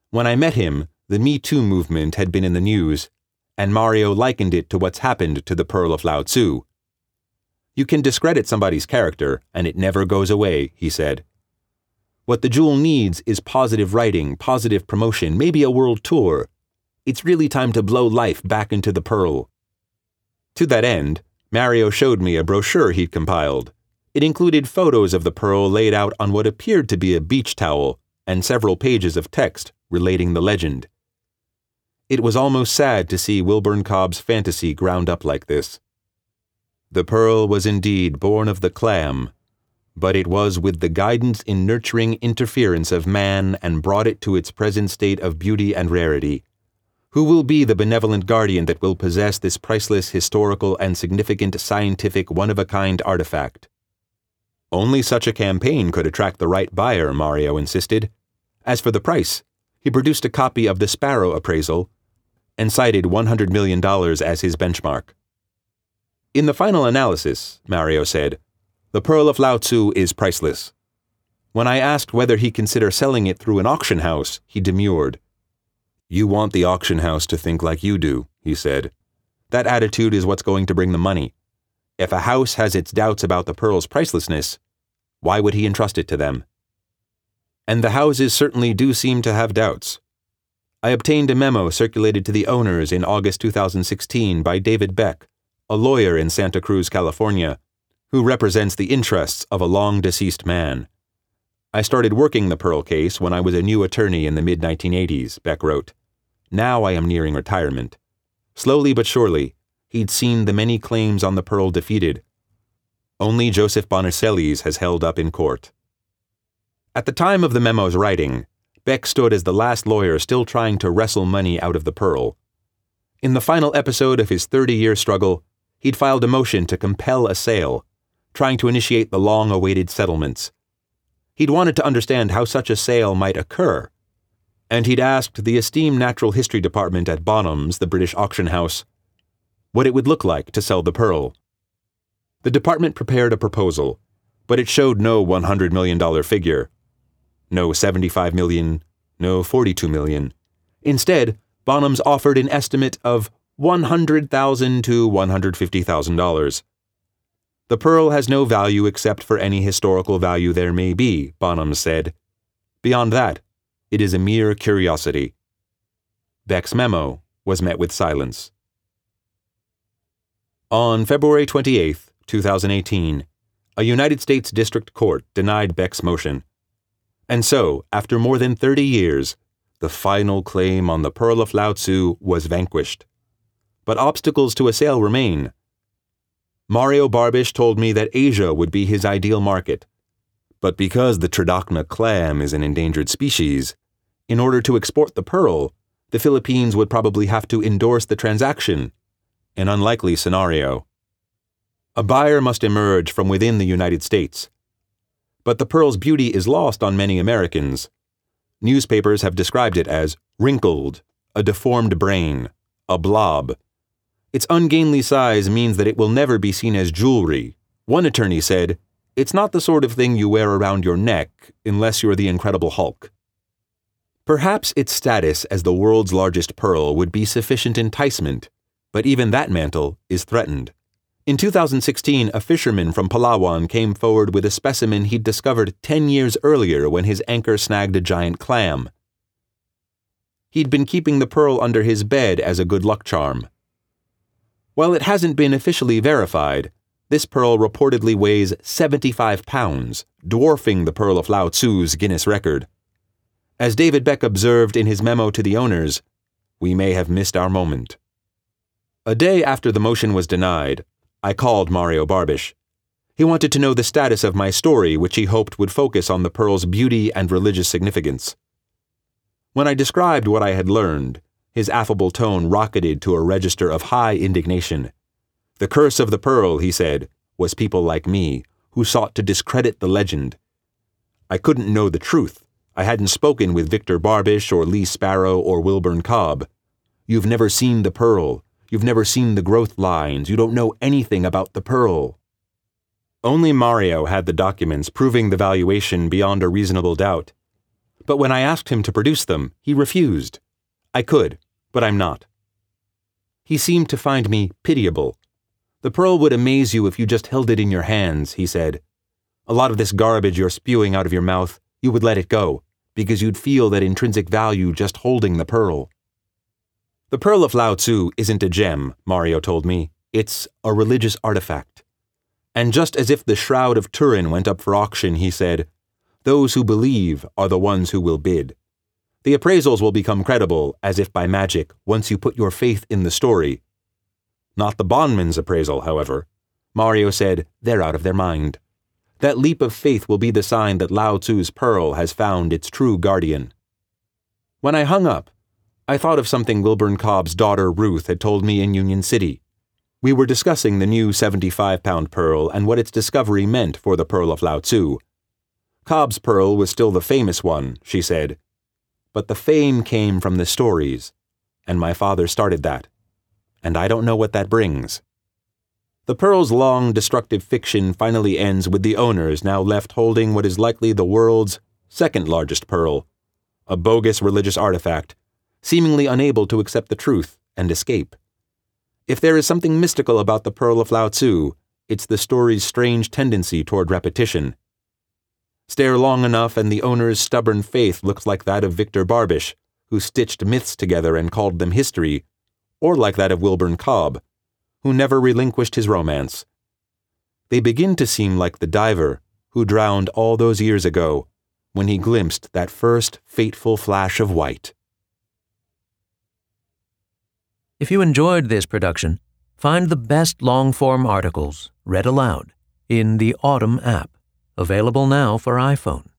When 0.09 0.27
I 0.27 0.37
met 0.37 0.55
him, 0.55 0.89
the 1.11 1.19
Me 1.19 1.39
Too 1.39 1.61
movement 1.61 2.15
had 2.15 2.33
been 2.33 2.45
in 2.45 2.55
the 2.55 2.63
news, 2.63 3.11
and 3.59 3.75
Mario 3.75 4.15
likened 4.15 4.55
it 4.55 4.71
to 4.71 4.79
what's 4.79 5.01
happened 5.01 5.45
to 5.45 5.55
the 5.55 5.67
Pearl 5.67 5.93
of 5.93 6.03
Lao 6.03 6.23
Tzu. 6.23 6.63
You 7.77 7.85
can 7.85 8.01
discredit 8.01 8.49
somebody's 8.49 8.87
character, 8.87 9.43
and 9.53 9.67
it 9.67 9.77
never 9.77 10.07
goes 10.07 10.31
away, 10.31 10.73
he 10.75 10.89
said. 10.89 11.23
What 12.25 12.41
the 12.41 12.49
jewel 12.49 12.79
needs 12.79 13.23
is 13.27 13.41
positive 13.41 13.93
writing, 13.93 14.35
positive 14.39 14.87
promotion, 14.87 15.37
maybe 15.37 15.63
a 15.63 15.71
world 15.71 16.03
tour. 16.03 16.49
It's 17.05 17.23
really 17.23 17.51
time 17.51 17.75
to 17.75 17.83
blow 17.83 18.07
life 18.07 18.43
back 18.43 18.73
into 18.73 18.93
the 18.93 19.03
Pearl. 19.03 19.51
To 20.55 20.65
that 20.69 20.87
end, 20.87 21.21
Mario 21.53 21.91
showed 21.91 22.23
me 22.23 22.37
a 22.37 22.43
brochure 22.43 22.93
he'd 22.93 23.13
compiled. 23.13 23.73
It 24.15 24.25
included 24.25 24.67
photos 24.67 25.13
of 25.13 25.23
the 25.23 25.31
pearl 25.31 25.71
laid 25.71 25.93
out 25.93 26.15
on 26.19 26.33
what 26.33 26.47
appeared 26.47 26.89
to 26.89 26.97
be 26.97 27.15
a 27.15 27.21
beach 27.21 27.55
towel 27.55 28.01
and 28.27 28.43
several 28.43 28.75
pages 28.75 29.19
of 29.19 29.31
text 29.31 29.71
relating 29.91 30.33
the 30.33 30.41
legend. 30.41 30.89
It 32.09 32.21
was 32.21 32.37
almost 32.37 32.73
sad 32.73 33.09
to 33.11 33.19
see 33.19 33.43
Wilburn 33.43 33.85
Cobb's 33.85 34.19
fantasy 34.19 34.73
ground 34.73 35.11
up 35.11 35.27
like 35.27 35.47
this. 35.47 35.79
The 36.91 37.05
pearl 37.05 37.47
was 37.47 37.67
indeed 37.67 38.19
born 38.19 38.49
of 38.49 38.61
the 38.61 38.71
clam, 38.71 39.31
but 39.95 40.17
it 40.17 40.27
was 40.27 40.59
with 40.59 40.81
the 40.81 40.89
guidance 40.89 41.43
in 41.43 41.67
nurturing 41.67 42.15
interference 42.23 42.93
of 42.93 43.07
man 43.07 43.59
and 43.61 43.83
brought 43.83 44.07
it 44.07 44.23
to 44.23 44.37
its 44.37 44.51
present 44.51 44.91
state 44.91 45.21
of 45.21 45.39
beauty 45.39 45.75
and 45.75 45.91
rarity. 45.91 46.45
Who 47.13 47.25
will 47.25 47.43
be 47.43 47.65
the 47.65 47.75
benevolent 47.75 48.25
guardian 48.25 48.65
that 48.67 48.81
will 48.81 48.97
possess 48.97 49.39
this 49.39 49.59
priceless 49.59 50.11
historical 50.11 50.79
and 50.79 50.97
significant 50.97 51.61
scientific 51.61 52.31
one 52.31 52.49
of 52.49 52.59
a 52.59 52.65
kind 52.65 53.03
artifact? 53.05 53.69
Only 54.71 55.03
such 55.03 55.27
a 55.27 55.33
campaign 55.35 55.93
could 55.93 56.07
attract 56.07 56.39
the 56.39 56.49
right 56.49 56.75
buyer, 56.75 57.13
Mario 57.13 57.59
insisted. 57.59 58.11
As 58.65 58.81
for 58.81 58.91
the 58.91 59.01
price, 59.01 59.43
he 59.79 59.91
produced 59.91 60.25
a 60.25 60.31
copy 60.31 60.67
of 60.67 60.79
the 60.79 60.89
Sparrow 60.89 61.33
appraisal 61.33 61.91
and 62.57 62.73
cited 62.73 63.05
$100 63.05 63.51
million 63.51 63.85
as 63.85 64.41
his 64.41 64.57
benchmark. 64.57 65.11
In 66.33 66.47
the 66.47 66.55
final 66.55 66.87
analysis, 66.87 67.61
Mario 67.69 68.05
said, 68.05 68.39
the 68.93 69.03
Pearl 69.03 69.29
of 69.29 69.39
Lao 69.39 69.59
Tzu 69.59 69.93
is 69.95 70.15
priceless. 70.15 70.73
When 71.53 71.67
I 71.67 71.77
asked 71.77 72.15
whether 72.15 72.39
he 72.39 72.51
considered 72.51 72.93
selling 72.93 73.27
it 73.27 73.39
through 73.39 73.59
an 73.59 73.67
auction 73.67 73.99
house, 73.99 74.41
he 74.47 74.61
demurred. 74.61 75.19
You 76.15 76.27
want 76.27 76.53
the 76.53 76.65
auction 76.65 76.99
house 76.99 77.27
to 77.29 77.39
think 77.39 77.63
like 77.63 77.83
you 77.83 77.97
do, 77.97 78.27
he 78.43 78.55
said. 78.55 78.93
That 79.49 79.67
attitude 79.67 80.13
is 80.13 80.27
what's 80.27 80.43
going 80.43 80.67
to 80.67 80.75
bring 80.75 80.93
the 80.93 80.99
money. 80.99 81.33
If 81.97 82.13
a 82.13 82.29
house 82.29 82.57
has 82.57 82.75
its 82.75 82.93
doubts 82.93 83.25
about 83.25 83.47
the 83.47 83.55
pearl's 83.55 83.87
pricelessness, 83.87 84.59
why 85.21 85.41
would 85.41 85.55
he 85.55 85.65
entrust 85.65 85.97
it 85.97 86.07
to 86.09 86.19
them? 86.19 86.45
And 87.67 87.83
the 87.83 87.93
houses 87.93 88.35
certainly 88.35 88.75
do 88.75 88.93
seem 88.93 89.23
to 89.23 89.33
have 89.33 89.55
doubts. 89.55 90.01
I 90.83 90.91
obtained 90.91 91.31
a 91.31 91.35
memo 91.35 91.71
circulated 91.71 92.27
to 92.27 92.33
the 92.33 92.47
owners 92.47 92.93
in 92.93 93.07
August 93.07 93.41
2016 93.41 94.43
by 94.43 94.59
David 94.59 94.95
Beck, 94.95 95.29
a 95.71 95.77
lawyer 95.77 96.19
in 96.19 96.29
Santa 96.29 96.61
Cruz, 96.61 96.91
California, 96.91 97.59
who 98.11 98.23
represents 98.23 98.75
the 98.75 98.93
interests 98.93 99.47
of 99.51 99.63
a 99.63 99.65
long 99.65 100.03
deceased 100.03 100.45
man. 100.45 100.89
I 101.73 101.81
started 101.81 102.13
working 102.13 102.51
the 102.51 102.59
Pearl 102.59 102.83
case 102.83 103.19
when 103.19 103.33
I 103.33 103.41
was 103.41 103.55
a 103.55 103.63
new 103.63 103.83
attorney 103.83 104.27
in 104.27 104.35
the 104.35 104.43
mid 104.43 104.61
1980s, 104.61 105.43
Beck 105.43 105.63
wrote. 105.63 105.95
Now 106.55 106.85
I 106.85 106.93
am 106.93 107.09
nearing 107.09 107.33
retirement. 107.33 107.97
Slowly 108.55 108.93
but 108.93 109.07
surely, 109.07 109.55
he'd 109.89 110.11
seen 110.11 110.45
the 110.45 110.53
many 110.53 110.79
claims 110.79 111.25
on 111.25 111.35
the 111.35 111.43
Pearl 111.43 111.71
defeated. 111.71 112.23
Only 113.19 113.49
Joseph 113.49 113.89
Bonicelli's 113.89 114.61
has 114.61 114.77
held 114.77 115.03
up 115.03 115.19
in 115.19 115.31
court. 115.31 115.73
At 116.95 117.07
the 117.07 117.13
time 117.13 117.43
of 117.43 117.55
the 117.55 117.61
memo's 117.61 117.97
writing, 117.97 118.45
Beck 118.85 119.07
stood 119.07 119.33
as 119.33 119.45
the 119.45 119.55
last 119.55 119.87
lawyer 119.87 120.19
still 120.19 120.45
trying 120.45 120.77
to 120.79 120.91
wrestle 120.91 121.25
money 121.25 121.59
out 121.63 121.75
of 121.75 121.85
the 121.85 121.93
Pearl. 121.93 122.37
In 123.23 123.33
the 123.33 123.41
final 123.41 123.75
episode 123.75 124.21
of 124.21 124.29
his 124.29 124.45
30 124.45 124.75
year 124.75 124.95
struggle, 124.95 125.43
he'd 125.79 125.97
filed 125.97 126.23
a 126.23 126.29
motion 126.29 126.67
to 126.67 126.77
compel 126.77 127.27
a 127.29 127.35
sale, 127.35 127.87
trying 128.35 128.59
to 128.59 128.69
initiate 128.69 129.11
the 129.11 129.19
long 129.19 129.51
awaited 129.51 129.89
settlements. 129.89 130.53
He'd 131.35 131.49
wanted 131.49 131.77
to 131.77 131.87
understand 131.87 132.33
how 132.33 132.45
such 132.45 132.69
a 132.69 132.77
sale 132.77 133.15
might 133.15 133.39
occur 133.39 133.89
and 134.73 134.87
he'd 134.87 134.99
asked 134.99 135.45
the 135.45 135.59
esteemed 135.59 135.99
Natural 135.99 136.33
History 136.33 136.59
Department 136.59 137.07
at 137.07 137.27
Bonhams, 137.27 137.79
the 137.79 137.87
British 137.87 138.15
auction 138.15 138.47
house, 138.47 138.87
what 139.73 139.87
it 139.87 139.93
would 139.93 140.09
look 140.09 140.25
like 140.25 140.51
to 140.53 140.63
sell 140.63 140.83
the 140.83 140.91
pearl. 140.91 141.37
The 142.43 142.51
department 142.51 142.95
prepared 142.95 143.35
a 143.35 143.37
proposal, 143.37 144.01
but 144.47 144.59
it 144.59 144.71
showed 144.71 144.99
no 144.99 145.23
$100 145.23 145.73
million 145.73 146.23
figure, 146.23 146.71
no 147.51 147.75
75 147.75 148.33
million, 148.33 148.83
no 149.19 149.43
42 149.43 149.89
million. 149.89 150.33
Instead, 150.81 151.39
Bonhams 151.67 152.01
offered 152.07 152.39
an 152.39 152.49
estimate 152.49 152.97
of 153.05 153.31
100,000 153.57 154.85
to 154.85 155.11
$150,000. 155.11 156.63
The 157.69 157.77
pearl 157.77 158.09
has 158.09 158.27
no 158.27 158.47
value 158.47 158.87
except 158.87 159.23
for 159.23 159.37
any 159.37 159.61
historical 159.61 160.19
value 160.19 160.55
there 160.55 160.73
may 160.73 160.95
be, 160.95 161.35
Bonhams 161.39 161.77
said. 161.77 162.15
Beyond 162.81 163.13
that, 163.13 163.41
it 163.93 164.01
is 164.01 164.15
a 164.15 164.19
mere 164.19 164.55
curiosity. 164.55 165.35
Beck's 166.47 166.75
memo 166.75 167.21
was 167.45 167.61
met 167.61 167.79
with 167.79 167.93
silence. 167.93 168.51
On 170.71 171.05
February 171.05 171.45
28, 171.45 171.99
2018, 172.27 173.27
a 173.77 173.83
United 173.83 174.23
States 174.23 174.51
District 174.51 174.95
Court 174.95 175.27
denied 175.35 175.77
Beck's 175.77 176.03
motion. 176.03 176.43
And 177.29 177.45
so, 177.45 177.85
after 177.93 178.19
more 178.19 178.39
than 178.39 178.57
30 178.57 178.83
years, 178.83 179.37
the 179.81 179.91
final 179.91 180.43
claim 180.43 180.89
on 180.89 181.03
the 181.03 181.11
Pearl 181.11 181.43
of 181.43 181.53
Lao 181.53 181.75
Tzu 181.75 182.17
was 182.19 182.47
vanquished. 182.47 183.05
But 183.85 183.99
obstacles 183.99 184.55
to 184.55 184.69
a 184.69 184.73
sale 184.73 185.03
remain. 185.03 185.53
Mario 186.67 187.11
Barbish 187.11 187.53
told 187.53 187.79
me 187.79 187.93
that 187.93 188.09
Asia 188.15 188.55
would 188.55 188.71
be 188.71 188.87
his 188.87 189.05
ideal 189.05 189.43
market. 189.43 189.85
But 190.63 190.79
because 190.79 191.19
the 191.19 191.29
Tridacna 191.29 191.87
clam 191.87 192.41
is 192.41 192.55
an 192.55 192.63
endangered 192.63 193.11
species, 193.11 193.77
in 194.33 194.41
order 194.41 194.63
to 194.63 194.79
export 194.79 195.15
the 195.15 195.23
pearl, 195.23 195.75
the 196.09 196.19
Philippines 196.19 196.75
would 196.75 196.89
probably 196.89 197.27
have 197.27 197.47
to 197.47 197.63
endorse 197.63 198.07
the 198.07 198.17
transaction, 198.17 198.91
an 199.59 199.69
unlikely 199.69 200.17
scenario. 200.17 200.87
A 201.97 202.03
buyer 202.03 202.41
must 202.41 202.65
emerge 202.65 203.13
from 203.13 203.29
within 203.29 203.59
the 203.59 203.67
United 203.67 204.03
States. 204.03 204.49
But 205.45 205.59
the 205.59 205.67
pearl's 205.67 205.99
beauty 205.99 206.29
is 206.29 206.49
lost 206.49 206.83
on 206.83 206.97
many 206.97 207.19
Americans. 207.19 207.91
Newspapers 208.63 209.21
have 209.21 209.35
described 209.35 209.77
it 209.77 209.87
as 209.87 210.17
wrinkled, 210.39 211.03
a 211.35 211.43
deformed 211.43 211.99
brain, 211.99 212.49
a 212.89 212.97
blob. 212.97 213.55
Its 214.33 214.47
ungainly 214.49 215.03
size 215.03 215.51
means 215.51 215.77
that 215.77 215.87
it 215.87 215.99
will 215.99 216.09
never 216.09 216.39
be 216.39 216.53
seen 216.53 216.75
as 216.75 216.91
jewelry. 216.91 217.55
One 217.85 218.07
attorney 218.07 218.41
said, 218.41 218.79
It's 219.15 219.35
not 219.35 219.53
the 219.53 219.61
sort 219.61 219.85
of 219.85 219.93
thing 219.93 220.17
you 220.17 220.31
wear 220.31 220.53
around 220.53 220.87
your 220.87 220.97
neck 220.97 221.51
unless 221.67 222.03
you're 222.03 222.17
the 222.17 222.29
Incredible 222.29 222.71
Hulk. 222.71 223.12
Perhaps 224.25 224.73
its 224.77 224.93
status 224.93 225.45
as 225.47 225.65
the 225.65 225.73
world's 225.73 226.13
largest 226.13 226.55
pearl 226.55 226.95
would 226.95 227.11
be 227.11 227.25
sufficient 227.25 227.77
enticement, 227.77 228.49
but 228.93 229.05
even 229.05 229.31
that 229.31 229.51
mantle 229.51 229.99
is 230.09 230.25
threatened. 230.25 230.73
In 231.27 231.37
2016, 231.37 232.31
a 232.33 232.41
fisherman 232.41 232.93
from 232.93 233.09
Palawan 233.09 233.69
came 233.69 233.95
forward 233.95 234.35
with 234.35 234.45
a 234.45 234.51
specimen 234.51 235.07
he'd 235.07 235.25
discovered 235.25 235.75
10 235.83 236.09
years 236.09 236.37
earlier 236.43 236.89
when 236.89 237.05
his 237.05 237.23
anchor 237.27 237.59
snagged 237.59 237.97
a 237.97 238.01
giant 238.01 238.39
clam. 238.39 238.91
He'd 240.51 240.71
been 240.71 240.85
keeping 240.85 241.19
the 241.19 241.27
pearl 241.27 241.61
under 241.61 241.83
his 241.83 242.05
bed 242.05 242.39
as 242.39 242.59
a 242.59 242.65
good 242.65 242.85
luck 242.85 243.05
charm. 243.05 243.49
While 244.75 244.95
it 244.95 245.03
hasn't 245.03 245.37
been 245.37 245.55
officially 245.55 246.01
verified, 246.01 246.71
this 247.09 247.27
pearl 247.27 247.59
reportedly 247.59 248.15
weighs 248.15 248.55
75 248.63 249.45
pounds, 249.47 250.07
dwarfing 250.27 250.85
the 250.85 250.93
Pearl 250.93 251.19
of 251.19 251.29
Lao 251.29 251.49
Tzu's 251.49 251.95
Guinness 251.95 252.27
record. 252.27 252.67
As 253.59 253.77
David 253.77 254.03
Beck 254.03 254.23
observed 254.23 254.77
in 254.77 254.87
his 254.87 255.03
memo 255.03 255.31
to 255.31 255.43
the 255.43 255.57
owners, 255.57 256.03
we 256.59 256.75
may 256.75 256.93
have 256.93 257.09
missed 257.09 257.37
our 257.37 257.51
moment. 257.51 257.97
A 259.05 259.15
day 259.15 259.45
after 259.45 259.71
the 259.71 259.81
motion 259.81 260.15
was 260.15 260.27
denied, 260.27 260.85
I 261.23 261.35
called 261.35 261.71
Mario 261.71 262.07
Barbish. 262.07 262.55
He 263.15 263.25
wanted 263.25 263.53
to 263.53 263.59
know 263.59 263.75
the 263.75 263.85
status 263.85 264.25
of 264.25 264.35
my 264.35 264.51
story, 264.51 264.97
which 264.97 265.17
he 265.17 265.27
hoped 265.27 265.59
would 265.59 265.71
focus 265.71 266.09
on 266.09 266.23
the 266.23 266.31
pearl's 266.31 266.67
beauty 266.67 267.13
and 267.13 267.31
religious 267.31 267.69
significance. 267.69 268.37
When 269.53 269.69
I 269.69 269.75
described 269.75 270.27
what 270.27 270.43
I 270.43 270.53
had 270.53 270.71
learned, 270.71 271.21
his 271.53 271.69
affable 271.69 272.11
tone 272.11 272.49
rocketed 272.49 273.03
to 273.03 273.15
a 273.15 273.21
register 273.21 273.71
of 273.71 273.83
high 273.83 274.17
indignation. 274.17 274.93
The 275.59 275.69
curse 275.69 276.01
of 276.01 276.11
the 276.11 276.19
pearl, 276.19 276.59
he 276.59 276.73
said, 276.73 277.09
was 277.37 277.55
people 277.55 277.83
like 277.83 278.07
me, 278.07 278.45
who 278.71 278.85
sought 278.85 279.15
to 279.15 279.23
discredit 279.23 279.81
the 279.81 279.89
legend. 279.89 280.39
I 281.29 281.39
couldn't 281.39 281.73
know 281.73 281.89
the 281.89 281.99
truth. 281.99 282.42
I 282.75 282.85
hadn't 282.85 283.09
spoken 283.09 283.53
with 283.53 283.71
Victor 283.71 283.99
Barbish 283.99 284.51
or 284.51 284.65
Lee 284.65 284.87
Sparrow 284.87 285.39
or 285.39 285.61
Wilburn 285.61 286.01
Cobb. 286.01 286.47
You've 287.07 287.27
never 287.27 287.51
seen 287.51 287.83
the 287.83 287.91
pearl. 287.91 288.43
You've 288.71 288.83
never 288.83 289.05
seen 289.05 289.35
the 289.35 289.43
growth 289.43 289.77
lines. 289.77 290.31
You 290.31 290.37
don't 290.37 290.55
know 290.55 290.73
anything 290.81 291.27
about 291.27 291.53
the 291.53 291.61
pearl. 291.61 292.19
Only 293.23 293.53
Mario 293.53 294.07
had 294.07 294.25
the 294.25 294.33
documents 294.33 294.89
proving 294.89 295.29
the 295.29 295.37
valuation 295.37 296.09
beyond 296.09 296.43
a 296.43 296.49
reasonable 296.49 296.95
doubt. 296.95 297.33
But 298.07 298.17
when 298.17 298.33
I 298.33 298.41
asked 298.41 298.71
him 298.71 298.83
to 298.85 298.93
produce 298.93 299.27
them, 299.27 299.53
he 299.61 299.75
refused. 299.75 300.41
I 300.95 301.03
could, 301.03 301.39
but 301.73 301.85
I'm 301.85 301.99
not. 301.99 302.25
He 303.45 303.59
seemed 303.59 303.91
to 303.91 303.97
find 303.99 304.31
me 304.31 304.51
pitiable. 304.63 305.17
The 305.83 305.91
pearl 305.91 306.19
would 306.19 306.33
amaze 306.33 306.73
you 306.73 306.87
if 306.87 306.99
you 306.99 307.05
just 307.05 307.27
held 307.27 307.51
it 307.51 307.61
in 307.61 307.71
your 307.71 307.83
hands, 307.83 308.35
he 308.35 308.47
said. 308.47 308.81
A 309.47 309.53
lot 309.53 309.71
of 309.71 309.77
this 309.77 309.93
garbage 309.93 310.39
you're 310.39 310.49
spewing 310.49 310.95
out 310.95 311.07
of 311.07 311.13
your 311.13 311.23
mouth, 311.23 311.61
you 311.83 311.93
would 311.93 312.05
let 312.05 312.17
it 312.17 312.29
go, 312.29 312.63
because 312.95 313.21
you'd 313.21 313.37
feel 313.37 313.69
that 313.71 313.83
intrinsic 313.83 314.31
value 314.31 314.73
just 314.73 314.99
holding 314.99 315.37
the 315.37 315.45
pearl. 315.45 315.91
The 317.11 317.19
Pearl 317.19 317.45
of 317.45 317.53
Lao 317.53 317.75
Tzu 317.75 318.11
isn't 318.17 318.43
a 318.43 318.49
gem, 318.49 318.95
Mario 319.05 319.39
told 319.41 319.67
me. 319.67 319.91
It's 320.15 320.49
a 320.65 320.73
religious 320.73 321.17
artifact. 321.23 321.83
And 322.55 322.73
just 322.73 322.97
as 322.97 323.11
if 323.11 323.25
the 323.25 323.37
Shroud 323.37 323.77
of 323.77 323.93
Turin 323.93 324.31
went 324.31 324.49
up 324.49 324.61
for 324.61 324.75
auction, 324.75 325.17
he 325.17 325.31
said, 325.31 325.67
Those 326.23 326.55
who 326.55 326.65
believe 326.65 327.27
are 327.37 327.49
the 327.49 327.59
ones 327.59 327.91
who 327.91 328.01
will 328.01 328.19
bid. 328.19 328.55
The 329.25 329.37
appraisals 329.37 329.81
will 329.81 329.93
become 329.93 330.25
credible, 330.25 330.77
as 330.83 330.99
if 330.99 331.13
by 331.13 331.27
magic, 331.27 331.73
once 331.85 332.11
you 332.11 332.17
put 332.17 332.37
your 332.37 332.51
faith 332.51 332.87
in 332.89 333.03
the 333.03 333.11
story. 333.11 333.63
Not 334.57 334.77
the 334.77 334.85
Bonhams 334.85 335.39
appraisal, 335.39 335.83
however. 335.83 336.27
Mario 336.75 337.11
said, 337.11 337.47
They're 337.61 337.83
out 337.83 337.95
of 337.95 338.03
their 338.03 338.15
mind. 338.15 338.59
That 339.23 339.39
leap 339.39 339.63
of 339.63 339.73
faith 339.73 340.09
will 340.09 340.19
be 340.19 340.33
the 340.33 340.43
sign 340.43 340.79
that 340.79 340.91
Lao 340.91 341.17
Tzu's 341.17 341.51
pearl 341.51 341.95
has 341.95 342.13
found 342.13 342.53
its 342.53 342.69
true 342.69 342.99
guardian. 342.99 343.55
When 344.61 344.75
I 344.75 344.83
hung 344.83 345.07
up, 345.07 345.31
I 345.87 345.97
thought 345.97 346.19
of 346.19 346.27
something 346.27 346.61
Wilburn 346.61 346.97
Cobb's 346.97 347.37
daughter 347.37 347.71
Ruth 347.71 348.09
had 348.09 348.21
told 348.21 348.45
me 348.45 348.61
in 348.61 348.75
Union 348.75 349.01
City. 349.01 349.41
We 350.03 350.13
were 350.13 350.27
discussing 350.27 350.81
the 350.81 350.89
new 350.89 351.13
75 351.13 351.85
pound 351.85 352.11
pearl 352.11 352.51
and 352.51 352.67
what 352.67 352.81
its 352.81 352.91
discovery 352.91 353.47
meant 353.47 353.77
for 353.77 353.97
the 353.97 354.05
Pearl 354.05 354.33
of 354.33 354.43
Lao 354.43 354.59
Tzu. 354.59 354.99
Cobb's 355.85 356.19
pearl 356.19 356.57
was 356.57 356.71
still 356.71 356.91
the 356.91 357.01
famous 357.01 357.45
one, 357.45 357.77
she 357.85 358.03
said. 358.03 358.39
But 359.13 359.29
the 359.29 359.37
fame 359.37 359.85
came 359.85 360.21
from 360.21 360.35
the 360.35 360.47
stories, 360.47 361.13
and 361.65 361.79
my 361.79 361.95
father 361.95 362.27
started 362.27 362.65
that. 362.65 362.89
And 363.63 363.77
I 363.77 363.87
don't 363.87 364.05
know 364.05 364.17
what 364.17 364.33
that 364.33 364.51
brings. 364.51 365.01
The 366.07 366.17
Pearl's 366.17 366.51
long, 366.51 366.93
destructive 366.93 367.45
fiction 367.45 367.93
finally 367.93 368.37
ends 368.37 368.69
with 368.69 368.83
the 368.83 368.97
owners 368.97 369.45
now 369.45 369.61
left 369.61 369.93
holding 369.93 370.35
what 370.35 370.45
is 370.45 370.59
likely 370.59 370.93
the 370.93 371.05
world's 371.05 371.61
second 371.89 372.27
largest 372.27 372.67
pearl, 372.67 373.07
a 373.69 373.77
bogus 373.77 374.21
religious 374.21 374.57
artifact, 374.57 375.15
seemingly 375.63 376.07
unable 376.07 376.45
to 376.49 376.59
accept 376.59 376.89
the 376.89 376.97
truth 376.97 377.39
and 377.57 377.71
escape. 377.71 378.17
If 379.07 379.21
there 379.21 379.37
is 379.37 379.47
something 379.47 379.79
mystical 379.79 380.19
about 380.19 380.43
the 380.43 380.51
Pearl 380.51 380.81
of 380.81 380.91
Lao 380.91 381.09
Tzu, 381.09 381.53
it's 381.89 382.07
the 382.07 382.19
story's 382.19 382.65
strange 382.65 383.13
tendency 383.13 383.63
toward 383.63 383.89
repetition. 383.89 384.57
Stare 385.69 385.99
long 385.99 386.25
enough, 386.25 386.57
and 386.57 386.71
the 386.71 386.83
owner's 386.83 387.21
stubborn 387.21 387.63
faith 387.63 388.03
looks 388.03 388.27
like 388.27 388.45
that 388.45 388.65
of 388.65 388.73
Victor 388.73 389.05
Barbish, 389.05 389.55
who 389.91 390.01
stitched 390.01 390.45
myths 390.45 390.75
together 390.75 391.17
and 391.17 391.31
called 391.31 391.61
them 391.61 391.71
history, 391.71 392.25
or 392.81 392.97
like 392.97 393.15
that 393.15 393.31
of 393.31 393.41
Wilburn 393.41 393.77
Cobb, 393.77 394.21
who 394.83 394.93
never 394.93 395.21
relinquished 395.21 395.75
his 395.75 395.89
romance. 395.89 396.45
They 397.49 397.61
begin 397.61 397.97
to 397.97 398.07
seem 398.07 398.37
like 398.37 398.59
the 398.59 398.67
diver 398.67 399.21
who 399.51 399.65
drowned 399.65 400.09
all 400.11 400.37
those 400.37 400.61
years 400.61 400.85
ago 400.85 401.27
when 401.73 401.89
he 401.89 401.99
glimpsed 401.99 402.53
that 402.53 402.71
first 402.71 403.19
fateful 403.25 403.77
flash 403.77 404.21
of 404.21 404.31
white. 404.31 404.75
If 407.81 407.91
you 407.91 408.01
enjoyed 408.01 408.49
this 408.49 408.67
production, 408.67 409.19
find 409.57 409.89
the 409.89 409.97
best 409.97 410.41
long 410.41 410.73
form 410.73 411.07
articles 411.07 411.71
read 411.85 412.07
aloud 412.07 412.53
in 412.89 413.19
the 413.19 413.35
Audm 413.43 413.85
app, 413.85 414.11
available 414.57 415.07
now 415.07 415.39
for 415.39 415.57
iPhone. 415.57 416.12